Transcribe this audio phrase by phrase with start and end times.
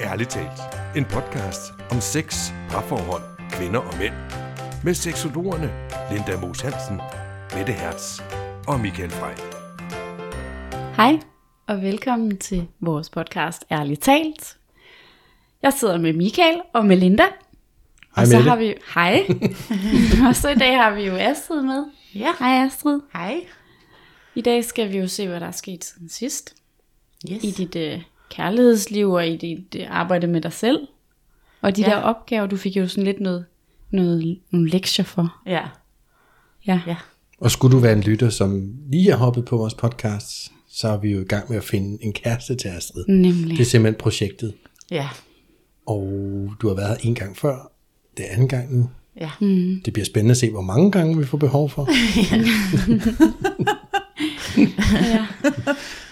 [0.00, 0.60] Ærligt talt.
[0.96, 4.14] En podcast om sex, parforhold, kvinder og mænd.
[4.84, 7.00] Med seksologerne Linda Moos Hansen,
[7.56, 8.20] Mette Hertz
[8.68, 9.34] og Michael Frey.
[10.96, 11.20] Hej,
[11.66, 14.56] og velkommen til vores podcast Ærligt Talt.
[15.62, 17.24] Jeg sidder med Michael og med Linda.
[18.16, 18.50] Hej og så Mette.
[18.50, 19.26] har vi Hej.
[20.28, 21.84] og så i dag har vi jo Astrid med.
[22.14, 22.32] Ja.
[22.38, 23.00] Hej Astrid.
[23.12, 23.40] Hej.
[24.34, 26.54] I dag skal vi jo se, hvad der er sket siden sidst.
[27.32, 27.44] Yes.
[27.44, 30.78] I dit øh, kærlighedsliv og i dit arbejde med dig selv.
[31.60, 31.86] Og de Ja.
[31.88, 33.44] der opgaver, du fik jo sådan lidt noget,
[33.90, 35.36] noget, nogle lektier for.
[35.46, 35.62] Ja.
[36.66, 36.80] Ja.
[36.86, 36.96] Ja.
[37.40, 40.96] Og skulle du være en lytter, som lige er hoppet på vores podcast, så er
[40.96, 43.04] vi jo i gang med at finde en kæreste til Astrid.
[43.08, 43.56] Nemlig.
[43.58, 44.54] Det er simpelthen projektet.
[44.90, 45.08] Ja.
[45.86, 46.12] Og
[46.62, 47.72] du har været her en gang før.
[48.16, 48.90] Det er anden gang nu.
[49.20, 49.30] Ja.
[49.40, 49.80] Mm.
[49.84, 51.88] Det bliver spændende at se, hvor mange gange vi får behov for.
[55.14, 55.26] ja.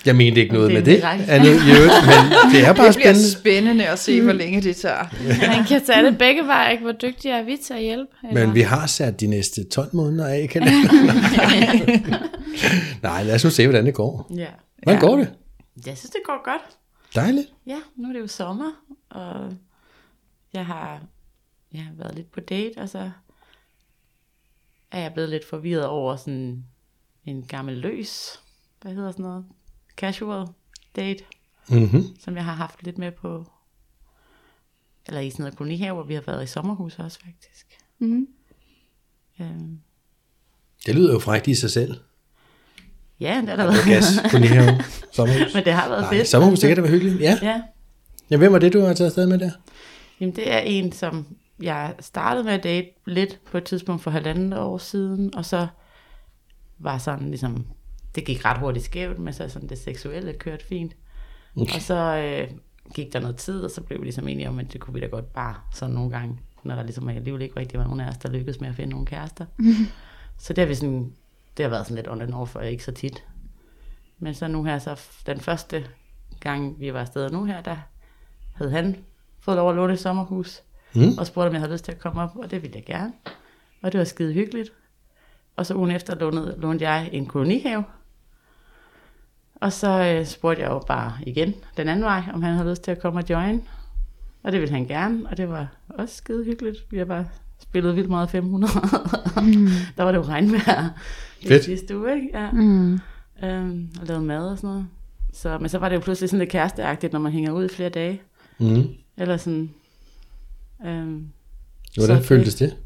[0.06, 2.86] Jeg mente ikke noget Det er med det, andet, i øvrigt, men det er bare
[2.88, 3.30] Det bliver spændende.
[3.30, 5.04] spændende at se, hvor længe det tager.
[5.56, 6.82] Man kan tage det begge veje, ikke?
[6.82, 8.12] Hvor dygtige er vi til at hjælpe?
[8.28, 8.46] eller?
[8.46, 11.06] Men vi har sat de næste 12 måneder af i kalenderen.
[13.02, 14.30] Nej, lad os nu se, hvordan det går.
[14.36, 14.46] Ja.
[14.82, 15.32] Hvordan går det?
[15.86, 16.62] Jeg synes, det går godt.
[17.14, 17.46] Dejligt.
[17.66, 18.70] Ja, nu er det jo sommer,
[19.10, 19.52] og
[20.52, 21.00] jeg har,
[21.72, 23.10] jeg har været lidt på date, og så
[24.92, 26.64] er jeg blevet lidt forvirret over sådan
[27.26, 28.40] en gammel løs,
[28.82, 29.44] hvad hedder sådan noget,
[29.96, 30.46] casual
[30.96, 31.24] date,
[31.68, 32.04] Mm-hmm.
[32.20, 33.44] som jeg har haft lidt med på,
[35.06, 37.66] eller i sådan noget kolonihave, hvor vi har været i sommerhus også faktisk.
[37.98, 38.26] Mhm.
[39.40, 39.78] Øhm,
[40.86, 42.00] Det lyder jo frækt i sig selv.
[43.20, 43.84] ja, det er der Det er været.
[43.84, 44.16] gas
[44.50, 44.82] her
[45.12, 45.54] sommerhus.
[45.54, 46.28] Men det har været Nej, fedt.
[46.28, 47.20] sommerhus, det kan da være hyggeligt.
[47.20, 47.38] Ja.
[47.42, 47.62] Ja,
[48.30, 49.50] ja, hvem var det, du har taget afsted med der?
[50.20, 51.26] Jamen det er en, som
[51.62, 55.66] jeg startede med at date lidt på et tidspunkt for halvandet år siden, og så
[56.78, 57.66] var sådan ligesom,
[58.14, 60.96] det gik ret hurtigt skævt, men så sådan det seksuelle kørte fint.
[61.56, 61.74] Okay.
[61.74, 62.48] Og så øh,
[62.94, 65.00] gik der noget tid, og så blev vi ligesom enige om, at det kunne vi
[65.00, 68.08] da godt bare sådan nogle gange, når der ligesom alligevel ikke rigtig var nogen af
[68.08, 69.46] os, der lykkedes med at finde nogle kærester.
[70.38, 71.12] så det har vi sådan,
[71.56, 73.24] det har været sådan lidt on and off, og ikke så tit.
[74.18, 75.84] Men så nu her, så den første
[76.40, 77.76] gang, vi var afsted nu her, der
[78.52, 78.96] havde han
[79.40, 80.62] fået lov at låne et sommerhus,
[80.94, 81.18] Mm.
[81.18, 83.12] og spurgte, om jeg havde lyst til at komme op, og det ville jeg gerne.
[83.82, 84.72] Og det var skide hyggeligt.
[85.56, 87.84] Og så ugen efter lånede, lånte jeg en kolonihave.
[89.62, 92.82] Og så øh, spurgte jeg jo bare igen den anden vej, om han havde lyst
[92.82, 93.62] til at komme og join.
[94.42, 96.78] Og det ville han gerne, og det var også skide hyggeligt.
[96.90, 97.26] Vi har bare
[97.58, 98.72] spillet vildt meget 500.
[99.36, 99.68] Mm.
[99.96, 100.88] der var det jo regnvejr
[101.40, 102.28] i sidste uge, ikke?
[102.34, 102.50] Ja.
[102.50, 103.00] Mm.
[103.44, 104.86] Øhm, og lavet mad og sådan noget.
[105.32, 107.68] Så, men så var det jo pludselig sådan lidt kæresteagtigt, når man hænger ud i
[107.68, 108.22] flere dage.
[108.58, 108.84] Mm.
[109.16, 109.70] Eller sådan...
[110.86, 111.28] Øhm,
[111.96, 112.76] Hvordan Så føltes det?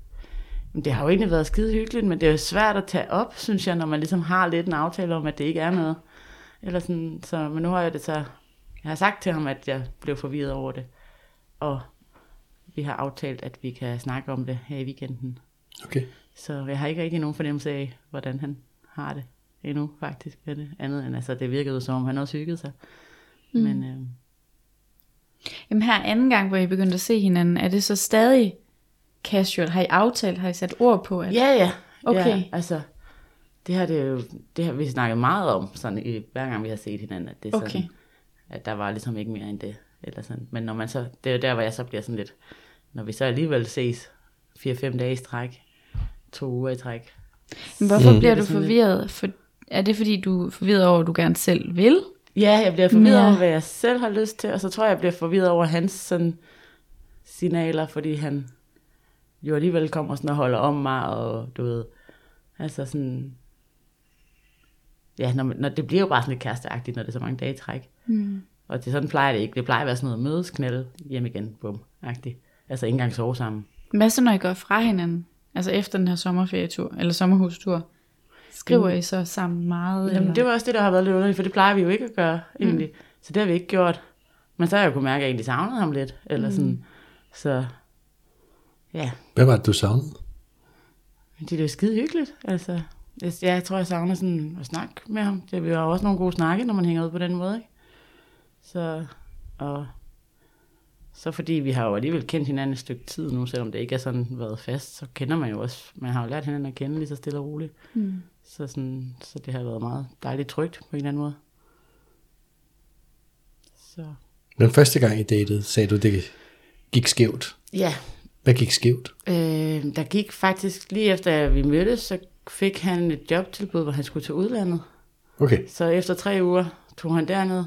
[0.85, 3.35] Det har jo egentlig været skide hyggeligt, men det er jo svært at tage op,
[3.37, 5.97] synes jeg, når man ligesom har lidt en aftale om, at det ikke er noget.
[6.63, 9.69] Eller sådan, så, men nu har jeg det så, jeg har sagt til ham, at
[9.69, 10.85] jeg blev forvirret over det.
[11.61, 11.81] Og
[12.75, 15.39] vi har aftalt, at vi kan snakke om det her i weekenden.
[15.85, 16.03] Okay.
[16.35, 18.57] Så jeg har ikke rigtig nogen fornemmelse af, hvordan han
[18.89, 19.25] har det
[19.65, 20.71] endnu, faktisk, med det.
[20.79, 22.73] Andet end, altså, det virkede jo, som om han også hyggede sig.
[23.53, 23.61] Mm.
[23.61, 23.97] Men øh,
[25.71, 28.55] Jamen her anden gang, hvor I begyndte at se hinanden, er det så stadig
[29.25, 29.69] casual?
[29.69, 30.39] Har I aftalt?
[30.39, 31.21] Har I sat ord på?
[31.21, 31.35] At...
[31.35, 31.71] Ja, ja.
[32.05, 32.27] Okay.
[32.27, 32.81] Ja, altså,
[33.67, 34.21] det har det jo,
[34.57, 37.43] det har vi snakket meget om, sådan i, hver gang vi har set hinanden, at
[37.43, 37.69] det er Okay.
[37.69, 37.89] sådan,
[38.51, 39.77] at der var ligesom ikke mere end det.
[40.03, 40.49] Eller sådan.
[40.51, 42.35] Men når man så, det er jo der, hvor jeg så bliver sådan lidt,
[42.93, 44.11] når vi så alligevel ses
[44.59, 45.61] 4-5 dage i træk,
[46.33, 47.13] to uger i træk.
[47.81, 48.19] Men hvorfor Mm.
[48.19, 49.11] bliver du lidt- forvirret?
[49.11, 49.27] For,
[49.69, 52.01] er det fordi, du er forvirret over, at du gerne selv vil?
[52.37, 53.27] Ja, jeg bliver forvirret ja.
[53.27, 55.65] over, hvad jeg selv har lyst til, og så tror jeg, jeg bliver forvirret over
[55.65, 56.39] hans sådan,
[57.25, 58.49] signaler, fordi han
[59.43, 61.85] jo alligevel kommer sådan og holder om mig, og du ved,
[62.59, 63.35] altså sådan,
[65.19, 67.37] ja, når, når det bliver jo bare sådan lidt kæresteagtigt, når det er så mange
[67.37, 67.89] dage i træk.
[68.07, 68.43] Mm.
[68.69, 69.55] Og det sådan plejer det ikke.
[69.55, 72.39] Det plejer at være sådan noget mødes, knælde, hjem igen, bum, agtigt.
[72.69, 73.67] Altså ikke engang sove sammen.
[73.95, 75.27] Hvad så, når I går fra hinanden?
[75.55, 77.87] Altså efter den her sommerferietur, eller sommerhustur?
[78.53, 78.99] Skriver Mm.
[78.99, 80.09] I så sammen meget?
[80.09, 80.35] Jamen, eller?
[80.35, 82.05] det var også det, der har været lidt underligt, for det plejer vi jo ikke
[82.05, 82.87] at gøre, egentlig.
[82.87, 83.01] Mm.
[83.23, 84.03] Så det har vi ikke gjort.
[84.57, 86.15] Men så har jeg jo kunnet mærke, at jeg egentlig savnede ham lidt.
[86.27, 86.85] Eller sådan.
[87.35, 87.65] Så
[88.95, 90.07] ja, Hvad var det, du savnede?
[91.41, 92.35] det er jo skide hyggeligt.
[92.45, 92.81] Altså,
[93.23, 95.41] jeg, jeg tror, jeg savner sådan at snakke med ham.
[95.41, 97.57] Det er jo også nogle gode snakke, når man hænger ud på den måde.
[97.57, 97.69] Ikke?
[98.63, 99.07] Så,
[99.59, 99.87] og
[101.15, 103.95] så fordi vi har jo alligevel kendt hinanden et stykke tid nu, selvom det ikke
[103.95, 106.75] er sådan været fast, så kender man jo også, man har jo lært hinanden at
[106.75, 107.73] kende lige så stille og roligt.
[107.95, 108.23] Mm.
[108.45, 111.35] Så, sådan, så det har været meget dejligt trygt på en eller anden måde.
[113.95, 114.05] Så.
[114.59, 116.33] Den første gang I datede, sagde du, det
[116.93, 117.57] gik skævt.
[117.73, 117.95] Ja,
[118.43, 119.15] Hvad gik skævt?
[119.29, 119.35] øh,
[119.97, 122.19] der gik faktisk lige efter vi mødtes, så
[122.49, 124.83] fik han et jobtilbud, hvor han skulle til udlandet.
[125.39, 125.67] Okay.
[125.69, 126.65] Så efter tre uger
[126.97, 127.65] tog han derned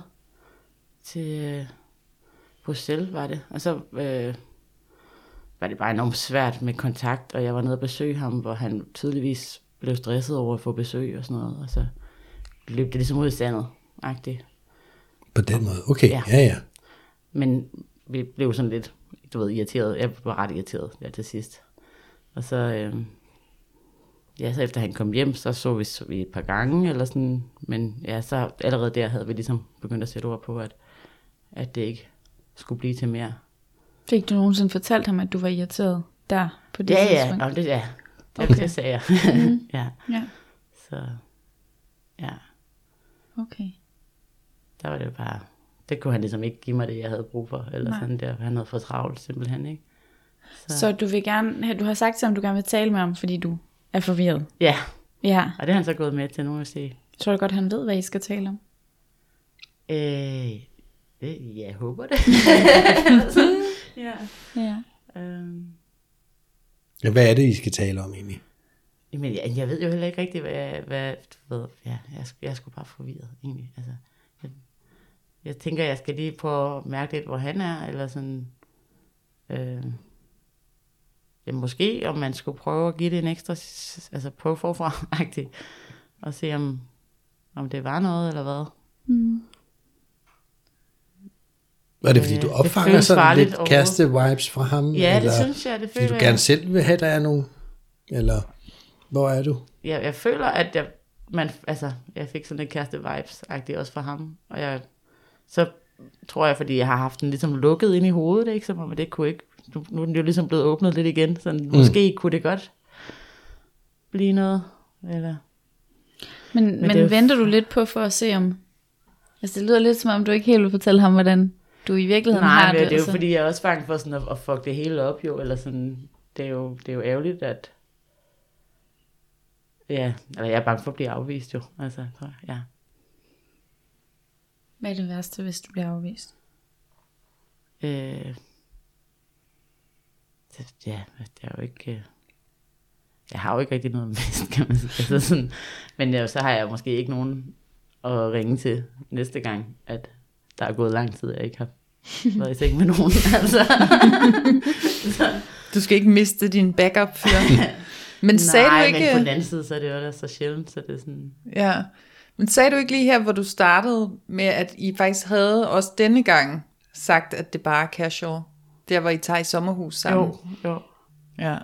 [1.04, 1.66] til, øh,
[2.66, 3.42] Bruxelles var det.
[3.50, 4.36] Og så øh,
[5.60, 8.54] var det bare enormt svært med kontakt, og jeg var nede og besøge ham, hvor
[8.54, 11.58] han tydeligvis blev stresset over at få besøg og sådan noget.
[11.64, 11.86] Og så
[12.68, 13.68] løb det ligesom ud i sandet,
[14.04, 14.46] agtigt.
[15.34, 15.78] På den måde.
[15.90, 16.24] Okay, Ja.
[16.28, 16.56] ja, ja.
[17.32, 17.70] Men
[18.08, 18.94] vi blev sådan lidt,
[19.34, 19.98] du ved, irriteret.
[19.98, 21.62] Jeg var ret irriteret der til sidst.
[22.36, 22.96] Og så, øh,
[24.40, 27.06] ja, så efter han kom hjem, så så vi, så vi et par gange, eller
[27.06, 27.44] sådan.
[27.62, 30.76] Men ja, så allerede der havde vi ligesom begyndt at sætte ord på, at,
[31.52, 32.08] at det ikke
[32.56, 33.34] skulle blive til mere.
[34.10, 37.38] Fik du nogensinde fortalt ham, at du var irriteret der på det Ja, ja, tidspunkt?
[37.38, 37.82] Nå, det, ja.
[38.38, 38.56] Det, Okay.
[38.56, 39.02] det sagde jeg.
[39.74, 40.24] ja, Ja,
[40.90, 40.96] så
[42.20, 42.30] ja,
[43.38, 43.70] okay.
[44.82, 45.40] der var det bare,
[45.90, 48.00] det kunne han ligesom ikke give mig det, jeg havde brug for, eller Nej.
[48.00, 49.84] sådan der, han havde for travlt simpelthen, ikke?
[50.68, 53.16] Så du vil gerne, du har sagt til ham, du gerne vil tale med ham,
[53.16, 53.58] fordi du
[53.94, 54.46] er forvirret.
[54.60, 54.76] Ja,
[55.24, 55.52] Ja.
[55.60, 56.98] og det er han så gået med til nu at sige.
[57.20, 58.60] Tror du godt, han ved, hvad I skal tale om?
[59.90, 59.98] Øh,
[61.22, 62.18] det, ja, jeg håber det.
[63.98, 64.14] ja.
[64.56, 64.78] Ja.
[65.22, 65.68] Øhm,
[67.04, 67.12] ja.
[67.12, 68.42] Hvad er det, I skal tale om egentlig?
[69.14, 71.16] men jeg, jeg ved jo heller ikke rigtigt, hvad, jeg- hvad
[71.50, 73.72] du ved, ja, jeg, er jeg er sgu bare forvirret, egentlig.
[73.78, 73.92] Altså,
[74.44, 74.52] jeg,
[75.46, 78.48] jeg tænker, jeg skal lige prøve at mærke lidt, hvor han er, eller sådan,
[79.50, 79.84] øh,
[81.48, 83.54] ja, måske om man skulle prøve at give det en ekstra,
[84.12, 85.50] altså prøve forfra, agtigt,
[86.22, 86.80] og se om,
[87.56, 88.66] om det var noget, eller hvad.
[89.06, 89.42] Mm.
[92.06, 93.70] Er det fordi, Øh, du det opfanger føles sådan farligt lidt overhovedet.
[93.70, 94.92] kæreste-vibes fra ham?
[94.94, 96.40] Ja, eller det synes jeg, det Fordi føler du gerne jeg.
[96.40, 97.46] selv vil have, der er nogen?
[98.10, 98.42] Eller
[99.10, 99.58] hvor er du?
[99.84, 100.88] jeg, jeg føler, at jeg,
[101.34, 103.44] man, altså, jeg fik sådan lidt kæreste vibes
[103.78, 104.38] også fra ham.
[104.50, 104.82] Og jeg,
[105.48, 105.68] så
[106.28, 108.66] tror jeg, fordi jeg har haft den ligesom lukket ind i hovedet, ikke?
[108.66, 109.44] Som om, det kunne ikke,
[109.76, 111.36] nu, nu er den jo ligesom blevet åbnet lidt igen.
[111.40, 111.70] Så mm.
[111.74, 112.72] måske kunne det godt
[114.12, 114.64] blive noget.
[115.10, 115.36] Eller,
[116.54, 118.58] Men, det men er jo- venter du lidt på for at se om...
[119.42, 121.54] Altså det lyder lidt som om, du ikke helt vil fortælle ham, hvordan
[121.88, 123.12] du i virkeligheden nej, har men det, det er jo altså.
[123.12, 125.40] fordi, jeg er også bange for sådan at, at fuck det hele op, jo.
[125.40, 127.72] Eller sådan, det er jo, det er jo ærgerligt, at
[129.90, 131.62] Ja, eller jeg er bange for at blive afvist jo.
[131.80, 132.60] Altså, så, ja.
[134.80, 136.36] Hvad er det værste, hvis du bliver afvist?
[137.84, 138.36] Øh,
[140.60, 141.92] det, ja, det er jo ikke...
[141.92, 141.98] øh,
[143.32, 144.92] Jeg har jo ikke rigtig noget med kan man sige.
[145.14, 145.52] Altså sådan,
[145.98, 147.54] men ja, så har jeg måske ikke nogen
[148.04, 150.10] at ringe til næste gang, at
[150.60, 151.68] der er gået lang tid, jeg ikke har
[152.38, 153.12] været i seng med nogen.
[153.42, 153.66] Altså.
[155.74, 157.30] Du skal ikke miste din backup fyr.
[158.22, 159.00] Men sagde Nej, du ikke...
[159.00, 161.00] men på den anden side, så er det jo da så sjældent, så det er
[161.00, 161.32] sådan...
[161.56, 161.76] Ja.
[162.38, 165.90] Men sagde du ikke lige her, hvor du startede med, at I faktisk havde også
[165.98, 168.42] denne gang sagt, at det bare er casual?
[168.90, 170.28] Der, hvor I tager i sommerhus sammen.
[170.28, 170.80] Jo, jo.
[171.40, 171.58] Ja.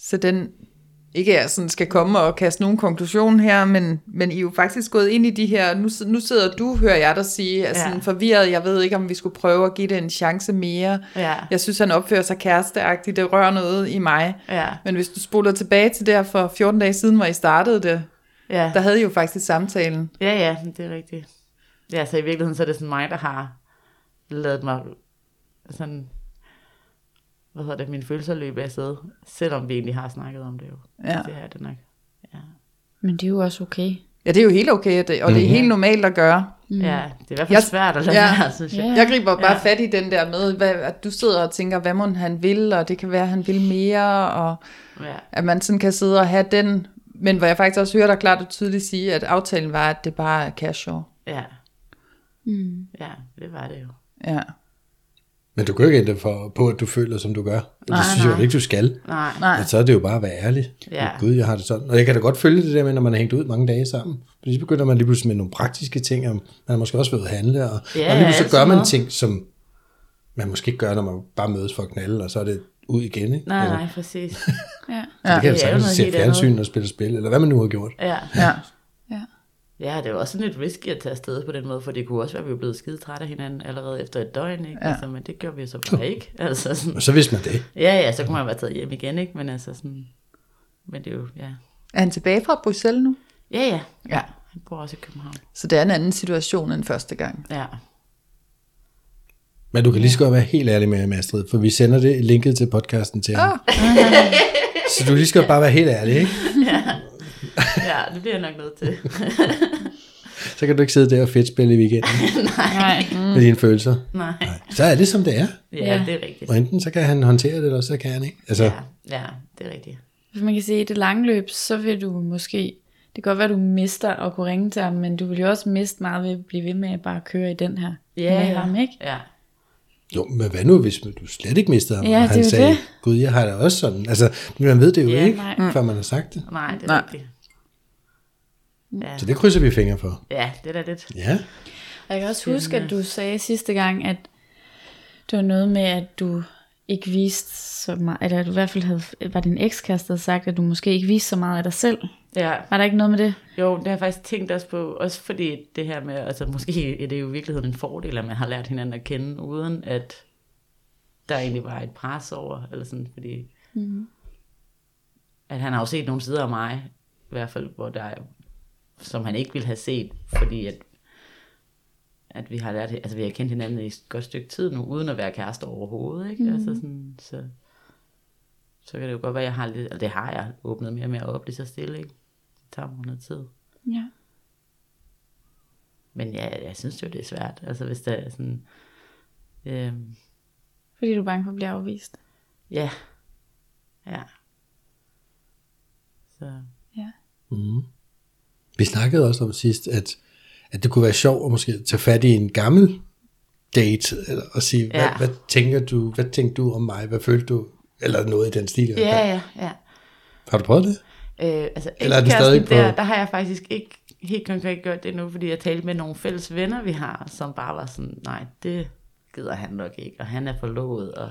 [0.00, 0.48] Så den,
[1.14, 4.52] ikke jeg sådan skal komme og kaste nogen konklusion her, men, men I er jo
[4.56, 7.74] faktisk gået ind i de her, nu, nu sidder du, hører jeg dig sige, er
[7.74, 7.98] sådan Ja.
[7.98, 10.98] forvirret, jeg ved ikke, om vi skulle prøve at give det en chance mere.
[11.16, 14.34] Ja, Jeg synes, han opfører sig kæresteagtigt, det rører noget i mig.
[14.48, 17.80] ja, Men hvis du spoler tilbage til der for 14 dage siden, hvor I startede
[17.80, 18.04] det,
[18.50, 18.70] ja.
[18.74, 20.10] der havde I jo faktisk samtalen.
[20.20, 21.28] Ja, ja, det er rigtigt.
[21.92, 23.52] Ja, så i virkeligheden så er det sådan mig, der har
[24.30, 24.80] lavet mig
[25.70, 26.08] sådan,
[27.52, 30.66] hvad hedder det, mine følelser løbe af sted, selvom vi egentlig har snakket om det
[30.68, 30.74] jo.
[31.04, 31.22] Ja.
[31.26, 31.74] Det er det nok.
[32.34, 32.38] Ja,
[33.00, 33.92] Men det er jo også okay.
[34.26, 36.50] Ja, det er jo helt okay, og det, og det er helt normalt at gøre.
[36.68, 36.80] mm.
[36.80, 38.36] ja det er i hvert fald Jeg- svært at lade ja.
[38.42, 38.84] være, synes jeg.
[38.84, 38.92] Ja.
[38.92, 39.58] Jeg griber bare Ja.
[39.58, 42.72] fat i den der med, hvad, at du sidder og tænker, hvad må han vil,
[42.72, 44.56] og det kan være, at han vil mere, og
[45.00, 48.06] Ja, at man sådan kan sidde og have den, men hvor jeg faktisk også hører
[48.06, 51.02] dig klart og tydeligt sige, at aftalen var, at det bare er casual.
[51.26, 51.44] ja,
[52.44, 52.86] Mm.
[53.00, 53.88] ja, det var det jo.
[54.32, 54.40] Ja.
[55.58, 57.58] Men du kan jo ikke ændre for, på, at du føler, som du gør.
[57.58, 58.42] Og det Nej, synes jeg jo nej.
[58.42, 58.96] ikke, du skal.
[59.08, 59.58] Nej, Nej.
[59.58, 60.70] Men så er det jo bare at være ærlig.
[60.92, 61.08] Ja.
[61.20, 61.90] Gud, jeg har det sådan.
[61.90, 63.66] Og jeg kan da godt følge det der med, når man har hængt ud mange
[63.66, 64.16] dage sammen.
[64.38, 67.10] Fordi så begynder man lige pludselig med nogle praktiske ting, og man har måske også
[67.16, 68.88] været handle, og, Ja, og lige pludselig alt gør man noget.
[68.88, 69.44] ting, som
[70.34, 72.60] man måske ikke gør, når man bare mødes for at knalde, og så er det
[72.88, 73.34] ud igen.
[73.34, 73.48] Ikke?
[73.48, 74.48] nej, Eller- nej, præcis.
[74.88, 75.02] Ja.
[75.26, 77.68] Så det kan det er se fjernsyn og spille spil, eller hvad man nu har
[77.68, 77.92] gjort.
[78.00, 78.16] Ja.
[78.36, 78.50] Ja.
[79.80, 80.00] Ja.
[80.04, 82.22] Det var også sådan lidt risky at tage afsted på den måde, for det kunne
[82.22, 84.78] også være, at vi var blevet skide trætte af hinanden allerede efter et døgn, ikke?
[84.82, 84.88] Ja.
[84.90, 86.32] Altså, men det gjorde vi så bare ikke.
[86.38, 87.64] Altså sådan, Og så vidste man det.
[87.76, 89.32] Ja, ja, så kunne man være taget hjem igen, ikke?
[89.34, 90.06] Men altså sådan...
[90.86, 91.48] Men det er jo, ja.
[91.94, 93.16] Er han tilbage fra Bruxelles nu?
[93.50, 93.80] Ja, ja.
[94.08, 94.20] Ja.
[94.52, 95.34] Han bor også i København.
[95.54, 97.46] Så det er en anden situation end første gang.
[97.50, 97.64] Ja.
[99.72, 102.24] Men du kan lige så godt være helt ærlig med, Astrid, for vi sender det
[102.24, 103.60] linket til podcasten til ham.
[104.98, 106.30] Så du kan lige så godt bare være helt ærlig, ikke?
[106.66, 106.82] Ja,
[108.14, 108.96] det bliver jeg nok nødt til.
[110.56, 112.10] Så kan du ikke sidde der og fedtspille i weekenden
[112.56, 113.06] Nej.
[113.12, 113.96] med dine følelser.
[114.12, 114.32] Nej.
[114.70, 115.46] Så er det, som det er.
[115.72, 116.02] Ja, Ja.
[116.06, 116.50] det er rigtigt.
[116.50, 118.36] Og enten så kan han håndtere det, eller så kan han ikke.
[118.48, 118.70] Altså, Ja,
[119.10, 119.22] ja,
[119.58, 119.96] det er rigtigt.
[120.32, 122.74] Hvis man kan sige, at i det lange løb, så vil du måske...
[123.16, 125.38] Det kan godt være, at du mister at kunne ringe til ham, men du vil
[125.38, 127.92] jo også miste meget ved at blive ved med at bare køre i den her
[128.16, 128.54] Ja, med ja.
[128.58, 128.92] ham, ikke?
[129.00, 129.16] Ja,
[130.16, 132.78] Jo, men hvad nu, hvis du slet ikke mister ham, Ja, er han sagde, det.
[133.02, 134.08] gud, jeg har det også sådan.
[134.08, 135.72] Altså, man ved det jo Ja, ikke, nej.
[135.72, 136.42] før man har sagt det.
[136.52, 137.02] Nej, det er Nej.
[137.02, 137.24] rigtigt.
[138.92, 140.24] Ja, Så det krydser vi fingre for.
[140.30, 141.06] ja, det er da lidt.
[141.14, 141.38] Ja,
[142.08, 144.16] Og jeg kan også huske, at du sagde sidste gang, at
[145.30, 146.42] det var noget med, at du
[146.88, 149.02] ikke viste så meget, eller at du i hvert fald havde,
[149.32, 151.98] var din ekskæreste, havde sagt, at du måske ikke viste så meget af dig selv.
[152.36, 153.34] Ja, Var der ikke noget med det?
[153.58, 157.02] jo, det har jeg faktisk tænkt også på, også fordi det her med, altså måske
[157.04, 159.84] er det jo i virkeligheden en fordel, at man har lært hinanden at kende, uden
[159.84, 160.14] at
[161.28, 164.08] der egentlig var et pres over, eller sådan, fordi mm.
[165.48, 166.82] at han har jo set nogle sider af mig,
[167.20, 168.14] i hvert fald, hvor der er,
[168.98, 170.78] som han ikke ville have set, fordi at,
[172.30, 174.84] at vi har lært, altså vi har kendt hinanden i et godt stykke tid nu,
[174.84, 176.42] uden at være kærester overhovedet, ikke?
[176.44, 176.52] Mm.
[176.52, 177.48] Altså sådan, så,
[178.80, 180.92] så kan det jo godt være, at jeg har lidt, og det har jeg åbnet
[180.92, 182.08] mere og mere op lige så stille, ikke?
[182.08, 183.44] Det tager mig noget tid.
[183.86, 184.10] Ja.
[186.14, 187.60] Men ja, jeg synes jo, det er svært.
[187.66, 188.66] Altså hvis der er sådan...
[189.64, 190.14] Øhm,
[190.98, 192.16] Fordi du er bange for at blive afvist.
[192.70, 192.90] ja.
[194.06, 194.22] Ja.
[196.38, 196.62] Så.
[196.96, 197.12] Ja.
[198.78, 200.16] Vi snakkede også om sidst, at,
[200.70, 202.98] at det kunne være sjovt at måske tage fat i en gammel
[203.74, 205.08] date, eller, og sige, Ja.
[205.16, 207.66] hvad, hvad, tænker du, hvad tænkte du om mig, hvad følte du,
[208.02, 208.88] eller noget i den stil.
[208.88, 209.70] Ja, ja, ja.
[210.48, 210.96] Har du prøvet det?
[211.42, 213.90] Øh, altså, Eller er den stadig på- Der, der har jeg faktisk ikke
[214.22, 217.52] helt konkret gjort det nu, fordi jeg talte med nogle fælles venner, vi har, som
[217.56, 218.88] bare var sådan, nej, det
[219.34, 221.30] gider han nok ikke, og han er forlovet, og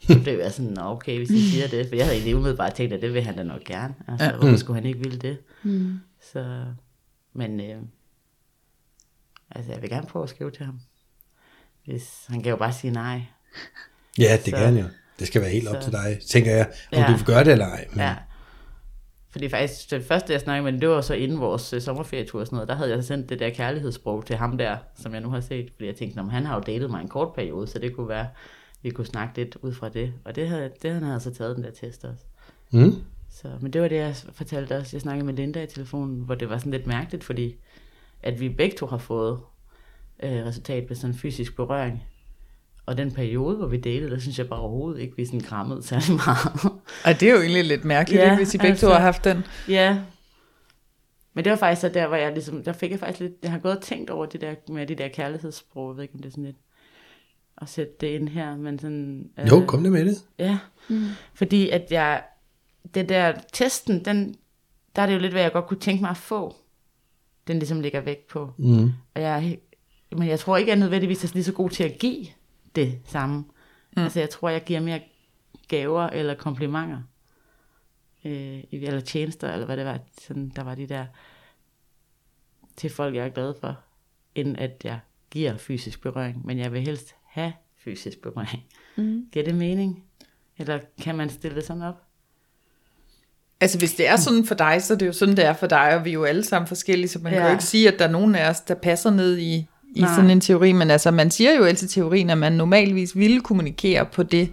[0.00, 2.74] så blev jeg sådan, "Nå, okay, hvis I siger det, for jeg havde egentlig umiddelbart
[2.74, 3.94] tænkt, at det vil han da nok gerne.
[4.08, 4.36] Altså, ja.
[4.36, 5.36] hvorfor skulle han ikke ville det?
[5.62, 5.92] Mm.
[6.22, 6.64] Så,
[7.32, 7.82] men, øh,
[9.50, 10.80] altså, jeg vil gerne prøve at skrive til ham.
[11.84, 13.22] Hvis, han kan jo bare sige nej.
[14.18, 14.90] Ja, det Så- kan jeg.
[15.18, 17.06] Det skal være helt op så- til dig, tænker jeg, om Ja.
[17.06, 17.86] du vil gøre det eller ej.
[17.90, 18.16] Men, Ja.
[19.30, 22.46] Fordi faktisk, det første jeg snakkede med, det var så inden vores øh, sommerferietur og
[22.46, 25.30] sådan noget, der havde jeg sendt det der kærlighedssprog til ham der, som jeg nu
[25.30, 27.66] har set, fordi jeg tænkte, "Nå, men han har jo datet mig en kort periode,
[27.66, 28.28] så det kunne være,
[28.82, 30.14] vi kunne snakke lidt ud fra det.
[30.24, 32.24] Og det havde, det havde han så taget den der test også.
[32.72, 33.04] Mm?
[33.34, 34.96] Så, men det var det, jeg fortalte også.
[34.96, 37.56] Jeg snakkede med Linda i telefonen, hvor det var sådan lidt mærkeligt, fordi
[38.22, 39.38] at vi begge to har fået
[40.22, 42.04] øh, resultat med sådan fysisk berøring.
[42.86, 45.82] Og den periode, hvor vi datede, der synes jeg bare overhovedet ikke, vi sådan krammede
[45.82, 46.72] særlig meget.
[47.04, 48.92] Og det er jo egentlig lidt mærkeligt, Ja, ja, hvis I begge altså, altså- to
[48.92, 49.44] har haft den.
[49.68, 49.98] Ja.
[51.34, 53.50] Men det var faktisk så der, hvor jeg ligesom, der fik jeg faktisk lidt, jeg
[53.50, 56.20] har gået og tænkt over det der, med de der kærlighedssprog, jeg ved ikke, om
[56.20, 56.56] det er sådan lidt,
[57.58, 59.24] at sætte det ind her, men sådan...
[59.38, 60.18] øh, Jo, kom det med det.
[60.38, 60.58] Ja,
[60.88, 61.04] mm.
[61.34, 62.22] fordi at jeg,
[62.94, 64.34] det der testen, den,
[64.96, 66.56] der er det jo lidt, hvad jeg godt kunne tænke mig at få.
[67.46, 68.52] Den ligesom ligger væk på.
[68.58, 68.90] Mm.
[69.14, 69.58] Og jeg,
[70.16, 72.26] men jeg tror ikke, jeg er nødvendigvis er lige så god til at give
[72.76, 73.44] det samme.
[73.96, 74.02] Mm.
[74.02, 75.00] Altså jeg tror, jeg giver mere
[75.68, 77.02] gaver eller komplimenter.
[78.24, 79.98] Øh, eller tjenester, eller hvad det var.
[80.20, 81.06] Sådan, der var de der
[82.76, 83.80] til folk, jeg er glad for,
[84.34, 86.46] end at jeg giver fysisk berøring.
[86.46, 88.62] Men jeg vil helst have fysisk berøring.
[88.96, 89.28] Mm.
[89.32, 90.04] Giver det mening?
[90.58, 92.02] Eller kan man stille det sådan op?
[93.62, 95.66] Altså hvis det er sådan for dig, så er det jo sådan, det er for
[95.66, 97.38] dig, og vi er jo alle sammen forskellige, så man ja.
[97.38, 99.54] kan jo ikke sige, at der er nogen af os, der passer ned i,
[99.96, 100.14] i Nej.
[100.14, 103.40] sådan en teori, men altså man siger jo altid i teorien, at man normalvis ville
[103.40, 104.52] kommunikere på det,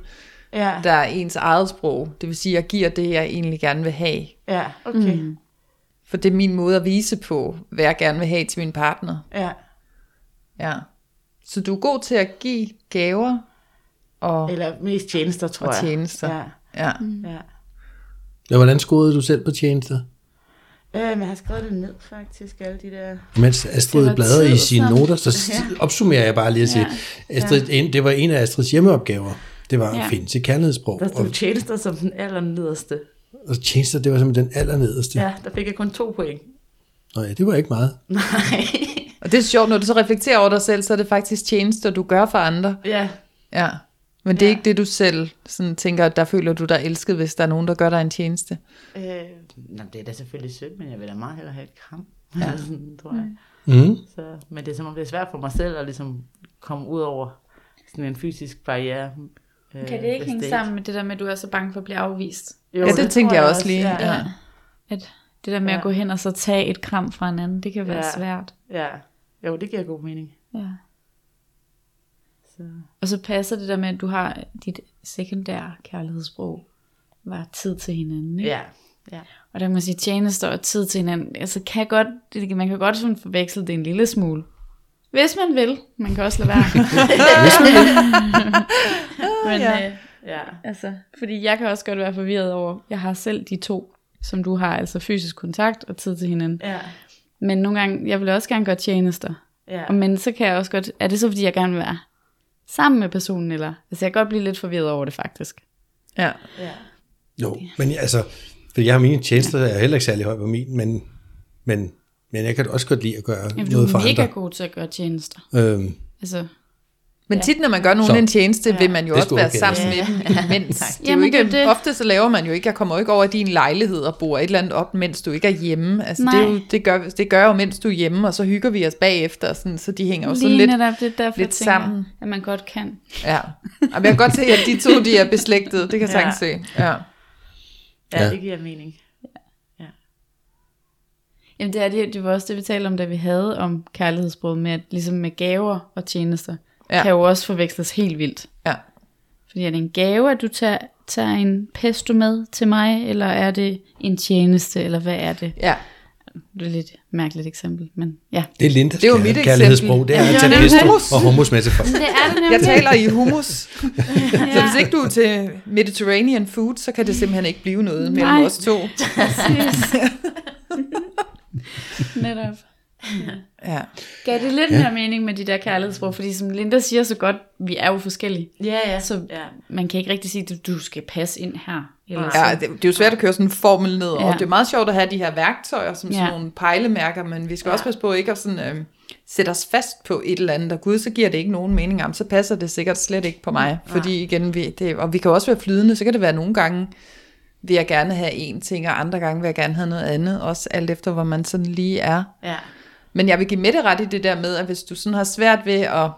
[0.54, 2.10] Ja, der er ens eget sprog.
[2.22, 4.26] Det vil sige, at jeg giver det, jeg egentlig gerne vil have.
[4.48, 5.14] ja okay.
[5.16, 5.38] Mm.
[6.08, 8.72] For det er min måde at vise på, hvad jeg gerne vil have til min
[8.72, 9.18] partner.
[9.34, 9.50] Ja.
[10.60, 10.74] Ja.
[11.46, 13.38] Så du er god til at give gaver
[14.22, 15.82] og, Eller mest tjenester, tror og jeg.
[15.82, 16.36] tjenester.
[16.36, 16.44] Ja,
[16.86, 16.92] Ja.
[17.30, 17.38] ja.
[18.50, 20.00] Ja, hvordan scorede du selv på tjenester?
[20.96, 23.16] Øh, men jeg har skrevet det ned faktisk, alle de der...
[23.38, 26.88] Mens Astrid var bladrer i sine så- noter, så opsummerer jeg bare lige at sige,
[27.30, 29.32] Astrid, en, det var en af Astrids hjemmeopgaver.
[29.70, 30.04] Det var Ja.
[30.04, 31.00] at finde til kærlighedssprog.
[31.00, 33.00] Der Og, stod tjenester som den aller nederste.
[33.48, 35.20] og tjenester, det var simpelthen den allernederste.
[35.20, 35.26] Ja.
[35.26, 36.42] Ja, der fik jeg kun to point.
[37.16, 37.92] Nå ja, det var ikke meget.
[38.08, 38.22] Nej.
[39.22, 41.46] Og det er sjovt, når du så reflekterer over dig selv, så er det faktisk
[41.46, 42.76] tjenester, du gør for andre.
[42.86, 43.08] ja,
[43.54, 43.70] Ja.
[44.24, 44.50] Men det er Ja.
[44.50, 47.48] ikke det, du selv sådan tænker, at der føler du dig elsket, hvis der er
[47.48, 48.58] nogen, der gør dig en tjeneste.
[48.96, 49.04] øh,
[49.56, 52.06] nå, det er da selvfølgelig sødt, men jeg vil da meget hellere have et kram.
[52.40, 52.58] Ja.
[52.58, 53.32] sådan, tror jeg.
[53.66, 53.98] Mm.
[54.16, 56.24] Så, men det er som om, det er svært for mig selv at ligesom
[56.60, 57.30] komme ud over
[57.90, 59.12] sådan en fysisk barriere.
[59.76, 61.50] Øh, Kan det ikke hænge ikke- sammen med det der med, at du er så
[61.50, 62.58] bange for at blive afvist?
[62.74, 63.82] Jo, Ja, det tænkte tror jeg også lige.
[63.90, 64.14] Ja, ja.
[64.14, 64.24] Ja.
[64.90, 65.12] At
[65.46, 65.78] det der med Ja.
[65.78, 68.12] at gå hen og så tage et kram fra en anden, det kan være Ja.
[68.18, 68.54] svært.
[68.72, 68.88] ja.
[69.48, 70.34] Jo, det giver god mening.
[70.54, 70.68] Ja.
[72.60, 72.64] Så.
[73.02, 76.66] Og så passer det der med, at du har dit sekundære kærlighedssprog,
[77.24, 78.40] var tid til hinanden.
[78.40, 78.52] Ikke?
[78.52, 78.60] Ja,
[79.12, 79.20] ja.
[79.54, 82.68] Og der kan man sige, tjenester og tid til hinanden, altså kan godt, det, man
[82.68, 84.44] kan godt sådan forveksle det en lille smule.
[85.12, 86.64] Hvis man vil, man kan også lade være.
[89.46, 89.88] Men, Ja.
[89.88, 89.94] øh,
[90.26, 90.40] ja.
[90.64, 94.44] altså, fordi jeg kan også godt være forvirret over, jeg har selv de to, som
[94.44, 96.62] du har, altså fysisk kontakt og tid til hinanden.
[96.64, 96.80] Ja,
[97.40, 99.34] Men nogle gange, jeg vil også gerne gøre tjenester.
[99.68, 99.84] ja.
[99.88, 101.98] Og Men så kan jeg også godt, er det så fordi, jeg gerne vil være
[102.70, 103.74] sammen med personen, eller...
[103.92, 105.56] Altså, jeg kan godt blive lidt forvirret over det, faktisk.
[106.18, 106.32] Ja.
[106.60, 106.72] Ja.
[107.42, 108.24] Jo, men altså,
[108.74, 111.04] for jeg har mine tjenester, jeg er heller ikke særlig høj på min, men,
[111.66, 111.92] men,
[112.32, 114.34] men jeg kan også godt lide at gøre Jamen, du noget er for mega andre.
[114.34, 115.40] god til at gøre tjenester.
[115.56, 116.48] Øhm, Altså,
[117.32, 118.16] Men tit, når man gør nogen Så.
[118.18, 119.58] en tjeneste, vil man jo også være okay.
[119.60, 120.08] sammen Ja.
[120.10, 120.78] med dem imens.
[120.80, 121.68] Det er jo Jamen, ikke, det.
[121.70, 124.16] Ofte så laver man jo ikke, jeg kommer jo ikke over i din lejlighed og
[124.18, 126.08] bor et eller andet op, mens du ikke er hjemme.
[126.08, 126.62] Altså, det, er jo, Nej.
[126.72, 129.54] det, gør, det gør jo, mens du er hjemme, og så hygger vi os bagefter,
[129.54, 130.70] sådan, så de hænger jo sådan lige lidt...
[130.72, 132.06] netop, det er derfor, lidt tænker, sammen.
[132.22, 133.00] at man godt kan.
[133.24, 133.40] Ja.
[133.82, 135.82] Jamen, jeg kan godt se, at de to de er beslægtede.
[135.82, 136.14] Det kan jeg Ja.
[136.14, 136.46] sagtens se.
[136.84, 136.86] Ja.
[136.88, 136.96] Ja,
[138.14, 138.24] Ja.
[138.24, 138.96] ja, det giver mening.
[141.60, 143.84] Jamen det, er det, det var også det, vi talte om, da vi havde om
[143.94, 146.56] kærlighedsbrud, med at ligesom med gaver og tjenester,
[146.90, 146.98] Ja.
[146.98, 147.04] ja.
[147.04, 148.46] kan jo også forveksles helt vildt.
[148.66, 148.74] Ja.
[149.52, 150.78] Fordi er det en gave, at du tager,
[151.08, 155.54] tager en pesto med til mig, eller er det en tjeneste, eller hvad er det?
[155.62, 155.76] ja.
[156.54, 158.44] Det er et lidt mærkeligt eksempel, men ja.
[158.60, 160.38] det er Lindas Det jo mit kærlighedssprog, det er eksempel.
[160.38, 161.12] at Ja, tage er pesto hummus.
[161.12, 161.90] og hummus med til folk.
[161.90, 163.46] Det er det Jeg taler i hummus.
[164.54, 168.12] Så hvis ikke du er til Mediterranean food, så kan det simpelthen ikke blive noget
[168.12, 168.46] mellem Nej.
[168.46, 168.80] os to.
[172.22, 172.56] Netop.
[173.66, 173.82] Ja.
[174.26, 174.82] Gav det lidt ja.
[174.82, 177.98] mere mening med de der kærlighedsbrug, fordi som Linda siger så godt, vi er jo
[177.98, 178.50] forskellige.
[178.64, 179.00] Ja, ja.
[179.00, 179.40] Så ja.
[179.68, 181.82] man kan ikke rigtig sige, at du skal passe ind her.
[182.10, 182.30] Eller.
[182.36, 184.14] Ja, det, det er jo svært at køre sådan en formel ned.
[184.20, 184.34] Ja.
[184.34, 186.32] Det er meget sjovt at have de her værktøjer som sådan Ja.
[186.32, 187.74] nogle pejlemærker, men vi skal Ja.
[187.74, 188.84] også passe på ikke at sådan, øh,
[189.28, 192.00] sætte os fast på et eller andet, og gud, så giver det ikke nogen mening,
[192.00, 193.78] jamen, så passer det sikkert slet ikke på mig.
[193.86, 196.54] Fordi igen, vi, det, og vi kan også være flydende, så kan det være nogle
[196.54, 196.88] gange,
[197.62, 200.42] vil jeg gerne have en ting, og andre gange vil jeg gerne have noget andet,
[200.42, 202.24] også alt efter, hvor man sådan lige er.
[202.44, 202.56] ja.
[203.20, 205.24] Men jeg vil give Mette ret i det der med, at hvis du sådan har
[205.24, 206.10] svært ved at,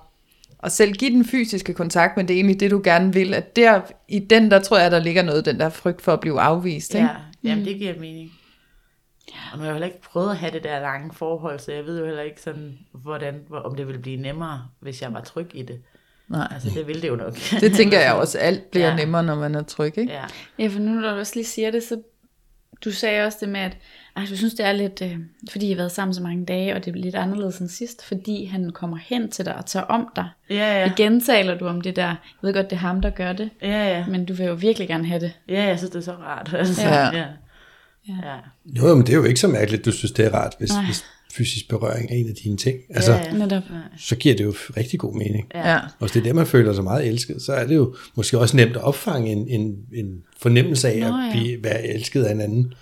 [0.63, 3.55] at selv give den fysiske kontakt, men det er egentlig det, du gerne vil, at
[3.55, 6.41] der, i den, der tror jeg, der ligger noget, den der frygt for at blive
[6.41, 6.95] afvist.
[6.95, 7.07] Ikke?
[7.07, 7.13] Ja,
[7.49, 8.31] jamen det giver mening.
[9.51, 11.85] Og nu har jeg heller ikke prøvet at have det der lange forhold, så jeg
[11.85, 15.21] ved jo heller ikke sådan, hvordan, hvor- om det ville blive nemmere, hvis jeg var
[15.21, 15.81] tryg i det.
[16.27, 16.47] Nej.
[16.51, 17.33] Altså det ville det jo nok.
[17.61, 18.87] Det tænker jeg også, alt bliver.
[18.89, 18.95] Ja.
[18.95, 20.11] nemmere, når man er tryg, ikke?
[20.13, 20.23] Ja,
[20.59, 22.01] Ja, for nu når du også lige siger det, så
[22.85, 23.77] du sagde også det med, at
[24.17, 25.15] ej, du synes, det er lidt, øh,
[25.51, 28.05] fordi I har været sammen så mange dage, og det er lidt anderledes end sidst,
[28.05, 30.29] fordi han kommer hen til dig og tager om dig.
[30.49, 30.91] ja, Ja.
[30.91, 33.49] Igen taler du om det der, jeg ved godt, det er ham, der gør det,
[33.61, 34.05] Ja, ja.
[34.07, 35.31] men du vil jo virkelig gerne have det.
[35.49, 36.53] Ja, jeg synes, det er så rart.
[36.59, 37.05] Altså, Ja.
[37.17, 37.25] ja.
[38.07, 38.35] Ja.
[38.65, 40.69] Jo, jo, men det er jo ikke så mærkeligt, du synes, det er rart, hvis,
[40.73, 40.85] Nej.
[40.85, 42.77] hvis fysisk berøring er en af dine ting.
[42.89, 43.31] Altså, ja, ja.
[43.33, 43.63] Netop.
[43.97, 45.47] så giver det jo rigtig god mening.
[45.55, 45.75] Ja.
[45.77, 48.39] Og hvis det er det, man føler sig meget elsket, så er det jo måske
[48.39, 51.31] også nemt at opfange en, en, en fornemmelse af Nå, at ja.
[51.31, 52.73] blive, være elsket af en anden,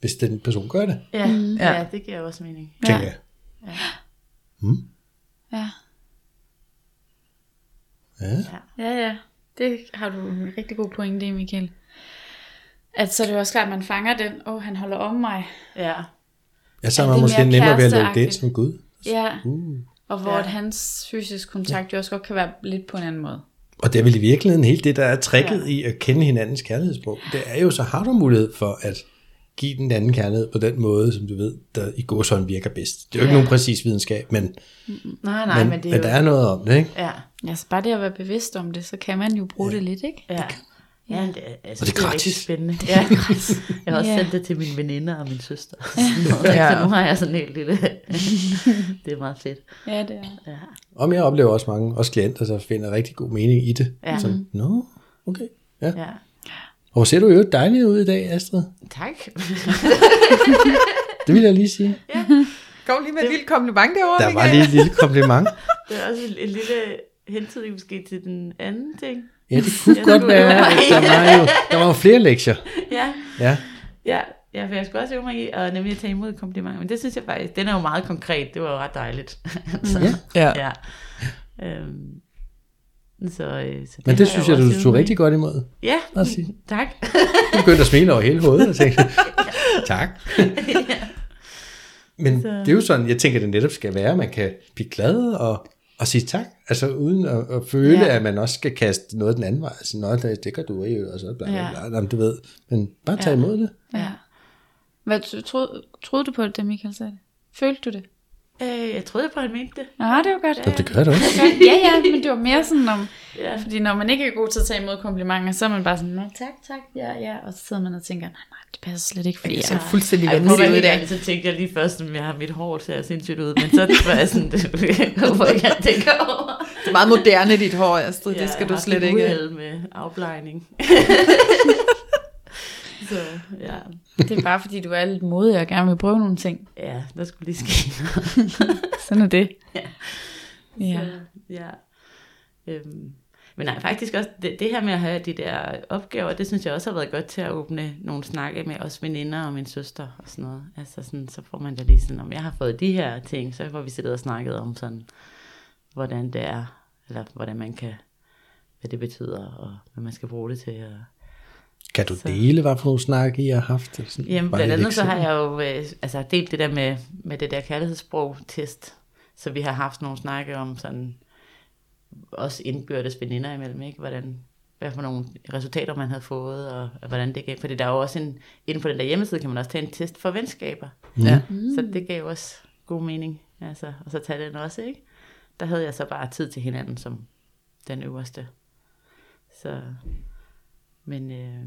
[0.00, 1.18] hvis den person gør det, Ja,
[1.58, 1.72] Ja.
[1.78, 2.74] ja, det giver også mening.
[2.86, 3.14] tænker jeg.
[5.52, 5.68] Ja.
[8.20, 8.36] Ja.
[8.78, 9.16] Ja, ja.
[9.58, 11.70] Det har du en rigtig god pointe i, Michael.
[12.94, 14.96] At så er det jo også klart, at man fanger den, åh, oh, han holder
[14.96, 15.46] om mig.
[15.76, 15.94] Ja,
[16.82, 18.78] Ja, så er Ja, man måske mere nemmere ved at lukke det som Gud.
[19.06, 19.76] Ja, Uh.
[20.08, 20.36] og hvor Ja.
[20.36, 20.42] ja.
[20.42, 23.40] at hans fysisk kontakt jo også godt kan være lidt på en anden måde.
[23.78, 25.70] Og det er vel i virkeligheden helt det, der er tricket Ja.
[25.70, 27.18] i at kende hinandens kærlighedssprog.
[27.32, 28.96] Det er jo, så har du mulighed for at
[29.56, 33.12] give den anden kærlighed på den måde, som du ved, der i gåsøjne virker bedst.
[33.12, 33.34] Det er jo ikke Ja.
[33.34, 34.54] nogen præcis videnskab, men,
[35.22, 36.02] nej, nej, men, men, det er men jo...
[36.02, 36.90] der er noget om det, ikke?
[36.96, 37.10] Ja,
[37.46, 39.76] Ja, så bare det at være bevidst om det, så kan man jo bruge ja.
[39.76, 40.24] det lidt, ikke?
[40.30, 40.42] ja.
[41.10, 42.36] Ja, det, er- altså, Og det er gratis.
[42.36, 42.76] spændende.
[42.88, 43.06] Ja,
[43.86, 44.18] jeg har også Ja.
[44.18, 45.76] sendt det til mine veninder og min søster.
[46.44, 46.52] Ja.
[46.64, 46.72] ja.
[46.78, 47.72] Så nu har jeg sådan en helt lille...
[49.04, 49.58] det er meget fedt.
[49.86, 50.50] Ja, det er.
[50.52, 50.56] Ja.
[50.96, 53.92] Om jeg oplever også mange, også klienter, der finder rigtig god mening i det.
[54.06, 54.18] Ja.
[54.18, 54.84] Så, nå,
[55.26, 55.46] okay.
[55.82, 55.86] Ja.
[55.96, 56.06] ja.
[56.96, 58.62] Og hvor ser du jo dejligt ud i dag, Astrid.
[58.90, 59.14] Tak.
[61.26, 61.98] Det vil jeg lige sige.
[62.86, 64.24] Kom lige med et lille kompliment derovre.
[64.28, 65.48] Der var lige et lille kompliment.
[65.88, 66.60] Det er også en, lille
[67.28, 69.22] hentydning måske til den anden ting.
[69.50, 70.66] Ja, det kunne godt være.
[70.66, 72.54] at Der var jo der var jo flere lektier.
[72.92, 73.56] Ja, Ja.
[74.04, 74.20] ja,
[74.54, 76.78] ja for jeg skulle også øve mig i at nemlig at tage imod komplimenter.
[76.78, 78.48] Men det synes jeg faktisk, den er jo meget konkret.
[78.54, 79.30] Det var jo ret dejligt.
[79.92, 79.98] så,
[80.34, 80.52] Ja.
[80.56, 80.70] Ja.
[81.60, 81.66] ja.
[81.66, 82.20] Øhm,
[83.30, 85.64] så, øh, så Men det synes jeg, også du tog rigtig godt imod.
[85.82, 85.96] Ja,
[86.68, 86.86] tak.
[87.52, 89.02] Du begyndte at smile over hele hovedet og tænkte,
[89.86, 90.08] tak.
[92.18, 94.54] Men Så- det er jo sådan, jeg tænker, det netop skal være, at man kan
[94.74, 95.66] blive glad og,
[95.98, 98.16] og sige tak, altså uden at, at føle, Ja.
[98.16, 99.72] at man også skal kaste noget den anden vej.
[99.78, 102.06] Altså, Nå, det, det gør du ikke, og så bla bla bla.
[102.06, 103.36] Du ved, men bare tag Ja.
[103.36, 103.70] imod det.
[103.94, 104.08] Ja.
[105.04, 107.18] Hvad, tro- troede, troede du på det, Michael sagde det?
[107.58, 108.04] Følte du det?
[108.62, 109.84] Øh, jeg troede på, at han mente det.
[109.98, 110.58] Nå, det var godt.
[110.58, 111.42] Jamen, det gør det også.
[111.60, 113.56] Ja, ja, men det var mere sådan om, Ja.
[113.62, 115.96] fordi når man ikke er god til at tage imod komplimenter, så er man bare
[115.96, 118.80] sådan, Nå, tak, tak, ja, ja, og så sidder man og tænker, nej, nej, det
[118.80, 121.70] passer slet ikke, fordi Det jeg er fuldstændig at være ud så tænkte jeg lige
[121.74, 125.12] først, om jeg har mit hår ser sindssygt ud, men så var jeg sådan, det
[125.16, 126.64] hvorfor ikke jeg tænker over.
[126.84, 128.34] Det er meget moderne, dit hår, Astrid.
[128.34, 129.14] det skal jeg du har slet ikke.
[129.16, 130.66] uheld med afblejning.
[133.08, 133.78] så ja,
[134.18, 136.68] Det er bare fordi, du er lidt modig og gerne vil prøve nogle ting.
[136.76, 137.90] ja, der skulle lige ske.
[139.08, 139.48] Sådan er det.
[139.74, 139.88] Ja.
[140.78, 141.70] Så, ja.
[142.66, 143.12] Øhm,
[143.56, 146.66] men nej, faktisk også det, det her med at have de der opgaver, det synes
[146.66, 149.66] jeg også har været godt til at åbne nogle snakke med os veninder og min
[149.66, 150.62] søster og sådan noget.
[150.76, 153.54] Altså sådan, så får man da lige sådan, om jeg har fået de her ting,
[153.54, 155.06] så får vi siddet og snakket om sådan,
[155.94, 157.94] hvordan det er, eller hvordan man kan,
[158.80, 160.84] hvad det betyder, og hvad man skal bruge det til.
[160.84, 160.98] Og,
[161.96, 163.98] Kan du Så- dele, hvad for nogle snakke I har haft?
[163.98, 164.30] Eller sådan?
[164.30, 167.38] Jamen, blandt et andet så har jeg jo øh, altså, delt det der med, med
[167.38, 168.94] det der kærlighedssprog-test,
[169.36, 171.16] så vi har haft nogle snakke om sådan,
[172.32, 173.98] også indbyrdes veninder imellem, ikke?
[173.98, 174.40] Hvordan,
[174.78, 177.56] hvad for nogle resultater man havde fået, og, og hvordan det gav.
[177.58, 179.84] Fordi der er jo også en, inden på den der hjemmeside, kan man også tage
[179.84, 180.88] en test for venskaber.
[181.18, 181.40] Ja.
[181.50, 181.74] Mm.
[181.74, 182.54] Så det gav også
[182.86, 185.04] god mening, altså, og så tage den også, ikke?
[185.60, 187.26] Der havde jeg så bare tid til hinanden som
[187.88, 188.48] den øverste.
[189.62, 189.80] Så,
[191.04, 191.64] men, øh,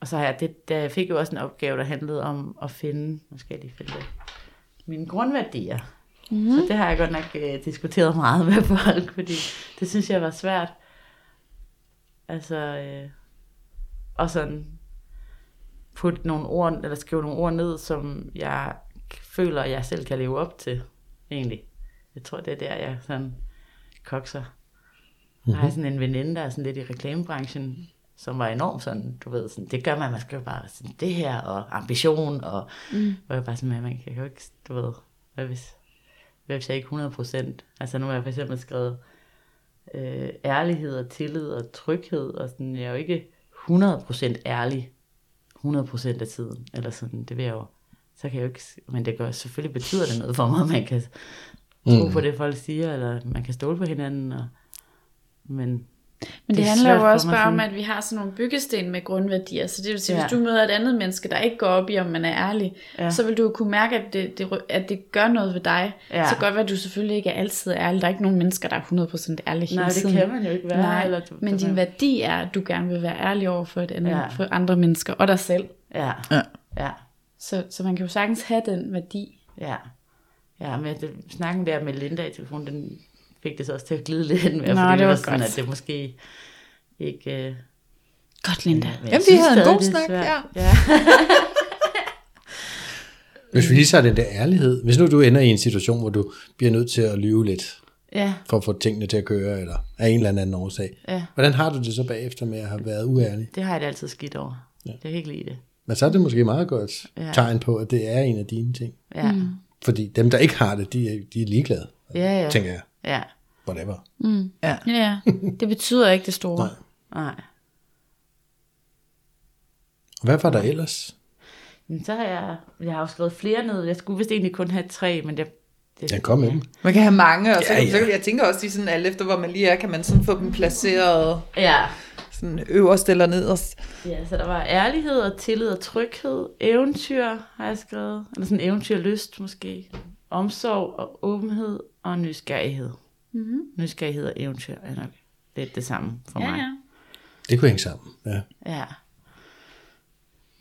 [0.00, 2.58] og så har jeg, det, der jeg fik jo også en opgave, der handlede om
[2.62, 4.06] at finde, nu skal jeg lige finde det,
[4.86, 5.78] mine grundværdier.
[6.30, 6.50] Mm.
[6.50, 9.34] Så det har jeg godt nok øh, diskuteret meget med folk, fordi
[9.80, 10.72] det synes jeg var svært.
[12.28, 13.10] Altså, øh,
[14.14, 14.66] og sådan
[15.94, 18.74] putte nogle ord, eller skrive nogle ord ned, som jeg
[19.22, 20.82] føler, jeg selv kan leve op til,
[21.30, 21.62] egentlig.
[22.14, 23.34] Jeg tror, det er der, jeg sådan
[24.04, 24.40] kokser.
[24.40, 25.52] Mm-hmm.
[25.52, 29.16] Jeg har sådan en veninde, der er sådan lidt i reklamebranchen, som var enormt sådan,
[29.24, 32.44] du ved, sådan, det gør man, man skal jo bare sådan det her, og ambition,
[32.44, 33.14] og mm.
[33.26, 34.92] hvor jeg bare sådan, man kan jo ikke, du ved,
[35.34, 35.74] hvad hvis,
[36.46, 38.98] hvad hvis jeg ikke 100 procent, altså nu har jeg for eksempel skrevet
[39.94, 43.30] øh, ærlighed og tillid og tryghed, og sådan, jeg er jo ikke
[43.64, 44.92] 100 procent ærlig,
[45.56, 47.64] 100 procent af tiden, eller sådan, det vil jeg jo,
[48.16, 50.68] så kan jeg jo ikke, men det gør, selvfølgelig betyder det noget for mig, at
[50.68, 51.02] man kan
[51.86, 52.12] tro Mm.
[52.12, 54.48] på det, folk siger, eller man kan stole på hinanden, og,
[55.44, 55.86] men
[56.46, 58.90] Men Det det, er handler jo også bare om, at vi har sådan nogle byggesten
[58.90, 59.66] med grundværdier.
[59.66, 60.22] Så det vil sige, Ja.
[60.22, 62.72] hvis du møder et andet menneske, der ikke går op i, om man er ærlig,
[62.98, 63.10] Ja.
[63.10, 65.92] så vil du jo kunne mærke, at det, det, at det gør noget ved dig.
[66.10, 66.28] Ja.
[66.28, 68.00] Så godt være, at du selvfølgelig ikke er altid ærlig.
[68.00, 70.16] Der er ikke nogen mennesker, der er 100% ærlige hele nej, det tiden.
[70.16, 70.82] kan man jo ikke være.
[70.82, 73.80] Nej, eller, du, men din værdi er, at du gerne vil være ærlig over for,
[73.80, 74.16] et andet, Ja.
[74.18, 74.26] ja.
[74.28, 75.68] for andre mennesker og dig selv.
[75.94, 76.40] Ja, Ja.
[76.78, 76.90] ja,
[77.38, 79.40] Så, så man kan jo sagtens have den værdi.
[79.60, 79.74] ja.
[80.60, 82.98] Ja, men det, snakken der med Linda i telefonen, den
[83.42, 85.50] fik det så også til at glide lidt mere, Nå, fordi det var sådan, godt.
[85.50, 86.14] at det måske
[86.98, 87.46] ikke...
[87.48, 87.54] Øh,
[88.42, 88.88] Godt, Linda.
[89.02, 90.24] men Jamen, vi synes havde en god det snak, svært.
[90.26, 90.62] ja.
[90.62, 90.70] ja.
[93.52, 94.84] Hvis vi lige tager den der ærlighed.
[94.84, 97.78] Hvis nu du ender i en situation, hvor du bliver nødt til at lyve lidt,
[98.14, 100.96] Ja, for at få tingene til at køre, eller af en eller anden årsag.
[101.08, 103.48] ja, Hvordan har du det så bagefter med at have været uærlig?
[103.54, 104.68] det har jeg det altid skidt over.
[104.86, 104.92] Ja.
[104.92, 105.56] Det kan ikke lide det.
[105.86, 107.30] Men så er det måske meget godt Ja.
[107.34, 108.94] tegn på, at det er en af dine ting.
[109.14, 109.48] Ja, mm.
[109.84, 112.50] Fordi dem, der ikke har det, de er, de er ligeglade, ja, ja.
[112.50, 112.80] tænker jeg.
[113.08, 113.22] Ja,
[113.68, 113.94] Whatever.
[114.62, 115.20] Ja, ja.
[115.60, 116.58] Det betyder ikke det store.
[116.66, 117.24] Nej.
[117.24, 117.34] nej.
[120.22, 121.16] Hvad var der ellers?
[121.88, 123.82] Men så har jeg, jeg har jo skrevet flere ned.
[123.84, 125.46] Jeg skulle vist egentlig kun have tre, men det...
[126.00, 126.62] det Ja, kom med dem.
[126.82, 127.96] Man kan have mange, og så, Ja, ja, ja.
[127.98, 128.04] ja.
[128.04, 130.24] så jeg tænker også, de sådan alt efter, hvor man lige er, kan man sådan
[130.24, 131.86] få dem placeret Ja,
[132.30, 133.78] sådan øverst eller nederst.
[134.06, 136.46] Ja, så der var ærlighed og tillid og tryghed.
[136.60, 138.26] Eventyr har jeg skrevet.
[138.36, 139.90] Eller sådan eventyrlyst måske.
[140.30, 142.90] Omsorg og åbenhed og nysgerrighed.
[143.32, 143.60] Mm-hmm.
[143.76, 145.10] Nysgerrighed og eventyr er nok
[145.56, 146.58] lidt det samme for Ja, mig.
[146.58, 146.76] ja.
[147.50, 148.12] Det kunne hænge sammen.
[148.26, 148.40] Ja.
[148.66, 148.84] Ja.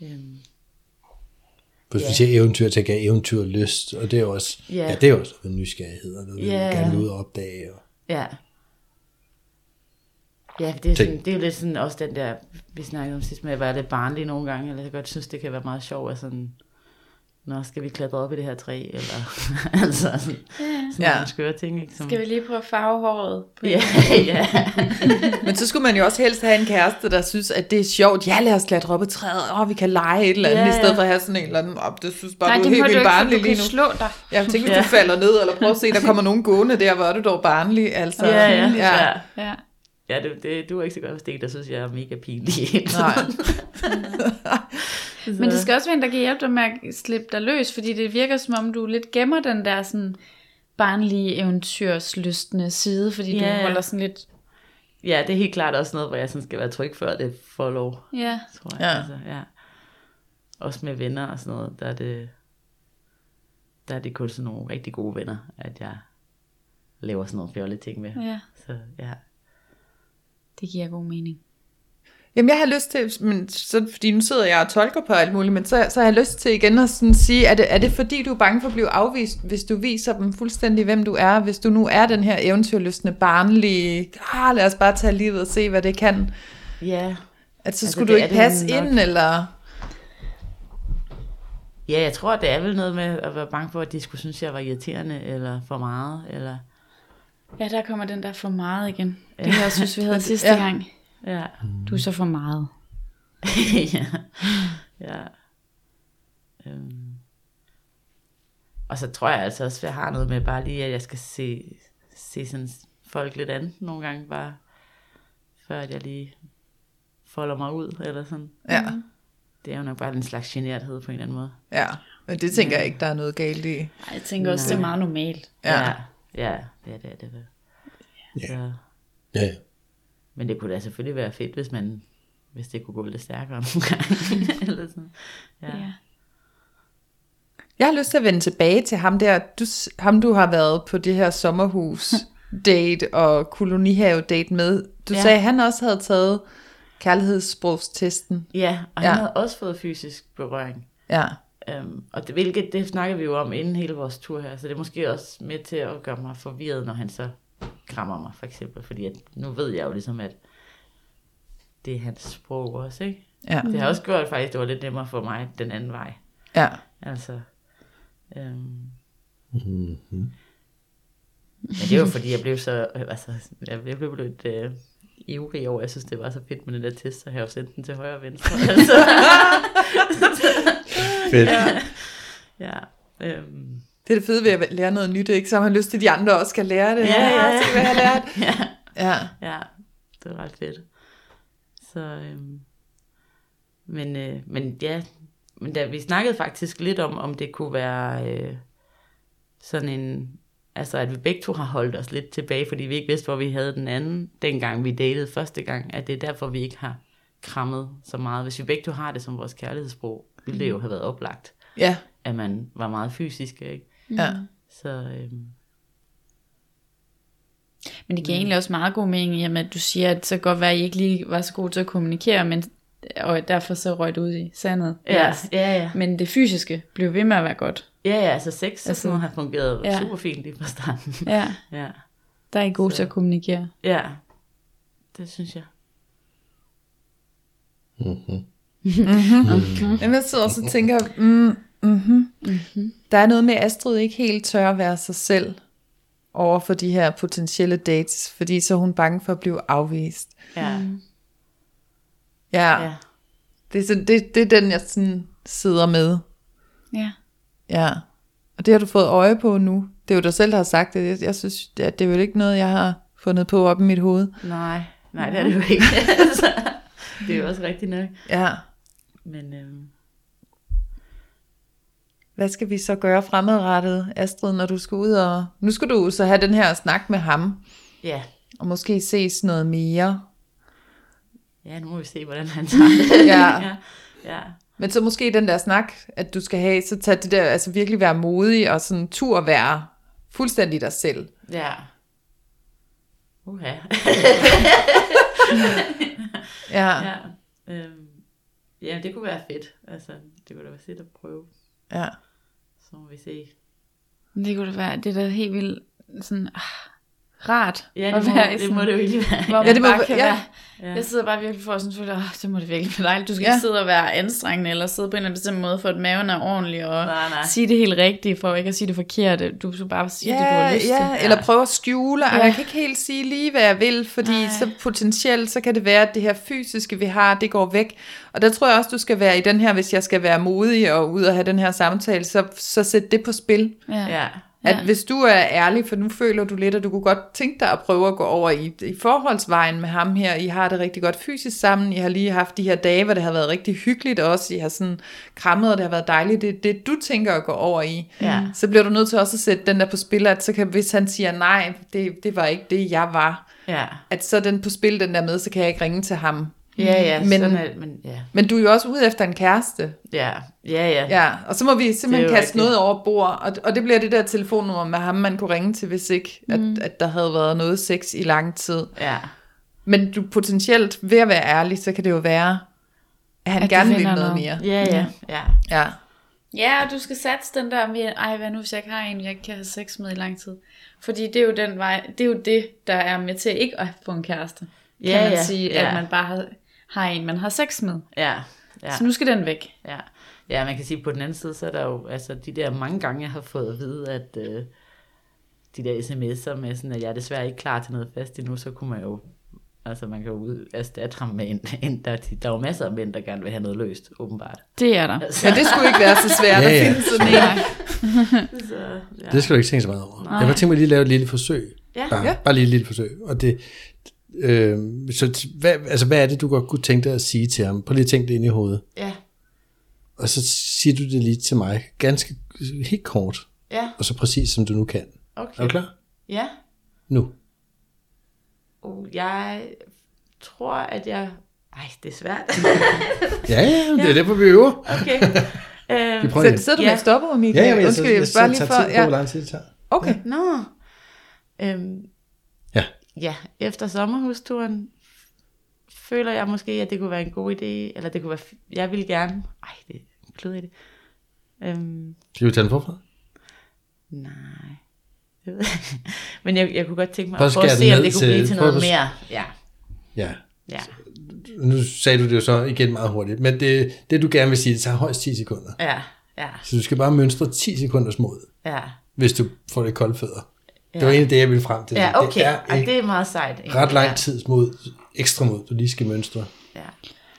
[0.01, 0.37] Øhm,
[1.91, 2.07] Hvis Ja.
[2.07, 4.75] vi siger eventyr, tænker jeg eventyr og lyst, og det er også, Ja.
[4.75, 6.53] ja, det er også en nysgerrighed, og noget, Ja.
[6.53, 6.71] yeah.
[6.73, 7.73] gerne vil ud og opdage.
[7.73, 8.25] Og, ja.
[10.59, 12.35] Ja, det er, sådan, det er jo lidt sådan også den der,
[12.73, 15.27] vi snakkede om sidst med at være lidt barnlig nogle gange, eller jeg godt synes,
[15.27, 16.53] det kan være meget sjovt, at sådan,
[17.47, 19.29] Nå, skal vi klatre op i det her træ, eller
[19.83, 20.37] altså sådan, sådan
[20.99, 21.13] Ja.
[21.13, 21.93] nogle skøre ting, ikke?
[21.97, 23.43] Som, Skal vi lige prøve at farve håret?
[23.59, 23.81] På Ja,
[24.31, 24.47] ja.
[25.45, 27.83] Men så skulle man jo også helst have en kæreste, der synes, at det er
[27.83, 28.27] sjovt.
[28.27, 29.41] Ja, lad os klatre op i træet.
[29.51, 30.95] Åh, oh, vi kan lege et eller andet, Ja, ja, i stedet ja.
[30.97, 32.01] for at have sådan en eller anden op.
[32.01, 33.69] Det synes bare, Nej, du er helt vildt barnlig du lige kan nu.
[33.69, 34.09] slå dig.
[34.31, 34.81] Jeg tænker, hvis Ja.
[34.81, 37.21] du falder ned, eller prøv at se, der kommer nogen gående der, hvor er du
[37.21, 37.95] dog barnlig.
[37.95, 38.25] Altså.
[38.25, 39.09] Ja, ja, ja.
[39.43, 39.53] Ja.
[40.09, 42.15] Ja, det, det, du er ikke så godt hos det, der synes jeg er mega
[42.15, 42.87] pinlig.
[42.99, 43.13] Nej.
[45.27, 47.73] Men det skal også være en, der kan hjælpe dig med at slippe dig løs,
[47.73, 50.15] fordi det virker som om, du lidt gemmer den der sådan
[50.77, 54.27] barnlige eventyrslystende side, fordi Ja, du holder sådan lidt...
[55.03, 57.39] Ja, det er helt klart også noget, hvor jeg sådan skal være tryg før det
[57.41, 58.81] får lov, Ja, tror jeg.
[58.81, 58.97] Ja.
[58.97, 59.41] Altså, ja.
[60.59, 62.29] Også med venner og sådan noget, der er det,
[63.87, 65.97] der er det kun sådan nogle rigtig gode venner, at jeg
[66.99, 68.13] laver sådan nogle fjollige ting med.
[68.15, 69.13] ja, Så ja.
[70.61, 71.39] det giver god mening.
[72.37, 75.33] Jamen, jeg har lyst til, men så, fordi nu sidder jeg og tolker på alt
[75.33, 77.77] muligt, men så, så har jeg lyst til igen at sådan sige, er det, er
[77.77, 81.03] det fordi, du er bange for at blive afvist, hvis du viser dem fuldstændig, hvem
[81.03, 85.13] du er, hvis du nu er den her eventyrlystende, barnlige, ah, lad os bare tage
[85.13, 86.31] livet og se, hvad det kan,
[86.81, 88.83] Ja, at så Altså, skulle du ikke passe nok.
[88.85, 89.45] ind, eller...
[91.89, 94.19] ja, jeg tror, det er vel noget med at være bange for, at de skulle
[94.19, 96.57] synes, jeg var irriterende, eller for meget, eller...
[97.59, 99.17] Ja, der kommer den der for meget igen.
[99.39, 100.55] Det jeg synes, vi havde sidste Ja.
[100.55, 100.85] gang.
[101.25, 101.45] Ja.
[101.89, 102.67] Du er så for meget.
[103.93, 104.05] ja.
[104.99, 105.23] ja.
[106.65, 107.13] Øhm.
[108.87, 111.01] Og så tror jeg altså også, at jeg har noget med bare lige, at jeg
[111.01, 111.77] skal se,
[112.15, 112.69] se sådan
[113.07, 114.55] folk lidt andet nogle gange, bare
[115.67, 116.33] før at jeg lige
[117.25, 118.51] folder mig ud, eller sådan.
[118.69, 118.91] Ja,
[119.65, 121.51] Det er jo nok bare en slags generthed på en eller anden måde.
[121.71, 121.87] ja.
[122.25, 123.77] Men det tænker jeg ikke, der er noget galt i.
[123.77, 125.51] Ej, Jeg tænker også, det er meget normalt.
[125.63, 125.93] Ja.
[126.35, 126.51] Ja,
[126.87, 127.23] ja det er det.
[127.23, 127.47] Er det.
[128.41, 128.47] Ja.
[128.47, 128.73] Så,
[129.35, 129.53] Ja, ja.
[130.37, 132.01] Men det kunne da selvfølgelig være fedt, hvis man
[132.53, 134.53] hvis det kunne gå lidt stærkere nogle gange.
[134.71, 135.11] eller sådan.
[135.61, 135.67] Ja.
[135.67, 135.93] Ja.
[137.79, 139.65] Jeg har lyst til at vende tilbage til ham der, du,
[139.99, 142.13] ham du har været på det her sommerhus
[142.65, 144.83] date og kolonihave date med.
[145.09, 145.21] Du ja.
[145.21, 146.41] Sagde, at han også havde taget
[146.99, 148.47] kærlighedssprogstesten.
[148.53, 149.07] ja, og Ja.
[149.09, 150.87] han havde også fået fysisk berøring.
[151.09, 151.25] Ja,
[151.81, 154.67] Um, og det, hvilket, det snakker vi jo om inden hele vores tur her, så
[154.67, 157.29] det er måske også med til at gøre mig forvirret, når han så
[157.87, 158.83] krammer mig, for eksempel.
[158.83, 160.35] Fordi at, nu ved jeg jo ligesom, at
[161.85, 163.27] det er hans sprog også, ikke?
[163.49, 165.91] ja, Det har også gjort at faktisk, det var lidt nemmere for mig den anden
[165.91, 166.13] vej.
[166.55, 166.69] ja.
[167.01, 167.39] Altså,
[168.37, 168.81] øhm,
[171.61, 173.31] men det jo fordi, jeg blev så, øh, altså,
[173.67, 174.71] jeg blev, blev lidt øh,
[175.17, 177.41] ivrig over, jeg synes, det var så fedt med den der test, så jeg har
[177.41, 178.55] jo sendt den til højre og venstre.
[178.69, 178.93] altså,
[181.31, 181.49] Fedt.
[182.59, 182.79] ja,
[183.19, 185.49] øhm, Det er det fede ved at lære noget nyt, ikke?
[185.49, 187.05] Så har man lyst til, at de andre også skal lære det.
[187.07, 187.61] Ja, ja, ja.
[187.61, 188.37] Se, hvad jeg har lært.
[188.37, 188.67] ja.
[189.07, 189.59] Ja, Ja,
[190.23, 190.81] det var ret fedt.
[191.93, 192.59] Så, øhm,
[193.85, 195.03] men, øh, men ja,
[195.61, 198.55] men da, vi snakkede faktisk lidt om, om det kunne være øh,
[199.63, 200.29] sådan en,
[200.75, 203.35] altså at vi begge to har holdt os lidt tilbage, fordi vi ikke vidste, hvor
[203.35, 206.77] vi havde den anden, dengang vi datede første gang, at det er derfor, vi ikke
[206.77, 206.95] har
[207.41, 208.45] krammet så meget.
[208.45, 211.53] Hvis vi begge to har det som vores kærlighedssprog, ville det jo have været oplagt,
[211.77, 213.89] ja, at man var meget fysisk, ikke?
[214.11, 214.33] Ja.
[214.81, 215.45] Så øhm,
[218.07, 220.41] Men det giver egentlig også meget god mening, jamen, at du siger, at så kan
[220.41, 222.63] godt være, at I ikke lige var så gode til at kommunikere, men,
[223.21, 224.97] og derfor så røg det ud i sandet.
[225.07, 225.91] ja, ja, ja.
[225.95, 227.89] Men det fysiske blev ved med at være godt.
[228.05, 229.99] Ja, ja, altså sex og Altså, sådan har fungeret ja.
[229.99, 231.13] super fint lige fra starten.
[231.27, 231.87] Ja, ja.
[232.53, 233.69] der er I gode Så- til at kommunikere.
[233.83, 234.01] Ja,
[235.17, 235.63] det synes jeg.
[240.01, 242.31] Jamen, jeg sidder også og tænker, mm, mm-hmm.
[242.41, 242.93] Mm-hmm.
[243.11, 245.55] der er noget med, at Astrid ikke helt tør at være sig selv
[246.33, 250.29] over for de her potentielle dates, fordi så er hun bange for at blive afvist.
[250.55, 251.01] Ja, mm.
[252.53, 252.93] Ja, ja.
[253.73, 256.17] Det, er så, det, det er den, jeg sådan sidder med.
[256.93, 257.11] Ja.
[257.69, 257.89] Ja,
[258.57, 259.89] og det har du fået øje på nu.
[260.07, 261.07] Det er jo dig selv, der har sagt det.
[261.09, 263.83] Jeg, jeg synes, det, det er jo ikke noget, jeg har fundet på op i
[263.83, 264.27] mit hoved.
[264.43, 264.81] Nej,
[265.13, 265.83] nej, det er det jo ikke.
[267.27, 268.09] det er jo også rigtigt nok.
[268.29, 268.49] Ja,
[269.23, 269.87] Men øhm,
[272.37, 275.45] hvad skal vi så gøre fremadrettet, Astrid, når du skal ud og...
[275.59, 277.53] Nu skal du så have den her snak med ham,
[278.03, 278.23] ja,
[278.59, 280.21] og måske ses noget mere.
[281.65, 283.25] ja, nu må vi se, hvordan han tager det.
[283.27, 283.59] Ja.
[283.61, 283.75] ja,
[284.25, 284.39] ja.
[284.77, 287.71] Men så måske den der snak, at du skal have, så tage det der, altså
[287.71, 289.85] virkelig være modig, og sådan tur være
[290.31, 291.29] fuldstændig dig selv.
[291.51, 291.73] ja.
[293.45, 293.73] Uha.
[296.71, 297.13] Ja, ja.
[297.67, 298.07] Øhm,
[298.81, 299.73] ja, det kunne være fedt.
[299.87, 300.11] Altså,
[300.47, 301.45] det kunne da være fedt at prøve.
[301.91, 302.05] ja.
[302.89, 303.49] Så må vi se.
[304.35, 305.83] Det kunne da være, det er da helt vildt
[306.21, 306.96] sådan, ah,
[307.49, 309.43] rart Ja, at det må, være i det, sådan, må det jo egentlig være.
[309.49, 310.23] hvor Ja, det må bare kan ja.
[310.25, 310.39] være,
[310.83, 310.93] Ja.
[310.93, 313.27] Jeg sidder bare virkelig for at sådan føle, oh, det må det virkelig være dejligt.
[313.27, 313.49] Du skal Ja.
[313.49, 313.55] ja.
[313.55, 315.97] ikke sidde og være anstrengende, eller sidde på en eller anden bestemt måde, for at
[315.97, 317.43] maven er ordentlig, og Nej, nej.
[317.45, 319.51] sige det helt rigtige, for ikke at sige det forkerte.
[319.51, 321.23] Du skal bare sige det, du har lyst ja, til.
[321.23, 322.35] eller prøve at skjule, ja.
[322.37, 322.43] Ja.
[322.43, 324.49] jeg kan ikke helt sige lige, hvad jeg vil, fordi Nej.
[324.59, 327.95] så potentielt, så kan det være, at det her fysiske, vi har, det går væk.
[328.33, 330.39] Og der tror jeg også, du skal være i den her, hvis jeg skal være
[330.39, 333.73] modig og ud og have den her samtale, så, så sæt det på spil.
[333.89, 334.05] Ja.
[334.09, 334.25] Ja,
[334.67, 334.83] At Ja.
[334.83, 337.71] hvis du er ærlig, for nu føler du lidt, at du kunne godt tænke dig
[337.71, 340.35] at prøve at gå over i, i forholdsvejen med ham her.
[340.35, 341.93] I har det rigtig godt fysisk sammen.
[341.93, 344.53] I har lige haft de her dage, hvor det har været rigtig hyggeligt også.
[344.53, 344.99] I har sådan
[345.35, 346.41] krammet, og det har været dejligt.
[346.41, 348.11] Det er det, du tænker at gå over i.
[348.21, 348.41] Ja.
[348.53, 350.67] Så bliver du nødt til også at sætte den der på spil, at så kan,
[350.67, 353.51] hvis han siger nej, det, det var ikke det, jeg var.
[353.67, 353.83] ja.
[354.09, 356.47] At så den på spil, den der med, så kan jeg ikke ringe til ham.
[356.77, 359.33] Ja, ja, Men- sådan er, men ja, Men du er jo også ude efter en
[359.33, 359.93] kæreste.
[360.13, 360.31] ja,
[360.65, 361.05] ja, ja.
[361.09, 362.55] Ja, og så må vi simpelthen kaste rigtigt.
[362.55, 365.73] noget over bord, og, og det bliver det der telefonnummer med ham, man kunne ringe
[365.73, 366.77] til, hvis ikke, at, Mm.
[366.81, 368.85] at der havde været noget sex i lang tid.
[369.01, 369.17] ja.
[369.89, 372.59] Men du potentielt, ved at være ærlig, så kan det jo være,
[373.45, 374.35] at han At gerne vil noget noget.
[374.35, 374.59] mere.
[374.63, 375.41] Ja, ja, ja.
[375.71, 375.85] Ja,
[376.57, 379.01] Ja, og du skal satse den der med, ej, hvad nu hvis jeg ikke har
[379.01, 380.55] en, jeg ikke kan have sex med i lang tid.
[381.01, 383.79] Fordi det er jo den vej, det er jo det, der er med til ikke
[383.79, 384.59] at få en kæreste.
[384.59, 384.67] Kan
[385.11, 385.87] Ja, man ja, sige, ja.
[385.87, 386.45] at man bare har,
[386.89, 387.99] har en, man har sex med.
[388.17, 388.33] Ja,
[388.83, 389.67] ja, Så nu skal den væk.
[389.87, 389.97] ja.
[390.49, 392.71] Ja, man kan sige, på den anden side, så er der jo altså de der
[392.71, 394.63] mange gange, jeg har fået at vide, at øh,
[395.77, 398.57] de der sms'er med sådan, at jeg er desværre ikke klar til noget fast endnu,
[398.57, 399.19] så kunne man jo,
[399.85, 402.85] altså man kan jo ud erstatte ham med en, en der, der er jo masser
[402.85, 404.59] af mænd, der gerne vil have noget løst, åbenbart.
[404.79, 405.13] Det er der.
[405.13, 406.87] Ja, det skulle ikke være så svært Ja, at ja.
[406.89, 407.59] finde sådan en.
[408.69, 408.75] Så,
[409.23, 409.29] ja.
[409.31, 410.37] Det skal du ikke tænke så meget over.
[410.39, 411.75] Jeg vil tænke mig lige at lave et lille forsøg.
[411.95, 412.07] Ja.
[412.09, 412.35] Bare, Ja.
[412.43, 413.17] bare lige et lille forsøg.
[413.23, 413.57] Og det,
[414.37, 414.77] øh,
[415.11, 417.81] så hvad, altså, hvad er det, du godt kunne tænke dig at sige til ham?
[417.83, 418.81] Prøv lige at tænke det ind i hovedet.
[418.97, 419.13] ja,
[420.17, 421.83] Og så siger du det lige til mig.
[421.97, 422.35] Ganske
[422.85, 423.47] helt kort.
[423.71, 425.05] ja, Og så præcis som du nu kan.
[425.35, 425.53] okay.
[425.57, 425.93] Er du klar?
[426.29, 426.47] Ja,
[427.09, 427.29] Nu.
[428.81, 429.67] og jeg
[430.41, 431.29] tror, at jeg...
[431.73, 432.43] Ej, det er svært.
[433.49, 434.71] Ja, ja, det er derfor, vi øver.
[435.01, 435.21] okay.
[435.91, 436.93] Øhm, Så sidder du med Ja.
[436.93, 437.63] et stopper, Michael?
[437.63, 438.73] Ja, ja, men jeg, Undskyld, jeg, jeg, jeg bare lige tager for...
[438.75, 439.09] tid på, hvor Ja.
[439.09, 439.63] lang tid det tager.
[439.89, 440.15] Okay.
[440.25, 440.57] Nå.
[441.61, 442.07] Øhm, Ja.
[443.21, 444.89] Ja, efter sommerhusturen
[446.09, 447.65] føler jeg måske, at det kunne være en god idé,
[447.97, 448.39] eller det kunne være,
[448.73, 450.01] jeg vil gerne, ej, det
[450.37, 450.69] klud i det.
[451.63, 452.97] Øhm, Skal vi tage den forfra?
[454.09, 454.31] nej,
[455.45, 455.59] ved.
[456.43, 458.33] Men jeg, jeg kunne godt tænke mig at prøve at se, om det kunne til-
[458.33, 459.09] blive til noget mere.
[459.29, 459.43] Ja,
[460.17, 460.33] Ja.
[460.69, 460.79] ja,
[461.57, 463.39] Nu sagde du det jo så igen meget hurtigt.
[463.39, 465.71] Men det, det du gerne vil sige, det tager højst 10 sekunder.
[465.79, 466.01] ja,
[466.37, 468.79] ja, Så du skal bare mønstre 10 sekunders mod, ja.
[469.15, 470.51] hvis du får det kolde fødder.
[470.97, 471.05] Det Ja.
[471.05, 471.95] var egentlig det, jeg ville frem til.
[471.95, 472.33] Ja, okay.
[472.39, 473.55] Det er Ej, det er meget sejt.
[473.59, 473.75] egentlig.
[473.75, 474.77] ret lang Ja, tids mod,
[475.15, 476.45] ekstra mod, du lige skal mønstre.
[476.75, 476.79] Ja.
[476.79, 476.87] Ej,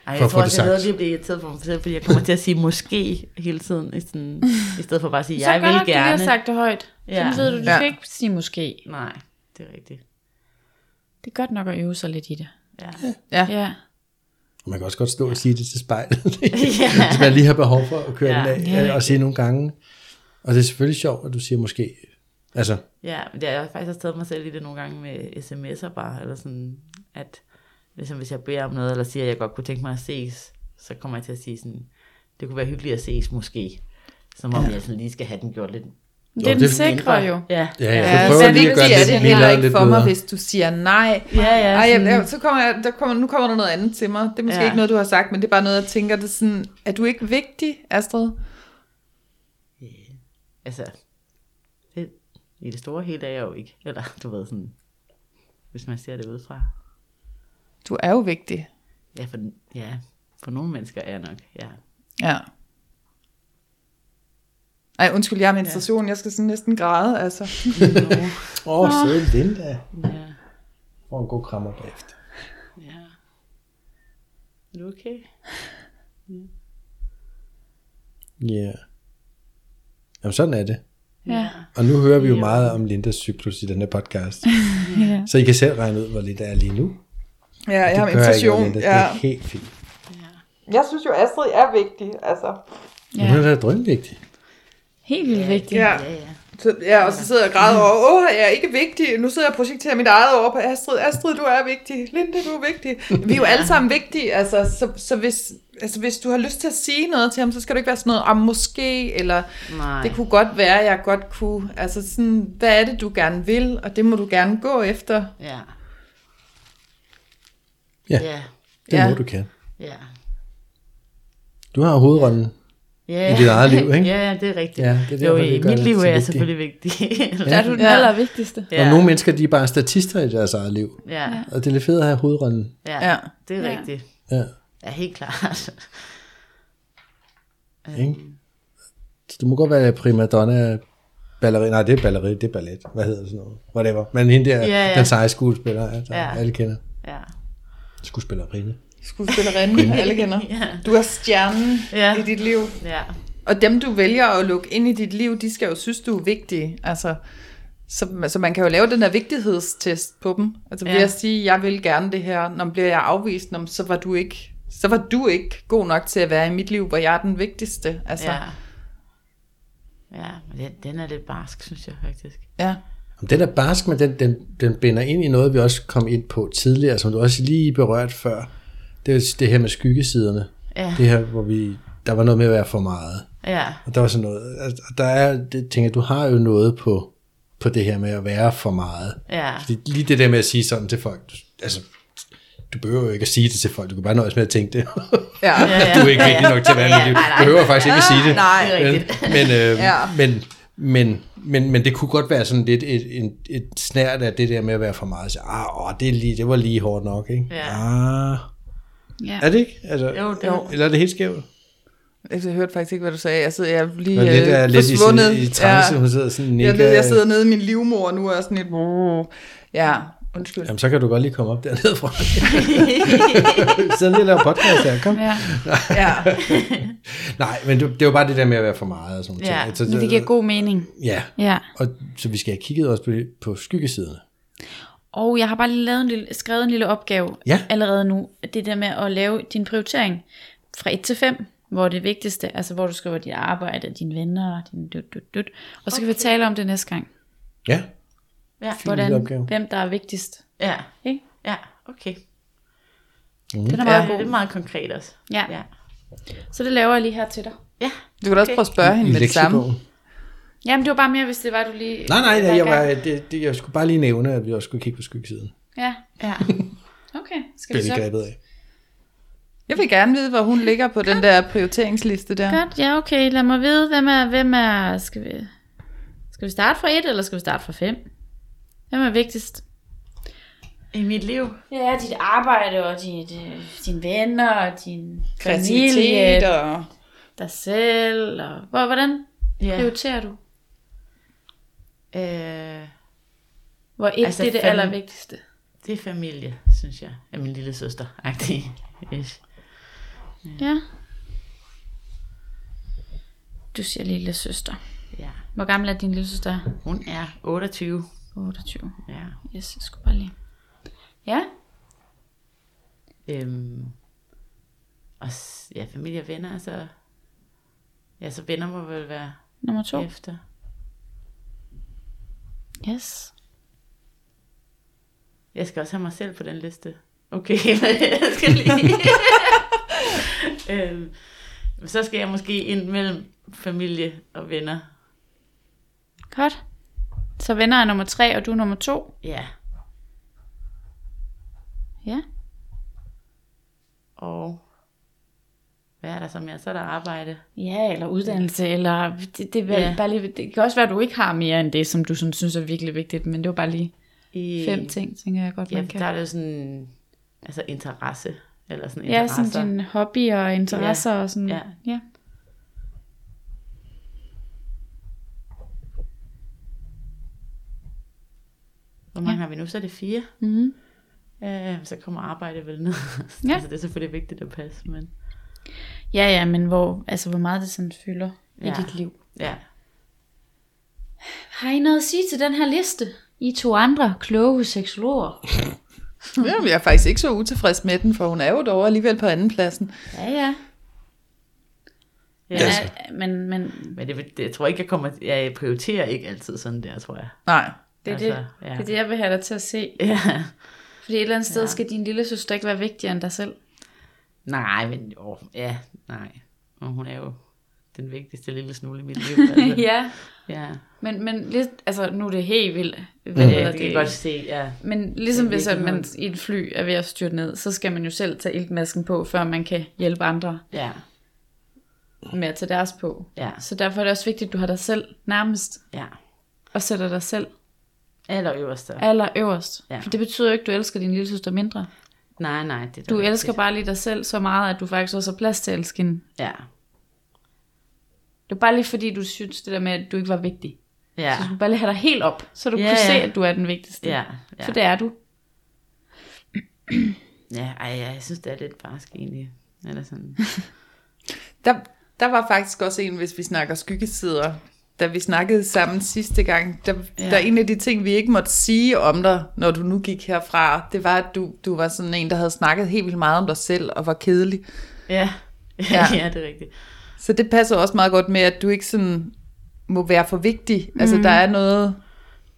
[0.05, 1.59] For at jeg få tror det også, jeg ved lige at blive irriteret på mig
[1.63, 4.43] selv, fordi jeg kommer til at sige måske hele tiden, i, sådan,
[4.79, 6.23] i stedet for bare at sige, Så jeg godt, vil at du har gerne.
[6.25, 6.89] sagt det højt.
[7.07, 7.31] Ja.
[7.35, 7.75] Så ved du, du Ja.
[7.75, 8.75] skal ikke sige måske.
[8.87, 9.11] Nej,
[9.57, 10.01] det er rigtigt.
[11.25, 12.47] Det er godt nok at øve sig lidt i det.
[12.81, 12.89] Ja.
[13.31, 13.47] Ja.
[13.59, 13.71] Ja.
[14.67, 16.19] Man kan også godt stå og sige det til spejlet.
[16.41, 17.07] Ja.
[17.07, 18.53] Hvis man lige har behov for at køre Ja.
[18.55, 18.93] den af, Ja.
[18.93, 19.71] og sige nogle gange.
[20.43, 21.95] Og det er selvfølgelig sjovt, at du siger måske.
[22.55, 25.15] Altså, Ja, men jeg har faktisk også taget mig selv i det nogle gange med
[25.37, 26.77] sms'er bare, eller sådan,
[27.15, 27.41] at
[27.95, 29.99] ligesom hvis jeg beder om noget, eller siger, at jeg godt kunne tænke mig at
[29.99, 31.85] ses, så kommer jeg til at sige sådan,
[32.39, 33.79] det kunne være hyggeligt at ses måske,
[34.35, 34.71] som om ja.
[34.71, 35.83] jeg sådan lige skal have den gjort lidt
[36.35, 37.41] Det er den sikre jo.
[37.49, 38.23] Ja, Ja, ja.
[38.23, 40.03] Ja, så lige at gøre vigtigt er det heller ikke for mig, blødere.
[40.03, 41.21] hvis du siger nej.
[41.35, 43.95] ja, ja, Ej, jeg, jeg, så kommer jeg, der kommer, nu kommer der noget andet
[43.95, 44.29] til mig.
[44.37, 44.65] Det er måske Ja.
[44.65, 46.65] ikke noget, du har sagt, men det er bare noget, jeg tænker, det er sådan,
[46.85, 48.29] er du ikke vigtig, Astrid?
[50.65, 50.93] altså, det,
[52.61, 54.73] i det store hele er jeg jo ikke, eller du ved sådan,
[55.71, 56.61] hvis man ser det udefra.
[57.89, 58.69] Du er jo vigtig.
[59.19, 59.37] Ja, for,
[59.75, 59.99] ja,
[60.43, 61.69] for nogle mennesker er jeg nok, ja.
[62.21, 62.39] Ja.
[64.99, 66.07] Ej, undskyld, jeg har menstruation.
[66.07, 67.43] Jeg skal sådan næsten græde, altså.
[68.65, 69.79] Åh, oh, søde Linda.
[70.03, 70.33] Ja,
[71.09, 72.13] Får en god krammer bagefter.
[72.81, 73.05] ja.
[74.73, 75.23] Er du okay?
[78.41, 78.45] Ja.
[78.53, 78.75] Yeah.
[80.23, 80.83] Jamen sådan er det.
[81.27, 81.47] Ja.
[81.75, 84.45] Og nu hører vi jo meget om Lindas cyklus i den her podcast.
[84.99, 85.21] ja.
[85.27, 86.91] Så I kan selv regne ud, hvor Linda er lige nu.
[87.67, 88.63] Ja, jeg har noget, menstruation.
[88.63, 88.79] Linda.
[88.79, 88.89] Det Ja.
[88.99, 89.63] er helt fint.
[90.73, 92.55] Jeg synes jo, Astrid er vigtig, altså.
[93.17, 93.27] Ja.
[93.29, 94.17] Hun er da drømvigtig.
[95.03, 95.71] Helt vildt vigtigt.
[95.81, 95.91] Ja.
[96.01, 96.17] Ja, ja.
[96.59, 99.17] Så, ja, og så sidder jeg og græder over, åh, jeg er ikke vigtig.
[99.19, 100.97] Nu sidder jeg og projekterer mit eget over på Astrid.
[100.99, 102.13] Astrid, du er vigtig.
[102.13, 102.95] Linda, du er vigtig.
[103.27, 106.59] Vi er jo alle sammen vigtige, altså, så, så hvis, altså, hvis du har lyst
[106.59, 109.13] til at sige noget til ham, så skal du ikke være sådan noget, om måske,
[109.13, 109.43] eller
[109.77, 110.01] Nej.
[110.03, 113.79] det kunne godt være, jeg godt kunne, altså sådan, hvad er det, du gerne vil,
[113.83, 115.25] og det må du gerne gå efter.
[115.39, 115.59] Ja.
[118.09, 118.19] Ja.
[118.21, 118.41] Ja.
[118.85, 119.09] Det Ja.
[119.09, 119.49] må du kan.
[119.79, 119.93] Ja.
[121.75, 122.47] Du har hovedrollen.
[123.09, 123.33] Ja.
[123.35, 124.07] I dit eget liv, ikke?
[124.15, 124.87] Ja, det er rigtigt.
[124.87, 126.25] Ja, det er jo, derfor, vi i mit liv er jeg vigtigt.
[126.25, 126.91] selvfølgelig vigtig.
[127.47, 127.87] Der er du den Ja.
[127.87, 128.65] allervigtigste.
[128.71, 128.83] Ja.
[128.85, 131.01] Og nogle mennesker, de er bare statister i deres eget liv.
[131.09, 131.27] ja.
[131.51, 132.71] Og det er lidt fedt at have hovedrollen.
[132.87, 133.09] Ja.
[133.09, 133.15] Ja.
[133.47, 133.77] Det er Ja.
[133.79, 134.05] rigtigt.
[134.31, 134.43] Ja.
[134.85, 135.69] Ja, helt klart.
[137.99, 138.15] Ikke?
[139.31, 140.77] Så du må godt være prima donna
[141.41, 141.69] ballerina.
[141.69, 142.79] Nej, det er balleri, det er ballet.
[142.93, 143.57] Hvad hedder det sådan noget?
[143.75, 144.05] Whatever.
[144.13, 144.95] Men hende der, Ja, ja.
[144.95, 146.37] den seje skuespiller, altså, Ja.
[146.37, 146.75] alle kender.
[147.07, 147.17] Ja.
[148.03, 148.75] Skuespillerinde.
[149.09, 150.39] Skuespillerinde, alle kender.
[150.49, 150.67] Ja.
[150.85, 152.15] Du er stjernen Ja.
[152.15, 152.59] i dit liv.
[152.83, 153.01] Ja.
[153.45, 156.17] Og dem, du vælger at lukke ind i dit liv, de skal jo synes, du
[156.19, 156.77] er vigtig.
[156.83, 157.15] Altså,
[157.89, 160.55] så, så man kan jo lave den der vigtighedstest på dem.
[160.71, 161.03] Altså ved Ja.
[161.03, 164.13] at sige, jeg vil gerne det her, når bliver jeg afvist, når, så var du
[164.15, 167.13] ikke så var du ikke god nok til at være i mit liv, hvor jeg
[167.15, 168.01] er den vigtigste.
[168.05, 168.37] Altså, Ja.
[170.15, 172.39] Ja, men den, den er lidt barsk, synes jeg faktisk.
[172.59, 172.75] ja.
[173.29, 176.23] Den er barsk, men den, den, den binder ind i noget, vi også kom ind
[176.23, 178.51] på tidligere, som du også lige berørt før.
[179.05, 180.45] Det er det her med skyggesiderne.
[180.77, 180.93] Ja.
[180.97, 181.71] Det her, hvor vi,
[182.05, 183.21] der var noget med at være for meget.
[183.47, 183.63] Ja.
[183.85, 187.13] Og der var sådan noget, altså, der er, det, tænker, du har jo noget på,
[187.59, 189.13] på det her med at være for meget.
[189.31, 189.57] Ja.
[189.57, 191.79] Fordi lige det der med at sige sådan til folk, du- altså,
[192.73, 194.49] du behøver jo ikke at sige det til folk, du kan bare nøjes med at
[194.49, 194.87] tænke det.
[195.43, 195.61] Ja.
[195.61, 196.01] Ja, ja.
[196.01, 197.21] du er ikke vigtig nok til at være nej.
[197.39, 198.35] Du behøver faktisk ikke at sige det.
[198.35, 198.65] Nej.
[198.71, 199.21] Det er rigtigt.
[199.21, 199.95] Men, øh, Ja.
[200.17, 200.43] men,
[200.77, 204.49] men, men, men det kunne godt være sådan lidt et, et, et snært af det
[204.49, 205.31] der med at være for meget.
[205.31, 207.45] Så, ah, åh, det, er lige, det var lige hårdt nok, ikke?
[207.51, 208.31] Ja.
[208.31, 208.37] Ah,
[209.25, 209.39] Ja.
[209.41, 209.79] er det ikke?
[209.83, 211.43] Altså, Jo, det er- Eller er det helt skævt?
[212.31, 213.43] Jeg hørte faktisk ikke, hvad du sagde.
[213.43, 215.33] Jeg sidder jeg er lige Men lidt, øh, er lidt i, forsvundet.
[215.35, 216.85] sin- i trance, hun sidder sådan jeg, nikker.
[216.85, 218.67] ved, jeg sidder nede i min livmor nu og er sådan lidt...
[219.73, 219.95] Ja,
[220.35, 220.63] undskyld.
[220.65, 222.09] Jamen, så kan du godt lige komme op dernede fra.
[224.09, 225.17] Lige og laver podcast her, kom.
[225.19, 225.37] Ja.
[226.01, 226.13] Ja.
[227.39, 229.23] Nej, men det, det er jo bare det der med at være for meget og
[229.23, 229.49] sådan noget.
[229.55, 229.77] Ja, ting.
[229.77, 230.87] Så, Men det giver god mening.
[231.03, 231.57] Ja, Ja.
[231.75, 233.11] og så vi skal have kigget også på,
[233.41, 234.17] på skyggesiderne.
[235.11, 237.59] Og jeg har bare lige lavet en lille, skrevet en lille opgave Ja.
[237.69, 238.29] allerede nu.
[238.53, 240.25] Det der med at lave din prioritering
[240.77, 244.61] fra 1 til 5, hvor det vigtigste, altså hvor du skriver dit arbejde, dine venner,
[244.71, 245.45] din dut, dut, dut.
[245.85, 247.07] Og så kan vi tale om det næste gang.
[247.67, 247.81] Ja,
[248.61, 249.43] Ja, Hvordan, opgave.
[249.45, 250.45] hvem der er vigtigst.
[250.59, 251.19] ja, Ikke?
[251.45, 251.55] ja,
[251.85, 252.15] okay.
[253.53, 254.25] Den er Ja, meget det er god.
[254.29, 255.11] meget konkret også.
[255.31, 255.45] Ja.
[255.49, 255.61] Ja,
[256.51, 257.51] Så det laver jeg lige her til dig.
[257.81, 257.91] ja.
[258.23, 259.57] Du kan da også prøve at spørge hende i med det samme.
[260.65, 262.05] Jamen det var bare mere, hvis det var, du lige...
[262.07, 264.65] Nej, nej, nej jeg, var, det, det, jeg skulle bare lige nævne, at vi også
[264.65, 265.49] skulle kigge på skyggesiden.
[265.77, 266.33] Ja, ja.
[267.19, 267.41] okay.
[267.57, 267.87] Skal vi så?
[267.87, 268.37] lige grebet af.
[269.69, 272.51] Jeg vil gerne vide, hvor hun ligger på den der prioriteringsliste der.
[272.65, 273.31] Godt, ja okay.
[273.31, 274.25] Lad mig vide, hvem er...
[274.29, 275.31] Hvem er skal, vi,
[276.31, 277.95] skal vi starte fra 1, eller skal vi starte fra 5?
[278.89, 279.63] Hvem er vigtigst?
[280.93, 281.49] I mit liv.
[281.71, 286.85] Ja, dit arbejde og dit, øh, dine venner og din Kreativitet familie, og...
[287.39, 288.41] dig selv.
[288.41, 289.25] Og, hvor, hvordan
[289.61, 289.75] Ja.
[289.77, 290.29] prioriterer du?
[292.15, 292.87] Øh,
[293.95, 295.37] Hvor et Altså, det er det fam- allervigtigste.
[295.85, 297.15] det er familie, synes jeg.
[297.31, 298.05] Af min lille søster.
[298.23, 298.71] Agtig.
[299.13, 299.41] Yes.
[300.59, 300.81] Ja.
[303.77, 304.73] Du siger lille søster.
[305.19, 305.29] Ja.
[305.55, 306.59] Hvor gammel er din lille søster?
[306.83, 308.03] Hun er 28.
[308.35, 308.91] 28.
[309.09, 309.23] Ja.
[309.55, 310.31] Yes, jeg skulle bare lige.
[311.27, 311.41] Ja,
[313.27, 313.85] Øhm,
[315.19, 315.27] og
[315.75, 316.87] ja, familie og venner, altså...
[318.21, 320.01] Ja, så venner må vel være nummer to.
[320.01, 320.37] efter.
[322.87, 323.33] Yes.
[325.55, 326.95] Jeg skal også have mig selv på den liste.
[327.31, 328.95] Okay, jeg skal lige...
[330.73, 331.13] øhm,
[331.85, 334.79] så skal jeg måske ind mellem familie og venner.
[336.29, 336.63] Godt.
[337.39, 339.17] Så venner er nummer tre, og du er nummer to.
[339.23, 339.47] Ja.
[342.05, 342.21] Ja.
[344.15, 344.68] Og
[345.99, 346.59] hvad er der så mere?
[346.59, 347.35] Så er der arbejde.
[347.57, 349.93] Ja, eller uddannelse, eller det, det, Ja.
[349.97, 352.15] bare lige, det kan også være, at du ikke har mere end det, som du
[352.15, 353.93] sådan, synes er virkelig vigtigt, men det var bare lige
[354.33, 356.01] I, fem ting, tænker jeg godt, Ja, man der kan.
[356.01, 356.87] er det sådan,
[357.43, 358.33] altså interesse.
[358.69, 359.51] Eller sådan Ja, interesser.
[359.51, 361.49] sådan din hobby og interesser og sådan.
[361.49, 361.59] Ja.
[361.85, 361.99] ja.
[369.11, 369.65] Hvor mange har vi nu?
[369.65, 370.21] Så er det fire.
[370.39, 370.73] Mm-hmm.
[371.43, 372.93] Øh, så kommer arbejde vel ned.
[373.47, 373.53] Ja.
[373.53, 375.09] altså, det er selvfølgelig vigtigt at passe, men
[376.13, 378.29] Ja, ja, men hvor, altså, hvor meget det sådan fylder
[378.61, 378.71] ja.
[378.71, 379.13] I dit liv.
[379.39, 379.53] ja.
[381.49, 383.07] Har I noget at sige til den her liste?
[383.39, 385.31] I to andre kloge seksologer.
[386.37, 389.17] Ja, jeg er faktisk ikke så utilfreds med den, for hun er jo dog alligevel
[389.17, 389.91] på anden pladsen.
[390.17, 390.55] Ja, ja.
[392.49, 392.57] ja.
[393.11, 395.09] Men, er, men, men Men det, det, jeg tror ikke, jeg kommer...
[395.21, 397.27] Jeg prioriterer ikke altid sådan der, tror jeg.
[397.47, 397.71] Nej.
[398.05, 398.69] det er, Altså, det, ja.
[398.73, 399.91] det er det, jeg vil have dig til at se.
[399.99, 400.19] Ja.
[401.03, 401.67] Fordi et eller andet sted Ja.
[401.67, 403.53] skal din lille søster ikke være vigtigere end dig selv.
[404.45, 405.77] Nej, men jo, ja,
[406.07, 406.31] nej.
[406.79, 407.33] Og hun er jo
[407.97, 409.37] den vigtigste lille smule i mit liv.
[409.49, 409.75] Altså.
[409.81, 410.11] ja.
[410.49, 410.67] ja.
[411.01, 412.99] Men, men lidt, altså nu er det helt vildt.
[413.23, 414.71] Hvad ja, hedder det kan jeg godt se, ja.
[414.83, 417.71] Men ligesom Det hvis at man i et fly er ved at styrte ned, så
[417.71, 420.91] skal man jo selv tage iltmasken på, før man kan hjælpe andre Ja,
[422.33, 423.25] med at tage deres på.
[423.37, 426.05] ja, Så derfor er det også vigtigt, at du har dig selv nærmest, ja.
[426.73, 427.47] og sætter dig selv
[428.29, 428.91] Aller øverst.
[428.99, 429.81] aller øverst.
[429.89, 429.99] Ja.
[429.99, 431.85] For det betyder jo ikke, at du elsker din lille søster mindre.
[432.39, 432.85] Nej, nej.
[432.85, 433.31] Det er Du rigtigt.
[433.31, 435.77] elsker bare lige dig selv så meget, at du faktisk også har plads til at
[435.79, 436.21] elske hende.
[436.39, 436.51] Ja,
[438.49, 440.77] Det er bare lige fordi, du synes det der med, at du ikke var vigtig.
[441.17, 443.19] ja, Så du bare lige have dig helt op, så du Ja, kunne se, ja.
[443.29, 444.09] at du er den vigtigste.
[444.09, 444.23] ja.
[444.59, 444.65] ja.
[444.65, 445.11] For det er du.
[447.51, 449.49] Ja, ej, ja, jeg synes, det er lidt barsk egentlig.
[449.87, 450.37] Eller sådan.
[451.65, 451.79] Der,
[452.19, 454.53] der var faktisk også en, hvis vi snakker skyggesider,
[454.99, 457.29] da vi snakkede sammen sidste gang, der, ja.
[457.29, 459.99] Der er en af de ting, vi ikke måtte sige om dig, når du nu
[459.99, 463.17] gik herfra, det var, at du, du var sådan en, der havde snakket helt vildt
[463.17, 464.59] meget om dig selv og var kedelig.
[465.09, 465.29] Ja,
[465.91, 466.05] Ja.
[466.13, 466.29] ja.
[466.33, 466.71] det er rigtigt.
[467.19, 469.31] Så det passer også meget godt med, at du ikke sådan
[469.87, 470.89] må være for vigtig.
[470.99, 471.95] Altså, der er noget,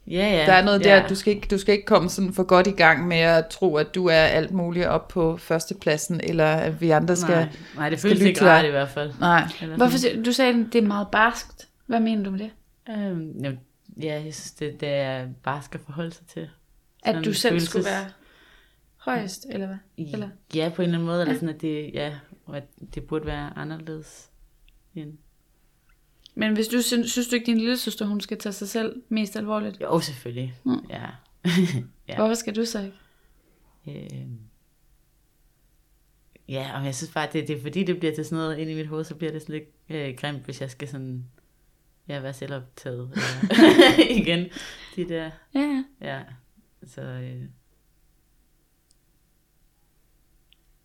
[0.08, 0.46] Ja, ja.
[0.46, 0.96] der er noget ja.
[0.96, 3.48] der, du skal, ikke, du skal ikke komme sådan for godt i gang med at
[3.48, 7.36] tro, at du er alt muligt op på førstepladsen, eller at vi andre skal...
[7.36, 9.12] Nej, nej det føles ikke rart i hvert fald.
[9.20, 9.44] Nej.
[9.78, 11.68] Hvorfor du sagde, at det er meget barskt.
[11.92, 12.52] Hvad mener du med det?
[12.90, 13.58] Øhm, jo,
[14.02, 16.42] ja, jeg synes, det, det er bare skal forholde sig til.
[16.42, 16.50] At
[17.06, 18.10] Sådan du selv følelses- skulle være
[18.98, 19.78] højst, eller hvad?
[19.98, 20.30] Eller?
[20.56, 21.40] Ja, på en eller anden måde, eller Ja.
[21.40, 22.16] sådan, at det, ja,
[22.54, 22.64] at
[22.96, 24.30] det burde være anderledes.
[24.96, 25.18] End...
[26.36, 29.02] Men hvis du synes, synes du ikke, din lille søster, hun skal tage sig selv
[29.10, 29.82] mest alvorligt?
[29.82, 30.54] Jo, selvfølgelig.
[30.64, 30.86] Mm.
[30.90, 31.06] Ja.
[32.08, 32.16] Ja.
[32.16, 32.98] Hvorfor skal du så ikke?
[34.18, 34.40] Øhm.
[36.48, 38.70] Ja, og jeg synes bare, det, det er fordi, det bliver til sådan noget ind
[38.70, 41.26] i mit hoved, så bliver det sådan lidt øh, grimt, hvis jeg skal sådan,
[42.14, 43.18] ja, være selvoptaget.
[44.20, 44.50] Igen,
[44.96, 46.22] de der, Ja, ja.
[46.88, 47.42] så, øh,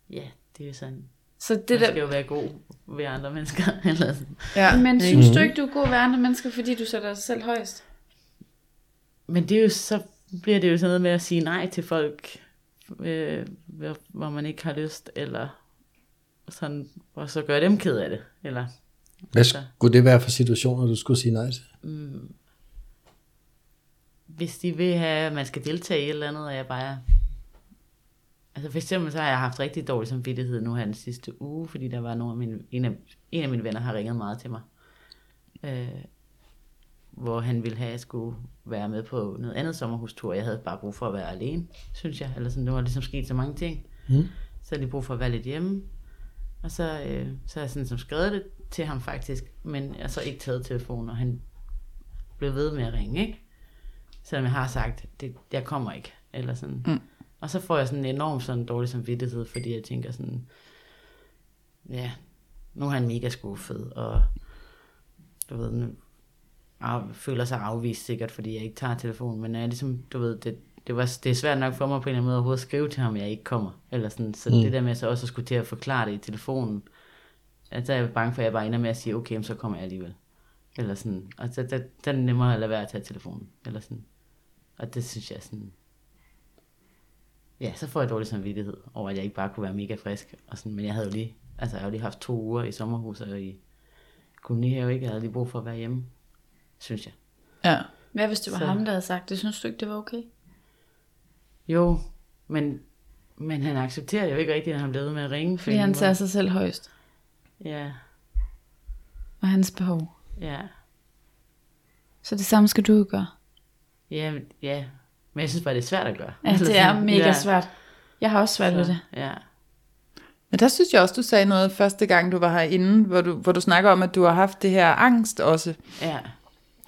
[0.09, 1.03] ja, det er jo sådan,
[1.39, 2.49] Så det man skal der, jo være god
[2.87, 4.37] ved andre mennesker, eller sådan.
[4.55, 4.77] Ja.
[4.77, 7.43] men synes du ikke, du er god ved andre mennesker, fordi du sætter dig selv
[7.43, 7.83] højst?
[9.27, 10.01] Men det er jo, så
[10.43, 12.37] bliver det jo sådan noget med at sige nej til folk,
[12.99, 15.61] øh, hvor- hvor man ikke har lyst, eller
[16.49, 18.67] sådan, og så gøre dem ked af det, eller
[19.31, 21.63] Hvad skulle det være for situationer, du skulle sige nej til?
[24.37, 26.99] hvis de vil have, at man skal deltage i et eller andet, og jeg bare...
[28.55, 31.67] Altså for eksempel så har jeg haft rigtig dårlig samvittighed nu her den sidste uge,
[31.67, 32.91] fordi der var nogle af mine, en, af,
[33.31, 34.61] en af mine venner har ringet meget til mig,
[35.63, 35.87] øh,
[37.11, 40.33] hvor han ville have, at jeg skulle være med på noget andet sommerhustur.
[40.33, 42.33] Jeg havde bare brug for at være alene, synes jeg.
[42.35, 43.85] Eller sådan, det var ligesom sket så mange ting.
[44.09, 44.23] Mm.
[44.63, 45.81] Så havde de brug for at være lidt hjemme.
[46.63, 50.09] Og så, øh, så har jeg sådan som skrevet det til ham faktisk, men jeg
[50.09, 51.41] så ikke taget telefonen, og han
[52.37, 53.41] blev ved med at ringe, ikke?
[54.23, 56.83] Selvom jeg har sagt, det, jeg kommer ikke, eller sådan.
[56.87, 57.01] Mm.
[57.39, 60.45] Og så får jeg sådan en enorm sådan dårlig samvittighed, fordi jeg tænker sådan,
[61.89, 62.11] ja,
[62.73, 64.23] nu er han mega skuffet, og
[65.49, 65.87] du ved, nu,
[66.79, 70.39] af, føler sig afvist sikkert, fordi jeg ikke tager telefonen, men jeg ligesom, du ved,
[70.39, 70.57] det,
[70.87, 72.89] det, var, det er svært nok for mig på en eller anden måde at skrive
[72.89, 74.55] til ham, at jeg ikke kommer, eller sådan, så mm.
[74.55, 76.83] det der med så også at skulle til at forklare det i telefonen,
[77.71, 79.55] at så er jeg bange for, at jeg bare ender med at sige, okay, så
[79.55, 80.13] kommer jeg alligevel.
[80.77, 83.49] Eller sådan, og så der, der er det nemmere at lade være at tage telefonen,
[83.65, 84.05] eller sådan.
[84.77, 85.71] Og det synes jeg sådan,
[87.59, 90.35] ja, så får jeg dårlig samvittighed over, at jeg ikke bare kunne være mega frisk,
[90.47, 92.63] og sådan, men jeg havde jo lige, altså jeg havde jo lige haft to uger
[92.63, 93.59] i sommerhus, og i
[94.41, 95.03] kolonihave, ikke?
[95.03, 96.05] Jeg havde lige brug for at være hjemme,
[96.79, 97.13] synes jeg.
[97.65, 97.81] Ja.
[98.11, 99.39] Hvad hvis det var Så- ham, der havde sagt det?
[99.39, 100.23] Synes du ikke, det var okay?
[101.67, 101.99] Jo,
[102.47, 102.79] men,
[103.37, 105.57] men han accepterer jo ikke rigtigt, at han blev med at ringe.
[105.57, 106.91] Fordi han tager sig selv højst.
[107.65, 107.91] Ja,
[109.41, 110.11] Og hans behov.
[110.41, 110.59] ja,
[112.21, 113.27] Så det samme skal du gøre.
[114.11, 114.85] ja, men- ja.
[115.33, 116.33] Men jeg synes bare, det er svært at gøre.
[116.43, 117.69] Ja, Altså det er mega ja, svært.
[118.21, 118.99] Jeg har også svært ved det.
[119.13, 119.33] Ja,
[120.49, 123.33] Men der synes jeg også, du sagde noget første gang, du var herinde, hvor du,
[123.35, 125.73] hvor du snakker om, at du har haft det her angst også.
[126.01, 126.19] ja,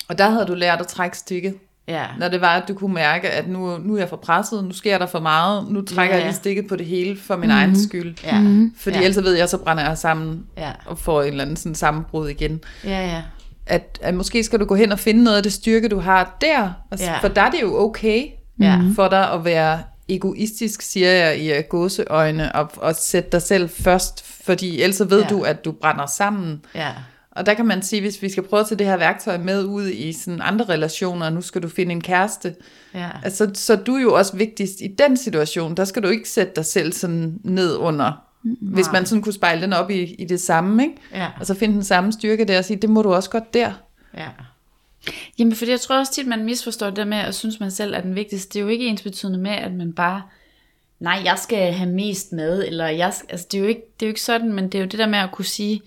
[0.10, 1.60] Og der havde du lært at trække stikket.
[1.90, 4.64] Ja, Når det var, at du kunne mærke, at nu, nu er jeg for presset,
[4.64, 7.18] nu sker der for meget, nu trækker Ja, ja, jeg lige stikket på det hele
[7.20, 7.56] for min mm.
[7.56, 8.16] egen skyld.
[8.24, 8.42] ja,
[8.78, 9.02] Fordi ja.
[9.02, 11.76] ellers så ved jeg, så brænder jeg sammen ja, og får en eller anden sådan
[11.76, 12.60] sammenbrud igen.
[12.84, 13.22] ja, ja,
[13.66, 16.38] At, at måske skal du gå hen og finde noget af det styrke, du har
[16.42, 16.72] der.
[16.92, 17.18] Altså, Ja.
[17.20, 18.26] For der er det jo okay
[18.62, 18.80] Ja.
[18.96, 19.80] for dig at være
[20.10, 25.22] egoistisk, siger jeg i øh, gåseøjne, og, og sætte dig selv først, fordi ellers ved
[25.22, 25.28] ja.
[25.30, 26.62] du, at du brænder sammen.
[26.76, 26.90] ja,
[27.40, 29.64] Og der kan man sige, hvis vi skal prøve at tage det her værktøj med
[29.64, 32.56] ud i sådan andre relationer, nu skal du finde en kæreste,
[32.94, 36.30] ja, altså, så du er jo også vigtigst i den situation, der skal du ikke
[36.30, 38.12] sætte dig selv sådan ned under,
[38.62, 40.96] hvis man sådan kunne spejle den op i, i det samme, ikke?
[41.14, 43.54] ja, og så finde den samme styrke der og sige, det må du også godt
[43.54, 43.72] der.
[44.18, 44.28] ja,
[45.40, 47.94] Jamen, fordi jeg tror også tit, man misforstår det der med, at synes man selv
[47.94, 48.54] er den vigtigste.
[48.54, 50.22] Det er jo ikke ens betydende med, at man bare,
[51.00, 54.06] nej, jeg skal have mest med, eller jeg skal, altså det er, jo ikke, det
[54.06, 55.82] er jo ikke sådan, men det er jo det der med at kunne sige,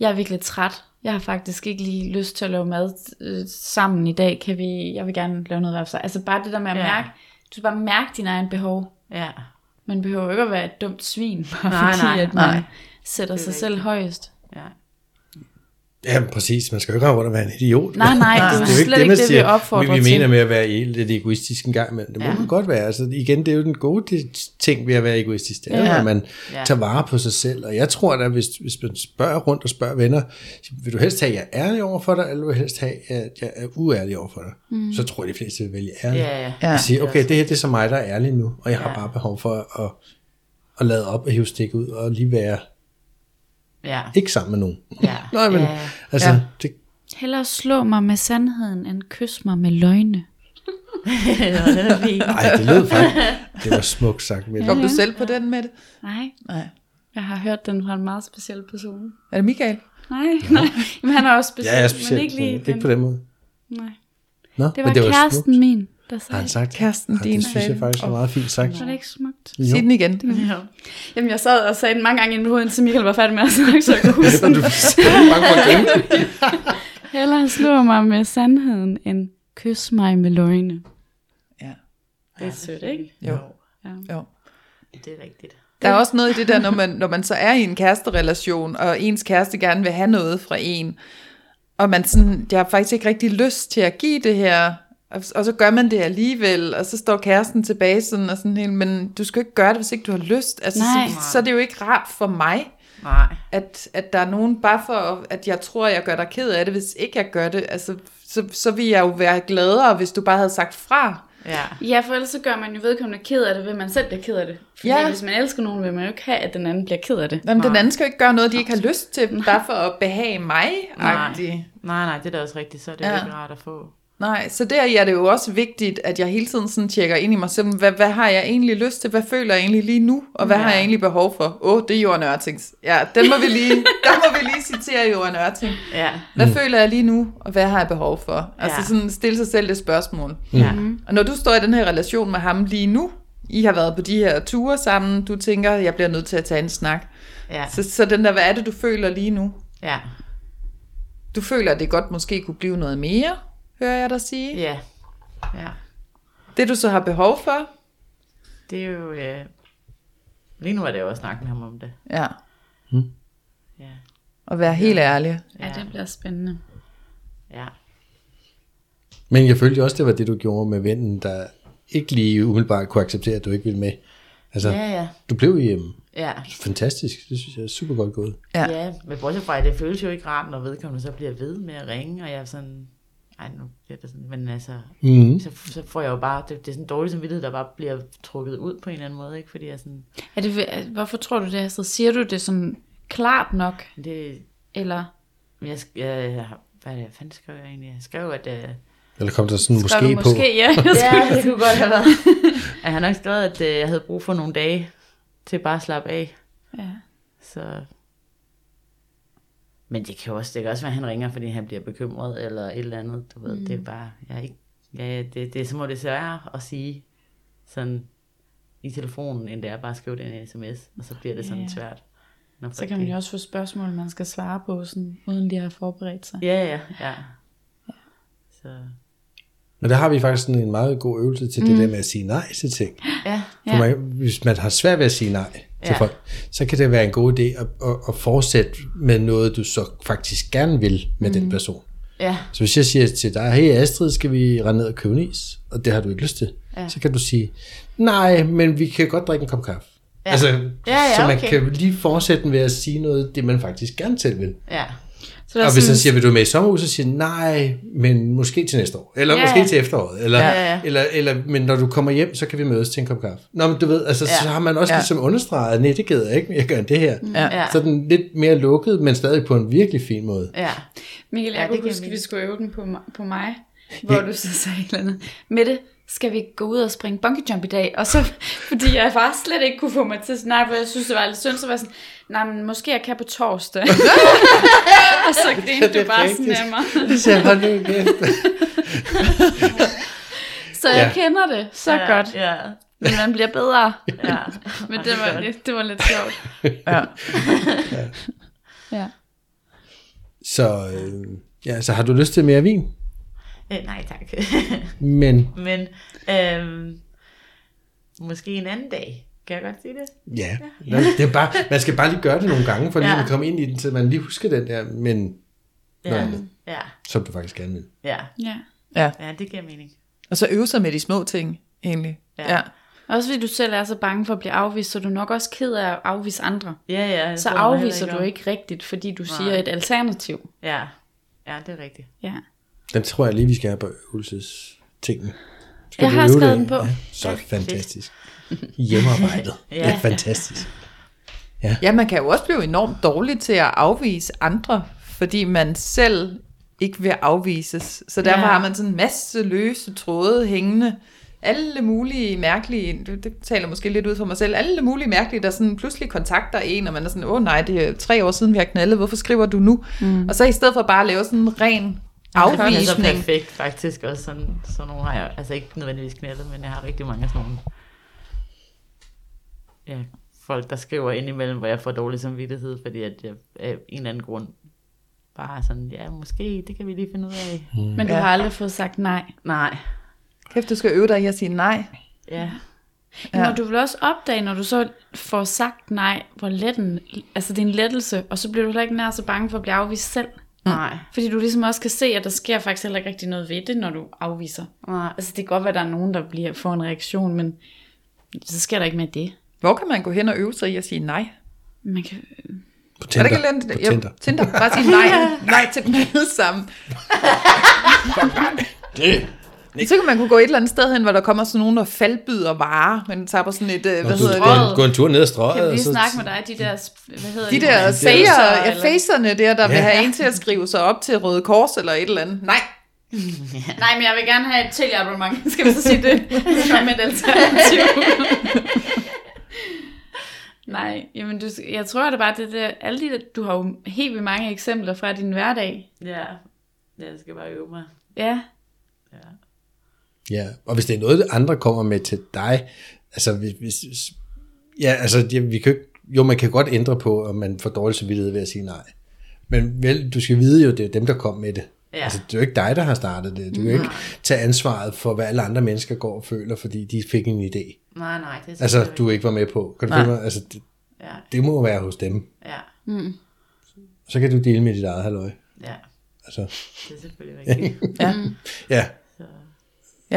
[0.00, 0.84] jeg er virkelig træt.
[1.04, 4.40] Jeg har faktisk ikke lige lyst til at lave mad øh, sammen i dag.
[4.44, 6.00] Kan vi, jeg vil gerne lave noget hver for sig.
[6.02, 6.82] Altså bare det der med at Ja.
[6.82, 7.08] mærke,
[7.46, 8.92] du skal bare mærke din egen behov.
[9.10, 9.28] ja,
[9.86, 12.62] Man behøver ikke at være et dumt svin, bare Nej, fordi nej, at man nej.
[13.04, 14.32] sætter er sig selv højst.
[16.06, 16.20] Ja.
[16.32, 16.72] Præcis.
[16.72, 17.96] Man skal jo ikke rundt at være en idiot.
[17.96, 20.10] Nej, nej, det er jo Det er slet ikke man det, vi opfordrer vi, vi
[20.10, 22.12] mener med at være lidt egoistisk en gang imellem.
[22.12, 22.34] Det må Ja.
[22.38, 22.86] man godt være.
[22.86, 24.24] Altså, igen, det er jo den gode
[24.58, 25.64] ting ved at være egoistisk.
[25.64, 25.98] Det er, Ja.
[25.98, 26.64] at man Ja.
[26.66, 27.66] tager vare på sig selv.
[27.66, 30.22] Og jeg tror da, hvis, hvis man spørger rundt og spørger venner,
[30.84, 32.78] vil du helst have, at jeg er ærlig over for dig, eller vil du helst
[32.80, 34.52] have, at jeg er uærlig over for dig?
[34.78, 34.92] Mm.
[34.92, 36.18] Så tror jeg, de fleste vil vælge ærlig.
[36.18, 36.52] Ja, ja.
[36.62, 36.72] Ja.
[36.72, 38.78] Og sige, okay, det her det er så mig, der er ærlig nu, og jeg
[38.78, 38.94] har Ja.
[38.94, 39.90] bare behov for at,
[40.80, 42.58] at lade op og hive stik ud, og lige være
[43.86, 44.78] Ja, ikke sammen med nogen.
[45.02, 45.78] ja, Nej, men ja, ja.
[46.12, 46.40] altså, Ja.
[46.62, 46.70] det,
[47.16, 50.24] Hellere slå mig med sandheden, end kys mig med løgne.
[51.38, 53.16] ja, det lød faktisk,
[53.64, 54.48] det var smukt sagt.
[54.48, 55.70] Men, Kom du selv på den med det?
[56.02, 56.68] Nej, Nej.
[57.14, 59.12] jeg har hørt den fra en meget speciel person.
[59.32, 59.76] Er det Michael?
[60.10, 60.64] Nej, nej.
[61.02, 61.72] Men han er også speciel.
[61.72, 62.82] ja, jeg er Men specielt, ikke lige ikke den.
[62.82, 63.20] på den måde.
[63.68, 63.88] Nej.
[64.56, 65.58] Nå, Det var, men det var kæresten smukt.
[65.58, 66.50] min, der Har sagde han det.
[66.50, 66.74] sagt?
[66.74, 68.80] Kæresten Ej, din Det synes jeg faktisk var meget fint sagt.
[68.80, 69.52] Var det ikke smukt?
[69.58, 69.64] Jo.
[69.64, 70.20] Sig den igen.
[70.48, 70.54] Ja.
[71.16, 73.42] Jamen, jeg sad og sagde den mange gange inden hovedet, indtil Michael var færdig med
[73.42, 74.54] at snakke, så jeg kunne huske du den.
[74.56, 76.76] er bange for at.
[77.12, 80.80] Hellere slå mig med sandheden, end kys mig med løgne.
[81.62, 81.70] Ja.
[82.38, 83.12] Det er sødt, ikke?
[83.22, 83.38] Jo.
[83.84, 84.14] Ja.
[84.14, 84.22] jo.
[85.04, 85.56] Det er rigtigt.
[85.82, 87.74] Der er også noget i det der, når man, når man så er i en
[87.74, 90.98] kæresterelation, og ens kæreste gerne vil have noget fra en,
[91.78, 94.74] og man sådan, jeg har faktisk ikke rigtig lyst til at give det her,
[95.10, 98.56] Og, og så gør man det alligevel, og så står kæresten tilbage sådan og sådan
[98.56, 100.60] helt, men du skal jo ikke gøre det, hvis ikke du har lyst.
[100.64, 101.08] Altså, Nej.
[101.08, 102.70] så, så er det jo ikke rart for mig,
[103.02, 103.26] Nej.
[103.52, 106.64] at, at der er nogen, bare for at jeg tror, jeg gør dig ked af
[106.64, 107.94] det, hvis ikke jeg gør det, altså,
[108.26, 111.20] så, så vil jeg jo være gladere, hvis du bare havde sagt fra.
[111.46, 111.60] Ja.
[111.80, 114.22] Ja, for ellers så gør man jo vedkommende ked af det, ved man selv bliver
[114.22, 114.58] ked af det.
[114.76, 115.08] Fordi Ja.
[115.08, 117.28] hvis man elsker nogen, vil man jo ikke have, at den anden bliver ked af
[117.28, 117.40] det.
[117.46, 119.72] Jamen, den anden skal jo ikke gøre noget, de ikke har lyst til, bare for
[119.72, 120.70] at behage mig.
[120.98, 121.32] Nej.
[121.82, 123.14] nej, nej, det er da også rigtigt, så er det ja.
[123.24, 123.86] ikke rart at få.
[124.18, 127.32] Nej, så der er det jo også vigtigt, at jeg hele tiden sådan tjekker ind
[127.32, 130.00] i mig selv, hvad, hvad har jeg egentlig lyst til, hvad føler jeg egentlig lige
[130.00, 130.62] nu, og hvad ja.
[130.62, 131.58] har jeg egentlig behov for?
[131.60, 132.74] Åh, oh, det er Johan Ørtings.
[132.82, 133.70] Ja, den må vi lige,
[134.04, 135.74] der må vi lige citere Johan Ørting.
[135.92, 136.10] Ja.
[136.34, 136.52] Hvad mm.
[136.52, 138.50] føler jeg lige nu, og hvad har jeg behov for?
[138.58, 138.86] Altså Ja.
[138.86, 140.36] sådan stille sig selv det spørgsmål.
[140.52, 140.72] Ja.
[141.06, 143.10] Og når du står i den her relation med ham lige nu,
[143.50, 146.44] I har været på de her ture sammen, du tænker, jeg bliver nødt til at
[146.44, 147.06] tage en snak.
[147.50, 147.64] Ja.
[147.70, 149.52] Så, så den der, hvad er det, du føler lige nu?
[149.82, 149.96] Ja.
[151.34, 153.30] Du føler, at det godt måske kunne blive noget mere,
[153.78, 154.56] hører jeg dig sige.
[154.56, 154.78] Ja.
[155.54, 155.68] Ja.
[156.56, 157.68] Det du så har behov for,
[158.70, 159.12] Det er jo...
[159.12, 159.44] Øh...
[160.58, 161.92] Lige nu er det jo at snakke med ham om det.
[162.10, 162.26] ja,
[163.78, 163.90] Ja.
[164.46, 165.40] og være helt ærlig.
[165.60, 166.58] Ja, det bliver spændende.
[167.50, 167.66] Ja.
[169.28, 171.46] Men jeg følte jo også, det var det, du gjorde med vennen, der
[171.88, 173.92] ikke lige umiddelbart kunne acceptere, at du ikke ville med.
[174.52, 175.08] Altså, Ja, ja.
[175.30, 175.92] du blev hjemme.
[176.16, 176.32] Ja.
[176.60, 177.28] Fantastisk.
[177.28, 178.36] Det synes jeg er super godt gået.
[178.54, 178.70] Ja.
[178.70, 178.84] Ja.
[178.86, 181.74] ja, men bortset fra, det føles jo ikke rart, når vedkommende så bliver ved med
[181.74, 182.88] at ringe, og jeg er sådan,
[183.38, 185.40] ej, nu bliver det sådan, men altså, Mm.
[185.40, 187.66] så, så får jeg jo bare, det, det er sådan en dårlig samvittighed, der bare
[187.76, 189.50] bliver trukket ud på en eller anden måde, ikke?
[189.50, 190.04] Fordi jeg sådan,
[190.36, 191.84] Er det, hvorfor tror du det, Astrid?
[191.84, 192.76] Siger du det sådan
[193.08, 193.84] klart nok?
[194.04, 194.42] det,
[194.74, 195.04] Eller
[195.62, 196.46] jeg, jeg, jeg,
[196.82, 197.88] hvad er det, fanden skrev jeg egentlig?
[197.88, 198.68] Jeg skrev, at, øh,
[199.18, 200.20] Eller kom der sådan måske du på.
[200.28, 200.68] måske ja.
[201.12, 202.06] ja, det kunne godt have været.
[202.84, 204.90] jeg har nok skrevet, at øh, jeg havde brug for nogle dage
[205.46, 206.36] til bare at slappe af.
[206.78, 206.90] ja.
[207.42, 207.80] Så...
[209.88, 212.44] Men det kan også, det kan også være, at han ringer, fordi han bliver bekymret,
[212.44, 213.66] eller et eller andet, du ved, mm.
[213.66, 214.54] det er bare, jeg er ikke,
[214.98, 217.04] ja, det, det er som om det er sværere at sige
[217.66, 218.04] sådan
[218.82, 221.34] i telefonen, end det er bare at skrive det i en sms, og så bliver
[221.36, 221.68] det sådan Ja.
[221.68, 222.02] svært.
[222.60, 225.56] Når Så kan man jo også få spørgsmål, man skal svare på, sådan, uden de
[225.56, 226.38] har forberedt sig.
[226.42, 227.14] Ja, ja, ja.
[228.62, 228.68] Så,
[229.80, 231.68] Men der har vi faktisk sådan en meget god øvelse til mm.
[231.68, 232.96] det der med at sige nej til ting.
[233.26, 233.78] ja, For Ja.
[233.78, 235.98] man, hvis man har svært ved at sige nej til Ja.
[235.98, 236.16] folk,
[236.50, 239.80] så kan det være en god idé at, at, at fortsætte med noget, du så
[240.06, 241.34] faktisk gerne vil med mm.
[241.34, 241.82] den person.
[242.20, 245.14] ja, Så hvis jeg siger til dig, hey Astrid, skal vi rende ned og købe
[245.14, 245.58] en is?
[245.70, 246.52] Og det har du ikke lyst til.
[246.76, 246.88] Ja.
[246.88, 247.50] Så kan du sige,
[247.96, 249.88] nej, men vi kan godt drikke en kop kaffe.
[250.26, 250.30] Ja.
[250.30, 251.48] Altså, Ja, ja, så man okay.
[251.50, 254.54] kan lige fortsætte med at sige noget, det man faktisk gerne selv vil.
[254.70, 254.84] ja,
[255.56, 257.74] Så der Og hvis sådan, han siger, vil du med i sommerhus, så siger nej,
[257.94, 259.12] men måske til næste år.
[259.16, 259.66] Eller Ja, ja, måske ja.
[259.66, 260.24] til efteråret.
[260.24, 260.72] Eller, Ja, ja, ja.
[260.74, 260.80] ja.
[260.84, 263.44] Eller, eller, men når du kommer hjem, så kan vi mødes til en kop kaffe.
[263.52, 264.30] Nå, men du ved, altså, Ja.
[264.30, 264.42] ja.
[264.42, 264.96] så har man også Ja.
[264.96, 265.00] ja.
[265.00, 267.14] ligesom understreget, at nej, det gider jeg ikke, jeg gør det her.
[267.34, 267.42] Ja.
[267.60, 270.50] ja, Så er den lidt mere lukket, men stadig på en virkelig fin måde.
[270.56, 270.68] ja,
[271.32, 273.54] Michael, Ja, jeg det kunne huske, at vi skulle øve den på, mig- på mig,
[274.02, 275.16] hvor du så sagde et eller andet.
[275.50, 275.78] Mette,
[276.08, 277.94] skal vi gå ud og springe bungee jump i dag?
[277.98, 278.22] Og så,
[278.68, 281.16] fordi jeg bare slet ikke kunne få mig til sådan, nej, for jeg synes, det
[281.16, 281.94] var lidt synd, så var jeg sådan,
[282.28, 283.82] nej, men måske jeg kan på torsdag.
[285.28, 286.58] og så grinte Det du bare sådan rigtigt.
[286.60, 287.08] af mig.
[287.08, 288.08] Det siger hold nu kæft.
[290.80, 291.22] Så jeg Ja.
[291.22, 292.54] kender det så ja, godt, Ja,
[293.00, 293.92] men man bliver bedre.
[294.24, 294.36] ja.
[294.88, 296.42] Men det var, det, det var lidt sjovt.
[296.86, 297.00] Ja.
[298.92, 299.06] Ja.
[300.44, 301.24] Så, øh,
[301.66, 302.88] ja, så har du lyst til mere vin?
[303.72, 304.32] Øh, nej, tak.
[305.00, 305.88] Men Men
[306.30, 307.00] øhm,
[308.20, 309.22] måske en anden dag.
[309.46, 310.38] Kan jeg godt sige det?
[310.38, 310.96] ja, ja.
[311.18, 313.22] det er bare, man skal bare lige gøre det nogle gange, for lige Ja.
[313.22, 315.36] at komme ind i den, så man lige husker den der, men
[316.04, 317.84] noget andet, Ja, som du faktisk gerne vil.
[318.04, 318.56] ja, ja.
[318.96, 319.10] ja.
[319.20, 319.92] ja, det giver mening.
[320.30, 322.18] Og så øve sig med de små ting, egentlig.
[322.38, 322.54] Ja.
[322.54, 322.60] ja.
[323.08, 325.30] Også fordi du selv er så bange for at blive afvist, så er du nok
[325.30, 326.74] også ked af at afvise andre.
[326.88, 327.36] Ja, ja.
[327.36, 328.24] Så afviser du om.
[328.24, 329.36] ikke rigtigt, fordi du Nej.
[329.36, 330.50] siger et alternativ.
[330.62, 330.82] Ja,
[331.46, 332.08] ja, det er rigtigt.
[332.22, 332.32] Ja.
[332.94, 335.32] Den tror jeg lige, vi skal have på øvelsestingen.
[335.90, 336.58] Skal Jeg har skrevet det?
[336.58, 336.74] den på.
[336.74, 338.12] Ja, så fantastisk.
[338.76, 339.54] Hjemmearbejdet.
[339.70, 339.76] Ja.
[339.76, 339.86] ja.
[339.86, 340.68] Det er fantastisk.
[341.82, 346.38] Ja, man kan jo også blive enormt dårlig til at afvise andre, fordi man selv
[346.80, 348.02] ikke vil afvises.
[348.08, 348.46] Så derfor Ja.
[348.46, 348.52] ja.
[348.52, 350.96] har man sådan en masse løse tråde hængende.
[351.42, 355.42] Alle mulige mærkelige, det, det taler måske lidt ud for mig selv, alle mulige mærkelige,
[355.42, 358.30] der sådan pludselig kontakter en, og man er sådan, åh nej, det er tre år
[358.30, 359.84] siden, vi har knaldet, hvorfor skriver du nu?
[360.00, 360.28] Mm.
[360.28, 362.00] Og så i stedet for bare at lave sådan en ren
[362.44, 363.16] Det er så afvisning.
[363.16, 364.22] perfekt faktisk også.
[364.22, 367.30] Sådan, sådan nogle har jeg, altså ikke nødvendigvis knældet, men jeg har rigtig mange af
[367.30, 367.58] sådan nogle
[369.86, 369.98] ja,
[370.46, 373.96] folk, der skriver ind imellem, hvor jeg får dårlig samvittighed, fordi at jeg af en
[373.98, 374.48] eller anden grund
[375.34, 377.66] bare sådan, ja, måske, det kan vi lige finde ud af.
[377.96, 378.20] Men du Ja.
[378.20, 379.22] har aldrig fået sagt nej.
[379.44, 379.76] Nej,
[380.50, 381.84] Kæft, du skal øve dig i at sige nej.
[382.30, 382.50] ja,
[383.34, 383.42] Ja.
[383.48, 387.00] Når du vil også opdage, når du så får sagt nej, hvor let en,
[387.34, 389.56] altså det er en lettelse, og så bliver du heller ikke nær så bange for
[389.58, 390.28] at blive afvist selv.
[390.66, 393.48] Nej, Fordi du ligesom også kan se, at der sker faktisk heller ikke rigtig noget
[393.48, 394.64] ved det, når du afviser.
[394.88, 395.12] nej.
[395.16, 397.54] Altså det kan godt være, at der er nogen, der bliver, får en reaktion, men
[398.44, 399.32] så sker der ikke med det.
[399.60, 401.26] Hvor kan man gå hen og øve sig i at sige nej?
[401.82, 402.18] Man kan,
[403.00, 403.26] På Er der Tinder.
[403.26, 404.08] ikke På lidt, Tinder.
[404.08, 404.44] jo, Tinder.
[404.52, 405.08] Bare sige nej,
[405.54, 406.68] nej til dem alle sammen.
[408.96, 409.26] Det.
[409.88, 411.76] Så kan man kunne gå et eller andet sted hen, hvor der kommer sådan nogen,
[411.76, 414.76] der faldbyder varer, men tager på sådan et, øh, hvad du hedder gå, det?
[414.76, 415.56] gå en tur ned ad strøget.
[415.56, 416.76] kan vi lige så- snakke med dig, de der,
[417.20, 417.66] hvad hedder De de?
[417.66, 419.82] der facer, ja, facerne der, der vil Ja.
[419.82, 422.40] have en til at skrive sig op til Røde Kors eller et eller andet.
[422.42, 422.56] Nej,
[423.82, 425.38] Nej, men jeg vil gerne have et teleabonnement.
[425.52, 426.22] Skal vi så sige det?
[426.70, 427.80] Som et alternativ.
[430.66, 433.76] Nej, jamen du, jeg tror det bare, det der, alle de der, du har jo
[433.86, 435.90] helt vildt mange eksempler fra din hverdag.
[436.04, 436.24] Ja,
[436.98, 437.82] jeg skal bare øve mig.
[438.16, 438.40] Ja, Ja.
[440.30, 442.68] Ja, og hvis det er noget, andre kommer med til dig,
[443.12, 444.12] altså hvis, hvis
[444.80, 447.58] ja, altså ja, vi kan jo ikke, jo, man kan godt ændre på, om man
[447.58, 448.82] får dårlig samvittighed ved at sige nej.
[449.48, 451.64] Men vel, du skal vide jo, det er dem, der kom med det.
[451.92, 452.04] Ja.
[452.04, 453.56] Altså, det er jo ikke dig, der har startet det.
[453.56, 453.90] Du kan jo ikke
[454.22, 457.92] tage ansvaret for, hvad alle andre mennesker går og føler, fordi de fik en idé.
[457.96, 459.76] Nej, nej, det er Altså, du ikke var med på.
[459.80, 460.04] Kan du Nej.
[460.04, 460.24] følge mig?
[460.24, 460.62] Altså, det.
[461.00, 462.26] Ja, det må være hos dem.
[462.46, 462.58] ja,
[464.08, 465.30] Så kan du dele med dit eget halvøj.
[465.64, 465.74] ja,
[466.24, 466.40] Altså,
[466.88, 467.82] det er selvfølgelig rigtigt.
[468.00, 468.14] ja.
[468.70, 468.86] ja.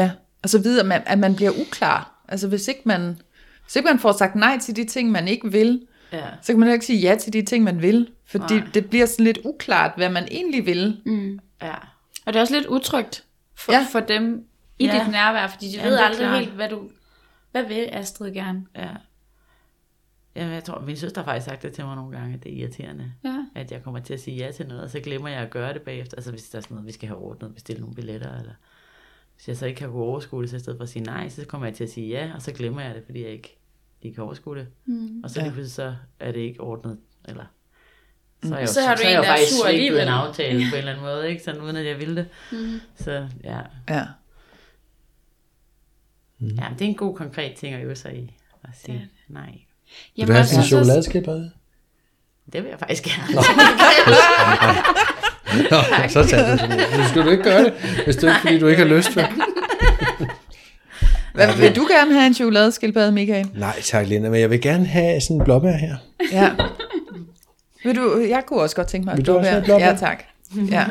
[0.02, 0.10] Ja,
[0.42, 2.24] og så videre, at man, at man bliver uklar.
[2.28, 3.20] Altså hvis ikke man,
[3.64, 6.58] hvis ikke man får sagt nej til de ting, man ikke vil, Ja, så kan
[6.58, 8.10] man heller ikke sige ja til de ting, man vil.
[8.26, 8.68] Fordi Nej.
[8.74, 11.00] det bliver sådan lidt uklart, hvad man egentlig vil.
[11.62, 11.74] ja,
[12.26, 13.24] og det er også lidt utrygt
[13.54, 13.86] for, Ja.
[13.92, 14.44] for dem
[14.78, 14.92] i Ja.
[15.04, 16.38] dit nærvær, fordi de Ja, ved aldrig klart.
[16.38, 16.88] helt, hvad du,
[17.52, 18.66] hvad vil Astrid gerne?
[18.76, 18.88] ja.
[20.36, 22.52] Jamen, jeg tror, min søster har faktisk sagt det til mig nogle gange, at det
[22.52, 23.36] er irriterende, Ja.
[23.54, 25.72] at jeg kommer til at sige ja til noget, og så glemmer jeg at gøre
[25.74, 26.16] det bagefter.
[26.16, 28.52] Altså hvis der er sådan noget, vi skal have ordnet, bestille nogle billetter, eller
[29.40, 31.28] hvis jeg så ikke kan kunne overskue det, så i stedet for at sige nej,
[31.28, 33.58] så kommer jeg til at sige ja, og så glemmer jeg det, fordi jeg ikke
[34.02, 34.66] lige kan overskue det.
[34.86, 35.20] Mm.
[35.24, 37.44] Og så lige pludselig så er det ikke ordnet, eller
[38.42, 40.00] så, er jeg, jo- Så har du så en, der er faktisk sur alligevel.
[40.02, 41.42] en aftale på en eller anden måde, ikke?
[41.42, 42.28] Sådan uden at jeg ville det.
[42.52, 42.80] Mm.
[42.96, 43.60] Så ja.
[43.88, 44.04] Ja.
[46.40, 48.36] ja, men det er en god konkret ting at øve sig i.
[48.64, 49.58] At sige nej.
[50.16, 51.50] Vil du have en chokoladeskildpadde?
[52.52, 53.34] Det vil jeg faktisk gerne.
[53.34, 53.40] Nå,
[56.08, 56.78] så tag det sådan.
[56.98, 57.72] Nu skal du ikke gøre det,
[58.04, 59.22] hvis det er fordi du ikke har lyst til.
[61.34, 63.46] Hvad, vil du gerne have en chokoladeskildpadde, Michael?
[63.54, 65.96] Nej, tak Linda, men jeg vil gerne have sådan en blåbær her.
[66.32, 66.50] Ja.
[67.84, 69.50] Vil du, jeg kunne også godt tænke mig Vil et du også blåbær.
[69.50, 69.86] have et blåbær?
[69.86, 70.22] Ja, tak.
[70.70, 70.84] Ja.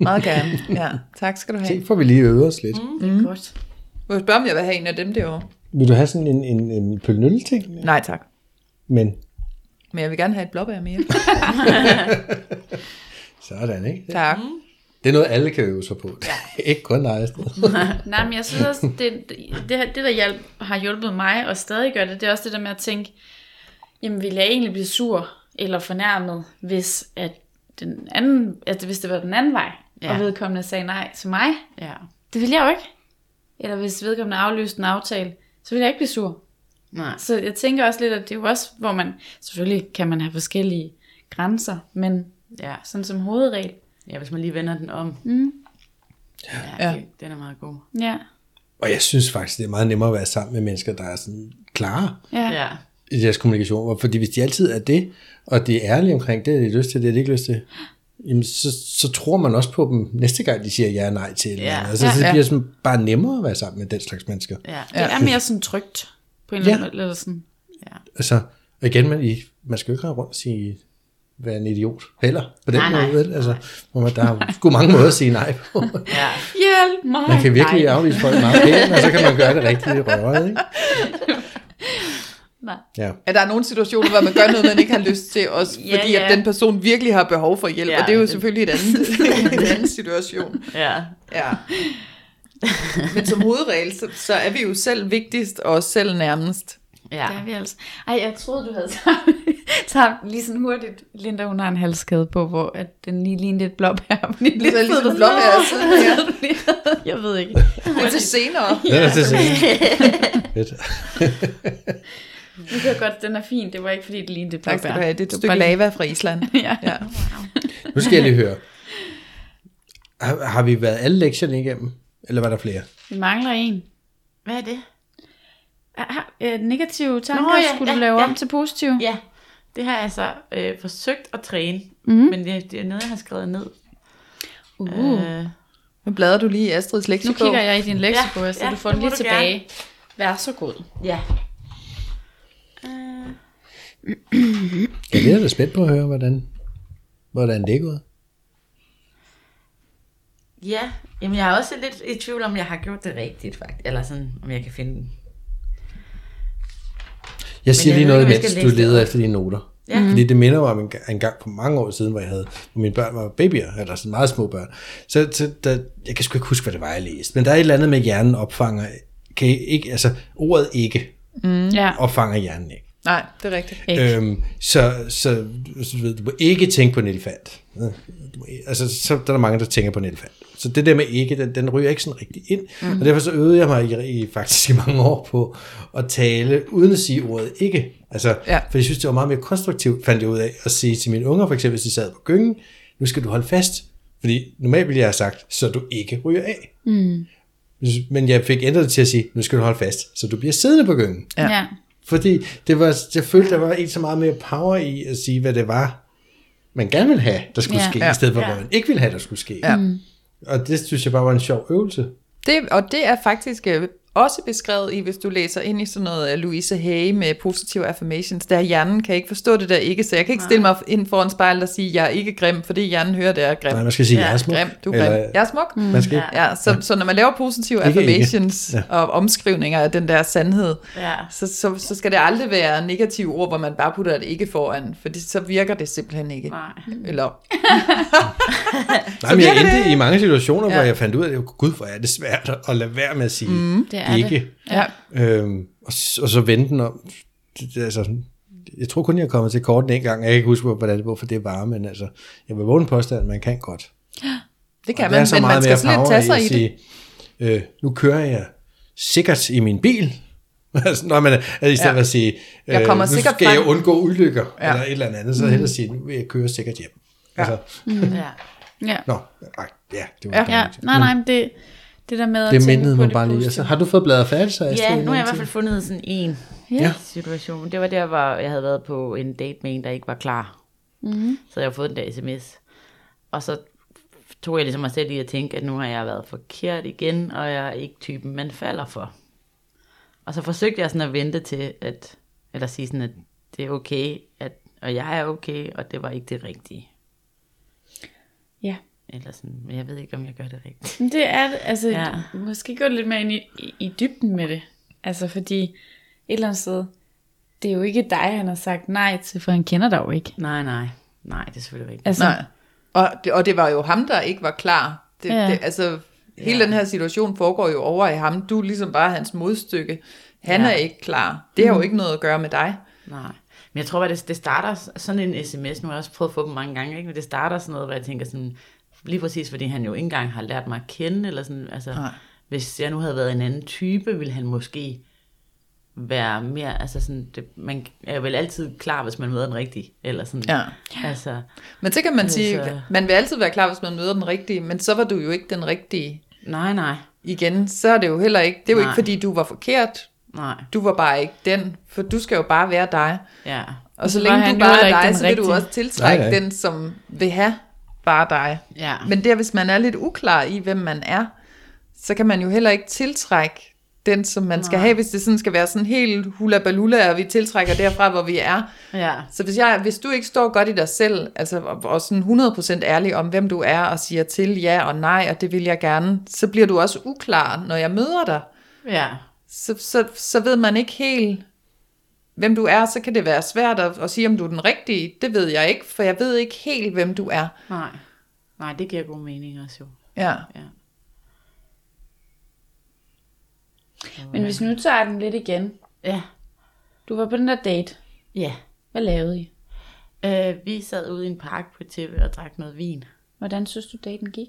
[0.00, 0.58] Meget gerne.
[0.70, 0.88] Ja,
[1.20, 1.68] tak skal du have.
[1.68, 2.76] Se, får vi lige øvet os lidt.
[2.82, 3.08] Mm.
[3.08, 3.54] Det er godt.
[4.08, 5.40] Må jeg spørge, om jeg vil have en af dem derovre?
[5.72, 7.64] Vil du have sådan en, en, en pølnølle ting?
[7.84, 8.26] Nej, tak.
[8.88, 9.14] Men
[9.92, 10.98] Men jeg vil gerne have et blåbær mere.
[13.48, 14.12] sådan, ikke?
[14.12, 14.38] Tak.
[15.04, 16.18] Det er noget, alle kan øve sig på.
[16.26, 16.62] Ja.
[16.70, 17.28] ikke kun dig.
[18.06, 19.38] Nej, men jeg synes også, det, det,
[19.68, 22.52] det, det der hjælp, har hjulpet mig, og stadig gør det, det er også det
[22.52, 23.12] der med at tænke,
[24.02, 25.28] jamen vil jeg egentlig blive sur
[25.58, 27.32] eller fornærmet, hvis at
[27.80, 29.72] den anden, at hvis det var den anden vej,
[30.02, 30.14] ja.
[30.14, 31.48] Og vedkommende sagde nej til mig.
[31.80, 31.92] ja.
[32.32, 32.82] Det vil jeg jo ikke.
[33.58, 35.34] Eller hvis vedkommende aflyste en aftale,
[35.64, 36.42] så vil jeg ikke blive sur.
[36.92, 37.14] Nej.
[37.18, 40.20] Så jeg tænker også lidt, at det er jo også, hvor man, selvfølgelig kan man
[40.20, 40.92] have forskellige
[41.30, 42.26] grænser, men
[42.62, 42.74] Ja.
[42.84, 43.72] sådan som hovedregel.
[44.10, 45.14] ja, hvis man lige vender den om.
[45.24, 45.52] Mm.
[46.78, 46.94] Ja, Ja.
[46.94, 47.74] Det, den er meget god.
[48.00, 48.16] Ja,
[48.78, 51.16] Og jeg synes faktisk, det er meget nemmere at være sammen med mennesker, der er
[51.16, 52.50] sådan klare ja.
[52.52, 52.68] Ja.
[53.10, 54.00] i deres kommunikation.
[54.00, 55.12] Fordi hvis de altid er det,
[55.46, 57.44] og de er ærlige omkring det, er de lyst til, det er de ikke lyst
[57.44, 57.60] til,
[58.26, 61.34] jamen så, så tror man også på dem næste gang, de siger ja og nej
[61.34, 61.86] til eller Ja.
[61.90, 62.12] Altså, Ja.
[62.12, 62.32] så det Ja.
[62.32, 64.56] bliver sådan bare nemmere at være sammen med den slags mennesker.
[64.68, 64.82] Ja.
[64.92, 66.08] Det er mere sådan trygt,
[66.46, 67.02] på en eller anden måde.
[67.02, 67.42] Eller sådan.
[68.16, 68.34] Altså,
[68.80, 70.78] og igen, man, I, man skal jo ikke rundt og sige,
[71.44, 73.02] være en idiot heller, på den Nej, måde.
[73.02, 73.10] nej.
[73.12, 73.34] Vel?
[73.34, 73.54] Altså,
[73.92, 75.84] hvor man, der er sgu mange måder at sige nej på.
[76.08, 76.28] ja.
[76.54, 77.22] Hjælp mig!
[77.28, 77.94] Man kan virkelig Nej.
[77.94, 80.60] afvise folk meget pænt, og så kan man gøre det rigtig røret, ikke?
[82.62, 82.74] Nej.
[82.98, 83.10] Ja.
[83.26, 85.80] At der er nogle situationer, hvor man gør noget, man ikke har lyst til, også
[85.80, 86.24] Ja, fordi ja.
[86.24, 88.62] at den person virkelig har behov for hjælp, Ja, og det er jo det- selvfølgelig
[88.62, 89.08] et andet,
[89.52, 90.64] en anden situation.
[90.74, 90.92] ja.
[91.32, 91.50] Ja.
[93.14, 96.78] Men som hovedregel, så, så er vi jo selv vigtigst og os selv nærmest.
[97.12, 97.26] Ja.
[97.30, 97.76] Det er vi altså.
[98.08, 99.18] Ej, jeg troede, du havde taget,
[99.86, 101.04] taget lige sådan hurtigt.
[101.14, 104.32] Linda, hun har en halskæde på, hvor at den lige lignede et blåbær.
[104.36, 106.16] Fordi det Så ligesom et blåbær siden her.
[107.14, 107.54] Jeg ved ikke.
[107.54, 108.80] Det er til senere.
[108.82, 109.46] Den er til senere.
[112.58, 113.72] Nu kan jeg godt, den er fin.
[113.72, 114.72] Det var ikke, fordi det lignede et blåbær.
[114.76, 115.12] Tak skal du have.
[115.12, 116.42] Det er et stykke lige- lava fra Island.
[116.54, 116.76] Ja.
[116.82, 116.92] Ja.
[117.94, 118.56] Nu skal jeg lige høre.
[120.20, 121.92] Har, har vi været alle lektierne igennem?
[122.28, 122.82] Eller var der flere?
[123.10, 123.82] Vi mangler en.
[124.44, 124.78] Hvad er det?
[125.96, 128.24] Ah, negative tanker Nå, ja, skulle du ja, lave ja.
[128.24, 128.98] om til positive.
[129.00, 129.16] Ja,
[129.76, 132.16] det har jeg altså øh, forsøgt at træne, Mhm.
[132.16, 132.24] mm.
[132.30, 133.66] men det, det er noget, jeg har skrevet ned.
[134.78, 135.22] Uh.
[135.22, 135.44] Øh,
[136.04, 137.36] Nu bladrer du lige i Astrids Nu lektiebog.
[137.46, 139.66] kigger jeg i din lektiebog, Ja, så ja, du får det den lige du tilbage.
[140.16, 140.74] Vær så god.
[141.04, 141.20] ja.
[142.84, 143.32] Øh,
[145.14, 146.46] Ja, det er da spændt på at høre, hvordan,
[147.32, 148.00] hvordan det er gået.
[150.62, 150.92] Ja,
[151.22, 153.80] jamen jeg er også lidt i tvivl om, jeg har gjort det rigtigt, faktisk.
[153.84, 155.12] Eller sådan, om jeg kan finde den.
[157.66, 159.72] Jeg siger jeg lige noget, mens du leder efter dine noter.
[159.88, 160.00] Ja.
[160.00, 160.08] Mm.
[160.08, 162.46] Fordi det minder mig om en, en gang for mange år siden, hvor jeg havde,
[162.72, 164.68] hvor mine børn var babyer, eller sådan meget små børn.
[165.08, 167.32] Så, så der, jeg kan sgu ikke huske, hvad det var, jeg læste.
[167.34, 168.86] Men der er et eller andet med, hjernen opfanger,
[169.36, 171.12] kan ikke, altså ordet ikke
[171.72, 171.90] Ja.
[171.98, 172.82] opfanger hjernen ikke.
[173.04, 173.80] Nej, det er rigtigt.
[173.88, 174.14] Ikke.
[174.16, 175.44] Øhm, så, så,
[175.82, 177.60] så du, ved, du må ikke tænke på en elefant.
[178.66, 180.32] Altså, så der er der mange, der tænker på en elefant.
[180.56, 182.60] Så det der med ikke, den, den ryger ikke sådan rigtig ind.
[182.82, 183.00] Mm.
[183.00, 185.56] Og derfor så øvede jeg mig i, i faktisk i mange år på
[185.96, 187.92] at tale, uden at sige ordet ikke.
[188.10, 188.58] Altså, Ja.
[188.70, 191.10] For jeg synes, det var meget mere konstruktivt, fandt jeg ud af, at sige til
[191.10, 192.54] mine unger, for eksempel hvis de sad på gyngen,
[192.98, 193.84] nu skal du holde fast.
[194.20, 196.74] Fordi normalt ville jeg have sagt, så du ikke ryger af.
[196.86, 197.26] Mm.
[198.10, 200.36] Men jeg fik ændret det til at sige, nu skal du holde fast, så du
[200.36, 201.24] bliver siddende på gyngen.
[201.38, 201.42] Ja.
[201.50, 201.66] ja.
[202.08, 205.40] Fordi det var, jeg følte, der var ikke så meget mere power i at sige,
[205.40, 206.02] hvad det var,
[206.74, 207.90] man gerne ville have, der skulle Ja.
[207.90, 208.10] ske, Ja.
[208.10, 208.46] i stedet for, Ja.
[208.46, 209.60] hvad man ikke ville have, der skulle ske.
[209.62, 209.76] Ja.
[210.46, 212.10] Og det synes jeg bare var en sjov øvelse.
[212.46, 216.04] Det, og det er faktisk øh, også beskrevet i, hvis du læser ind i sådan
[216.04, 220.04] noget af Louise Hay med positive affirmations, der hjernen kan ikke forstå det der ikke,
[220.04, 222.62] så jeg kan ikke stille mig ind foran spejlet og sige, jeg er ikke grim,
[222.62, 223.72] fordi hjernen hører, det er grim.
[223.72, 224.56] Nej, man skal sige, Ja, jeg er smuk.
[224.56, 225.04] Grim, du er grim.
[225.12, 225.76] Eller, Jeg er smuk.
[225.76, 226.26] man skal ikke.
[226.42, 228.00] Ja, så, så når man laver positive Ikke ikke.
[228.12, 228.82] affirmations Ja.
[228.88, 231.12] og omskrivninger af den der sandhed, Ja.
[231.30, 234.48] så, så, så skal det aldrig være negative ord, hvor man bare putter et ikke
[234.52, 236.48] foran, for så virker det simpelthen ikke.
[236.48, 236.60] Nej.
[237.04, 237.28] Eller,
[239.22, 240.72] Nej, men jeg endte det- i mange situationer, ja.
[240.74, 240.86] hvor Ja.
[240.88, 243.32] jeg fandt ud af, at gud, hvor er det svært at lade være med at
[243.32, 244.28] sige mm, Det er ikke.
[244.30, 244.48] det.
[244.70, 244.84] ja.
[245.12, 245.92] Øhm, og,
[246.22, 247.00] og så vente den om.
[247.60, 248.24] Det, det, altså, sådan-
[248.78, 250.22] jeg tror kun, jeg er kommet til korten en gang.
[250.22, 252.08] Jeg kan ikke huske, hvordan, hvorfor det var, men altså,
[252.48, 253.90] jeg vil våge en påstand, at man kan godt.
[254.86, 256.42] det kan Og man, er så men meget man skal slet power tage sig i
[256.42, 256.48] det.
[256.48, 256.76] sige,
[257.40, 258.44] Øh, nu kører jeg
[258.96, 260.12] sikkert i min bil.
[260.86, 261.92] Altså, Nå, men altså, i stedet Ja.
[261.94, 263.68] for at sige, øh, Jeg kommer nu skal jeg frem.
[263.68, 264.66] undgå ulykker, Ja.
[264.66, 264.72] ja.
[264.72, 265.50] eller et eller andet, så mm.
[265.50, 267.00] hellere sige, nu vil jeg køre sikkert hjem.
[267.38, 267.42] Ja.
[267.42, 268.22] Altså, Ja.
[268.86, 268.96] Ja.
[269.06, 269.18] nå,
[269.58, 270.58] nej, ja, det var Ja.
[270.58, 270.66] ja.
[270.82, 271.50] Nej, nej, men det,
[272.08, 273.44] det der med at Det tænke mindede på mig det bare lige.
[273.44, 274.64] Altså, har du fået bladret færdigt, så?
[274.64, 276.38] Ja, nu har jeg i hvert fald fundet sådan en
[276.70, 276.92] Ja.
[276.98, 277.70] situation.
[277.70, 280.14] Det var der, hvor jeg havde været på en date med en, der ikke var
[280.14, 280.60] klar.
[281.00, 281.38] Mm-hmm.
[281.50, 282.58] Så jeg havde fået den der sms.
[283.30, 283.58] Og så
[284.42, 287.30] tog jeg ligesom mig selv i at tænke, at nu har jeg været forkert igen,
[287.30, 289.12] og jeg er ikke typen, man falder for.
[290.24, 292.16] Og så forsøgte jeg sådan at vente til, at,
[292.54, 293.10] eller sige sådan, at
[293.56, 294.52] det er okay, at,
[294.82, 296.88] og jeg er okay, og det var ikke det rigtige.
[299.08, 301.00] Eller sådan, men jeg ved ikke, om jeg gør det rigtigt.
[301.00, 302.08] Men det er det, altså, Ja.
[302.34, 304.62] måske gå lidt mere ind i, i, i dybden med det.
[305.04, 305.72] Altså, fordi et
[306.28, 306.84] eller andet sted,
[307.62, 310.10] det er jo ikke dig, han har sagt nej til, for han kender dig jo
[310.10, 310.32] ikke.
[310.36, 310.88] Nej, nej,
[311.24, 312.06] nej, det er selvfølgelig rigtigt.
[312.06, 312.42] Altså, Nej.
[312.94, 315.08] Og det, og det var jo ham, der ikke var klar.
[315.22, 315.50] Det, Ja.
[315.50, 315.98] det, altså,
[316.38, 316.64] hele Ja.
[316.64, 318.42] den her situation foregår jo over i ham.
[318.46, 319.98] Du er ligesom bare hans modstykke.
[320.44, 320.66] Han Ja.
[320.66, 321.44] er ikke klar.
[321.56, 322.76] Det har jo ikke noget at gøre med dig.
[323.06, 323.20] Nej.
[323.72, 326.30] Men jeg tror bare, det, det starter sådan en sms, nu har jeg også prøvet
[326.30, 327.06] at få dem mange gange, ikke?
[327.06, 328.56] men det starter sådan noget, hvor jeg tænker sådan,
[329.06, 331.92] lige præcis fordi han jo ikke engang har lært mig at kende, eller sådan, altså,
[331.92, 332.10] Nej.
[332.48, 335.00] hvis jeg nu havde været en anden type, ville han måske
[335.98, 339.92] være mere, altså sådan, det, man er vel altid klar, hvis man møder den rigtige,
[340.04, 340.60] eller sådan, Ja.
[341.08, 341.42] altså,
[341.80, 344.26] Men så kan man sige, Altså- man vil altid være klar, hvis man møder den
[344.26, 346.94] rigtige, men så var du jo ikke den rigtige nej, nej,
[347.24, 347.68] igen.
[347.68, 348.90] Så er det jo heller ikke, det er jo Nej.
[348.90, 349.98] ikke fordi, du var forkert.
[350.34, 353.18] nej, Du var bare ikke den, for du skal jo bare være dig.
[353.46, 353.62] ja,
[353.96, 355.54] Og så længe han du bare er dig, den så vil du rigtige.
[355.56, 356.40] også tiltrække Nej, nej.
[356.40, 357.54] den, som vil have
[358.06, 358.58] bare dig.
[358.76, 361.26] ja, Men der, hvis man er lidt uklar i, hvem man er,
[362.02, 363.72] så kan man jo heller ikke tiltrække
[364.06, 367.16] den, som man skal have, hvis det sådan skal være sådan helt hula balula, og
[367.16, 368.62] vi tiltrækker derfra, hvor vi er.
[368.92, 372.00] ja, Så hvis, jeg, hvis du ikke står godt i dig selv, altså, og, og
[372.00, 375.52] sådan 100% ærlig om, hvem du er, og siger til ja og nej, og det
[375.52, 378.40] vil jeg gerne, så bliver du også uklar, når jeg møder dig.
[378.88, 379.06] ja,
[379.50, 381.40] Så, så, så ved man ikke helt,
[382.36, 384.64] hvem du er, så kan det være svært at, at sige, om du er den
[384.64, 385.14] rigtige.
[385.22, 387.48] Det ved jeg ikke, for jeg ved ikke helt, hvem du er.
[387.68, 387.96] nej,
[388.58, 390.34] nej, det giver god mening også jo, Ja.
[390.54, 390.60] ja.
[394.32, 395.72] Men hvis nu tager den lidt igen.
[396.04, 396.22] Ja,
[397.08, 397.94] Du var på den der date.
[398.34, 398.56] ja.
[398.92, 399.52] Hvad lavede I?
[400.24, 403.04] Øh, vi sad ude i en park på TV og drak noget vin.
[403.38, 404.48] Hvordan synes du, daten gik?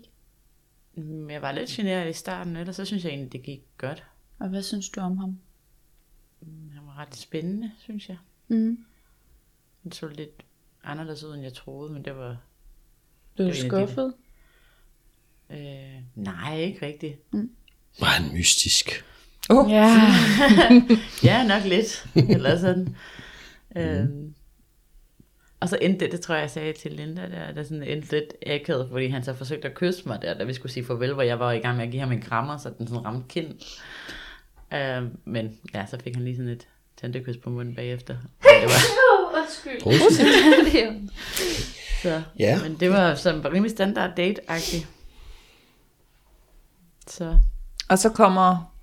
[0.95, 4.03] Mm, Jeg var lidt generet i starten, ellers så synes jeg egentlig, det gik godt.
[4.39, 5.39] Og hvad synes du om ham?
[6.97, 8.17] Var ret spændende, synes jeg.
[8.47, 8.77] Mm.
[9.83, 10.43] Han så lidt
[10.83, 12.37] anderledes ud, end jeg troede, men det var...
[13.35, 14.13] Blev du skuffet?
[15.49, 17.15] Øh, nej, ikke rigtigt.
[17.99, 19.05] Var han mystisk?
[19.49, 19.97] Oh, Ja.
[21.23, 22.05] Ja, nok lidt.
[22.15, 22.95] Eller sådan.
[23.75, 24.33] øhm,
[25.59, 28.11] og så endte det, det tror jeg, jeg sagde til Linda, der, der sådan endte
[28.11, 31.13] lidt akavet, fordi han så forsøgte at kysse mig der, da vi skulle sige farvel,
[31.13, 33.27] hvor jeg var i gang med at give ham en krammer, så den sådan ramte
[33.29, 33.53] kind.
[34.73, 36.67] Øhm, men ja, så fik han lige sådan et
[37.01, 38.13] tantekys på munden bagefter.
[38.39, 38.81] Og det var,
[39.85, 41.09] Undskyld.
[42.03, 42.59] så, Ja.
[42.63, 44.87] Men det var sådan rimelig standard date-agtigt.
[47.07, 47.37] Så
[47.89, 48.73] Og så kommer,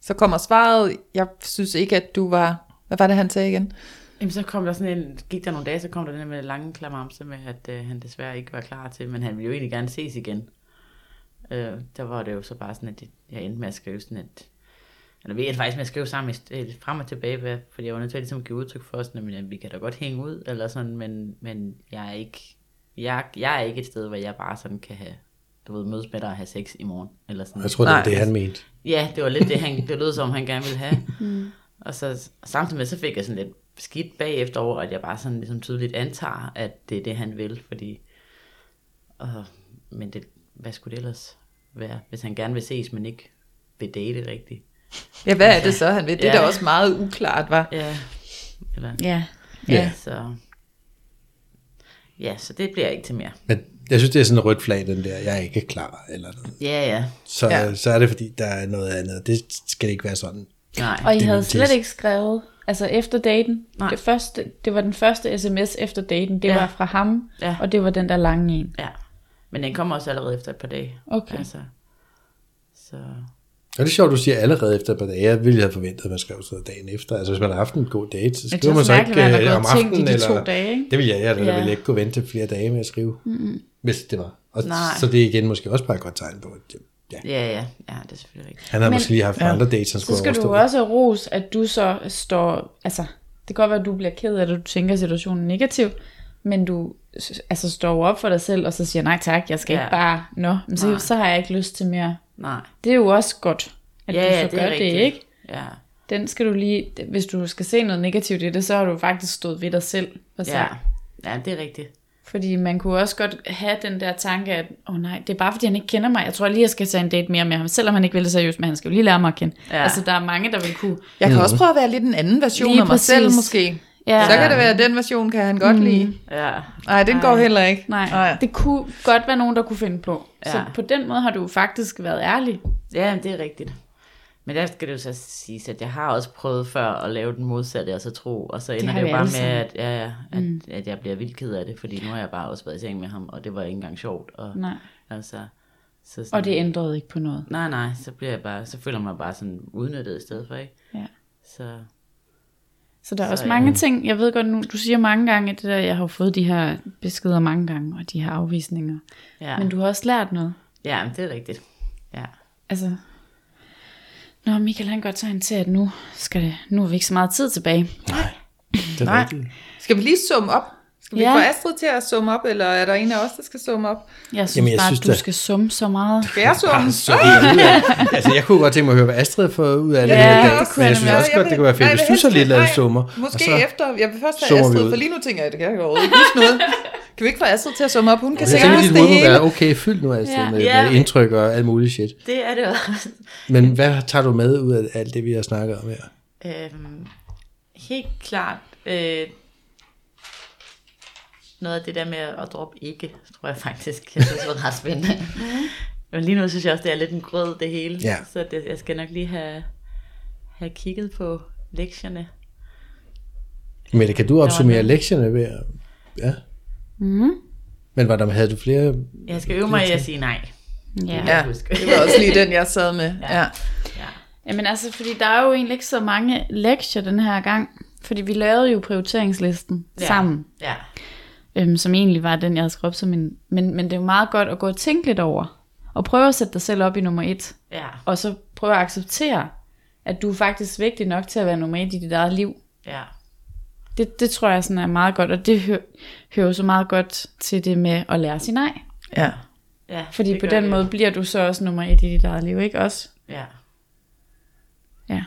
[0.00, 3.72] så kommer svaret, jeg synes ikke, at du var, hvad var det, han sagde igen?
[4.20, 6.42] Jamen, så kom der sådan en, gik der nogle dage, så kom der den med
[6.42, 9.52] lange klamamse med, at øh, han desværre ikke var klar til, men han ville jo
[9.52, 10.48] egentlig gerne ses igen.
[11.50, 14.00] Øh, der var det jo så bare sådan, at det- jeg endte med at skrive
[14.00, 14.44] sådan, at
[15.24, 16.34] eller vi endte faktisk med at skrive sammen
[16.80, 19.50] frem og tilbage, fordi jeg var nødt til at ligesom give udtryk for sådan, at
[19.50, 22.56] vi kan da godt hænge ud, eller sådan, men, men jeg er ikke,
[22.96, 25.14] jeg, jeg er ikke et sted, hvor jeg bare sådan kan have,
[25.66, 27.62] du ved, mødes med dig og have sex i morgen, eller sådan.
[27.62, 28.04] Jeg tror, det var Nej.
[28.04, 28.60] det, han mente.
[28.84, 30.96] Ja, det var lidt det, han, det lød som, han gerne ville have.
[31.20, 31.50] Mm.
[31.80, 35.18] Og så samtidig med, så fik jeg sådan lidt skidt bagefter over, at jeg bare
[35.18, 38.00] sådan ligesom tydeligt antager, at det er det, han vil, fordi...
[39.18, 39.44] Og,
[39.90, 41.38] men det, hvad skulle det ellers
[41.72, 43.30] være, hvis han gerne vil ses, men ikke
[43.78, 44.62] vil date rigtigt?
[45.26, 46.16] Ja, hvad er det så, han ved?
[46.16, 46.38] Det er Ja.
[46.40, 47.68] da også meget uklart, var.
[47.72, 47.96] Ja,
[48.76, 49.24] eller, Ja.
[49.68, 49.90] Ja.
[50.04, 50.34] så...
[52.18, 53.30] Ja, så det bliver ikke til mere.
[53.46, 56.04] Men jeg synes, det er sådan en rødt flag, den der, jeg er ikke klar,
[56.10, 56.50] eller noget.
[56.60, 57.04] Ja, ja.
[57.24, 57.74] Så, Ja.
[57.74, 59.26] så er det, fordi der er noget andet.
[59.26, 60.46] Det skal ikke være sådan.
[60.78, 61.00] Nej.
[61.04, 63.90] Og I Det havde slet ikke skrevet, altså efter daten, Nej.
[63.90, 66.54] det, første, det var den første sms efter daten, det Ja.
[66.54, 67.56] var fra ham, Ja.
[67.60, 68.74] og det var den der lange en.
[68.78, 68.88] Ja.
[69.50, 70.94] Men den kommer også allerede efter et par dage.
[71.06, 71.38] Okay.
[71.38, 71.58] Altså,
[72.90, 72.96] så...
[73.78, 75.22] Og det er sjovt, du siger allerede efter et par dage.
[75.22, 77.16] Jeg ville have forventet, at man skrev sådan dagen efter.
[77.16, 78.98] Altså, hvis man har haft en god date, så det skriver er man også så
[79.38, 80.06] ikke øh, om aftenen.
[80.06, 80.84] de to Eller, dage, ikke?
[80.90, 81.44] det ville jeg, jeg Ja.
[81.44, 81.54] ja.
[81.56, 83.16] ville ikke kunne vente flere dage med at skrive.
[83.24, 83.60] Mm-hmm.
[83.82, 84.34] Hvis det var.
[84.52, 84.76] Og Nej.
[85.00, 86.80] så det er igen måske også bare et godt tegn på, at det-
[87.12, 87.64] ja, Ja, ja.
[87.88, 88.70] Ja, det er selvfølgelig rigtigt.
[88.70, 89.52] han har måske lige haft ja.
[89.52, 90.62] andre dates, han Så skulle skal du overstå.
[90.62, 93.02] også have ros, at du så står, altså,
[93.48, 95.92] det kan godt være, at du bliver ked af, at du tænker situationen negativt,
[96.42, 96.92] men du
[97.50, 99.80] altså, står op for dig selv, og så siger, nej tak, jeg skal Ja.
[99.80, 100.98] ikke bare, nå, men så, Nej.
[100.98, 102.16] så har jeg ikke lyst til mere.
[102.36, 102.60] Nej.
[102.84, 103.74] Det er jo også godt,
[104.06, 104.94] at ja, du ja, så det er gør rigtigt.
[104.94, 105.20] det, ikke?
[105.48, 105.62] Ja.
[106.10, 108.98] Den skal du lige, hvis du skal se noget negativt i det, så har du
[108.98, 110.08] faktisk stået ved dig selv.
[110.36, 110.66] For Ja.
[111.24, 111.88] ja, det er rigtigt.
[112.26, 115.38] Fordi man kunne også godt have den der tanke, at åh oh nej, det er
[115.38, 116.22] bare fordi han ikke kender mig.
[116.26, 118.24] Jeg tror lige, jeg skal tage en date mere med ham, selvom han ikke vil
[118.24, 119.54] det seriøst, men han skal jo lige lære mig at kende.
[119.70, 119.76] Ja.
[119.76, 119.82] Ja.
[119.82, 120.96] Altså der er mange, der vil kunne...
[121.20, 123.36] Jeg kan også prøve at være lidt en anden version Lige af mig selv, præcis.
[123.36, 123.80] måske.
[124.06, 126.18] Ja, Så kan det være, at den version kan han godt lide.
[126.30, 126.52] Ja.
[126.86, 127.84] Nej, den går heller ikke.
[127.88, 128.36] Nej, Nej.
[128.40, 130.26] det kunne godt være nogen, der kunne finde på.
[130.46, 130.52] Ja.
[130.52, 132.60] Så på den måde har du faktisk været ærlig.
[132.94, 133.72] Ja, det er rigtigt.
[134.44, 137.36] Men der skal det jo så sige, at jeg har også prøvet før at lave
[137.36, 140.02] den modsatte, og så tro, og så ender det, vi jo bare med, at, ja,
[140.02, 140.60] ja, at, mm.
[140.70, 142.80] at jeg bliver vildt ked af det, fordi nu har jeg bare også været i
[142.80, 144.30] seng med ham, og det var ikke engang sjovt.
[144.34, 144.74] Og, Nej.
[145.10, 145.36] altså,
[146.04, 147.44] så sådan, Og det ændrede ikke på noget.
[147.48, 150.54] Nej, nej, så bliver jeg bare, så føler mig bare sådan udnyttet i stedet for,
[150.54, 150.74] ikke?
[150.94, 151.06] Ja.
[151.56, 151.78] Så,
[153.04, 153.48] Så der er Så, også ja.
[153.48, 156.34] mange ting, jeg ved godt nu, du siger mange gange, det der, jeg har fået
[156.34, 158.98] de her beskeder mange gange, og de her afvisninger.
[159.40, 159.58] ja.
[159.58, 160.54] Men du har også lært noget.
[160.84, 161.62] Ja, men det er rigtigt.
[162.14, 162.24] Ja.
[162.68, 162.96] Altså,
[164.46, 167.14] Nå, Michael han godt tegn til, at nu, skal det, nu har vi ikke så
[167.14, 167.90] meget tid tilbage.
[168.72, 169.22] Det er Nej.
[169.22, 169.46] rigtigt.
[169.80, 170.62] Skal vi lige summe op?
[171.14, 171.34] Skal vi Ja.
[171.34, 173.88] få Astrid til at summe op, eller er der en af os, der skal summe
[173.88, 173.96] op?
[174.32, 176.24] Jeg synes Jamen, jeg bare, synes at du da- skal summe så meget.
[176.24, 176.92] Skal jeg summe?
[176.92, 177.12] Så.
[178.16, 180.14] Altså, jeg kunne godt tænke mig at høre, hvad Astrid har fået ud af det
[180.14, 180.66] Ja, her i det dag.
[180.66, 182.20] kunne Men jeg synes også Jeg godt, vil- det kunne være fedt, hvis jeg du
[182.20, 183.02] så lige lavede summer.
[183.16, 183.84] Måske og så, efter.
[183.98, 184.90] Jeg vil først have Astrid, ud.
[184.90, 186.60] for lige nu tænker jeg, det kan jeg overhovedet ikke huske noget.
[187.16, 188.18] Kan vi ikke få Astrid til at summe op?
[188.20, 189.28] Hun kan sikkert huske det hele.
[189.28, 190.50] være okay fyldt nu, Astrid, Ja.
[190.50, 190.82] med, Ja.
[190.82, 192.10] med indtryk og alt muligt shit.
[192.26, 193.08] Det er det også.
[193.48, 195.96] Men hvad tager du med ud af alt det, vi har snakket om her?
[196.64, 197.06] Øhm,
[197.76, 198.56] helt klart.
[198.86, 199.20] Øh,
[201.64, 204.74] noget af det der med at droppe ikke, tror jeg faktisk, jeg synes var ret
[204.74, 205.08] spændende.
[206.12, 207.98] Men lige nu synes jeg også, det er lidt en grød det hele.
[208.02, 208.16] Ja.
[208.32, 209.64] Så det, jeg skal nok lige have,
[210.56, 211.40] have kigget på
[211.72, 212.28] lektierne.
[213.92, 214.84] Mette, kan du opsummere noget.
[214.84, 215.62] lektierne ved at...
[216.18, 216.32] Ja.
[216.98, 217.30] Mm.
[217.94, 218.94] Men var der, havde du flere...
[219.26, 220.48] Jeg skal øve mig i at sige nej.
[221.06, 221.14] Ja.
[221.14, 221.36] Ja.
[221.36, 223.14] Ja, det var også lige den, jeg sad med.
[223.30, 223.38] Ja.
[223.38, 223.48] Ja.
[224.46, 227.68] Jamen altså, fordi der er jo egentlig ikke så mange lektier den her gang.
[228.02, 230.02] Fordi vi lavede jo prioriteringslisten Ja.
[230.02, 230.06] ja.
[230.08, 230.74] sammen, Ja.
[231.56, 233.36] Øhm, som egentlig var den, jeg havde skrevet som en...
[233.48, 235.60] Men, men det er jo meget godt at gå og tænke lidt over.
[235.94, 237.56] Og prøve at sætte dig selv op i nummer et.
[237.72, 237.86] Ja.
[238.04, 239.48] Og så prøve at acceptere,
[240.04, 242.56] at du er faktisk vigtig nok til at være nummer et i dit eget liv.
[242.86, 243.02] Ja.
[243.96, 245.78] Det, det tror jeg sådan er meget godt, og det hø-
[246.34, 248.78] hører så meget godt til det med at lære sig nej.
[249.16, 249.32] ja.
[249.88, 250.70] ja Fordi på den det.
[250.70, 253.08] måde bliver du så også nummer et i dit eget liv, ikke også?
[253.28, 253.44] Ja.
[255.08, 255.24] Ja.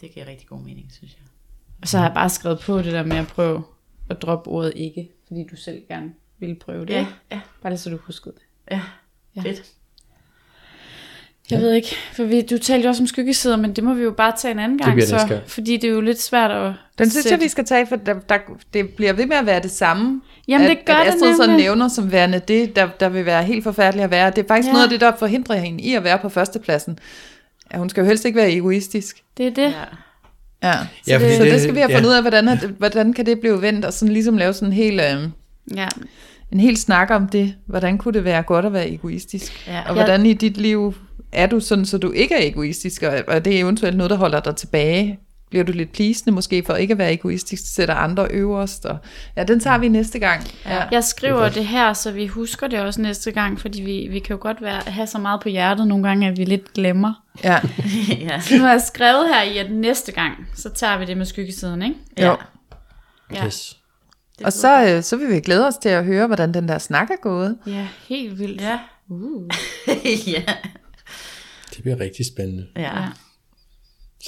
[0.00, 1.22] Det giver rigtig god mening, synes jeg.
[1.82, 3.64] Og så har jeg bare skrevet på det der med at prøve
[4.10, 6.94] at droppe ordet ikke, fordi du selv gerne ville prøve det.
[6.94, 7.06] Ja.
[7.32, 7.40] Ja.
[7.62, 8.42] Bare lige så du husker det.
[8.70, 8.80] Ja.
[9.36, 9.40] Ja.
[9.40, 9.62] Fedt.
[11.50, 14.02] Jeg ved ikke, for vi, du talte jo også om skyggesider, men det må vi
[14.02, 16.74] jo bare tage en anden gang, næste så, fordi det er jo lidt svært at
[16.98, 18.38] Den synes jeg, vi skal tage, for der, der,
[18.74, 20.22] det bliver ved med at være det samme.
[20.48, 21.64] Jamen, at, det gør at det Astrid så nemlig.
[21.64, 24.30] nævner som værende det, der, der vil være helt forfærdeligt at være.
[24.30, 24.72] Det er faktisk ja.
[24.72, 26.98] noget af det, der forhindrer hende i at være på førstepladsen.
[27.72, 29.22] Ja, hun skal jo helst ikke være egoistisk.
[29.36, 29.72] Det er det.
[29.72, 29.84] Ja.
[30.66, 30.72] Ja,
[31.04, 31.96] så, Ja, ja, det, så det det- skal vi have ja.
[31.96, 34.68] fundet ud af, hvordan, det- hvordan kan det blive vendt, og sådan ligesom lave sådan
[34.68, 35.28] en hel, øh,
[35.76, 35.88] Ja.
[36.52, 37.54] en hel snak om det.
[37.66, 39.66] Hvordan kunne det være godt at være egoistisk?
[39.68, 39.80] Ja.
[39.88, 40.94] Og hvordan i dit liv
[41.32, 44.40] er du sådan, så du ikke er egoistisk, og er det eventuelt noget, der holder
[44.40, 45.18] dig tilbage?
[45.50, 48.86] Bliver du lidt plisende måske for ikke at være egoistisk, sætter andre øverst?
[48.86, 48.98] Og,
[49.36, 50.42] ja, den tager vi næste gang.
[50.66, 50.84] Ja.
[50.90, 54.36] Jeg skriver det her, så vi husker det også næste gang, fordi vi, vi kan
[54.36, 57.12] jo godt være, have så meget på hjertet nogle gange, at vi lidt glemmer.
[57.44, 57.60] ja.
[58.28, 58.40] ja.
[58.50, 61.82] Nu har jeg skrevet her i, at næste gang, så tager vi det med skyggesiden,
[61.82, 61.96] ikke?
[62.22, 62.36] Jo.
[63.34, 63.46] Ja.
[63.46, 63.76] Yes.
[64.44, 67.10] Og så, øh, så vil vi glæde os til at høre, hvordan den der snak
[67.10, 67.58] er gået.
[67.66, 68.60] Ja, helt vildt.
[68.60, 68.78] Ja.
[69.08, 69.48] Uh.
[70.34, 70.42] ja.
[71.70, 72.66] Det bliver rigtig spændende.
[72.76, 73.00] ja.
[73.00, 73.06] Ja.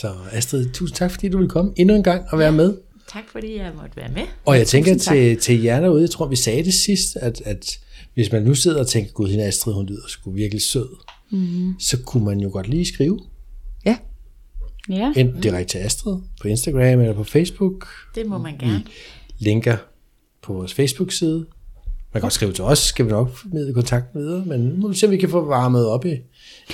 [0.00, 2.76] Så Astrid, tusind tak, fordi du ville komme endnu en gang og være med.
[3.12, 4.22] Tak fordi jeg måtte være med.
[4.44, 5.14] Og jeg tænker Tusind tak.
[5.14, 7.78] til, til jer derude, jeg tror, vi sagde det sidst, at, at
[8.14, 10.88] hvis man nu sidder og tænker, gud, hende Astrid, hun lyder sgu virkelig sød,
[11.30, 11.74] mm-hmm.
[11.80, 13.20] så kunne man jo godt lige skrive,
[13.84, 13.96] Ja,
[14.90, 15.12] Ja.
[15.16, 17.88] enten direkte til Astrid på Instagram eller på Facebook.
[18.14, 18.84] Det må man gerne.
[19.38, 19.76] Linker
[20.42, 21.46] på vores Facebook-side.
[22.18, 24.88] Man kan også skrive til os, skal vi nok formidle kontakten videre, men nu må
[24.88, 26.08] vi se, om vi kan få varmet op i,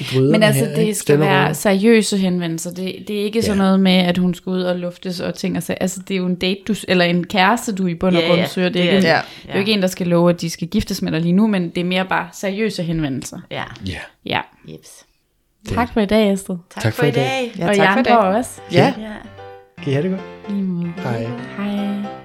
[0.00, 0.94] i Men altså, her, det ikke?
[0.94, 1.56] skal være roligt.
[1.58, 2.70] seriøse henvendelser.
[2.70, 3.62] Det, det er ikke sådan Ja.
[3.64, 5.78] noget med, at hun skal ud og luftes og ting og sager.
[5.80, 8.28] Altså, det er jo en date, du, eller en kæreste, du i bund og Ja,
[8.28, 8.68] grund ja, søger.
[8.68, 9.50] Det er, ikke, er en, det.
[9.50, 11.46] er jo ikke en, der skal love, at de skal giftes med dig lige nu,
[11.46, 13.38] men det er mere bare seriøse henvendelser.
[13.50, 13.62] Ja.
[13.86, 14.40] Ja, Ja.
[14.68, 14.88] Jeps.
[15.74, 16.56] Tak for i dag, Astrid.
[16.74, 17.52] Tak, tak for i dag.
[17.58, 18.16] Ja, og tak for i dag.
[18.16, 18.50] også.
[18.72, 18.94] ja.
[18.98, 19.12] Ja.
[19.82, 20.22] kan I have det godt?
[20.50, 20.92] Lige måde.
[20.96, 22.23] Hej.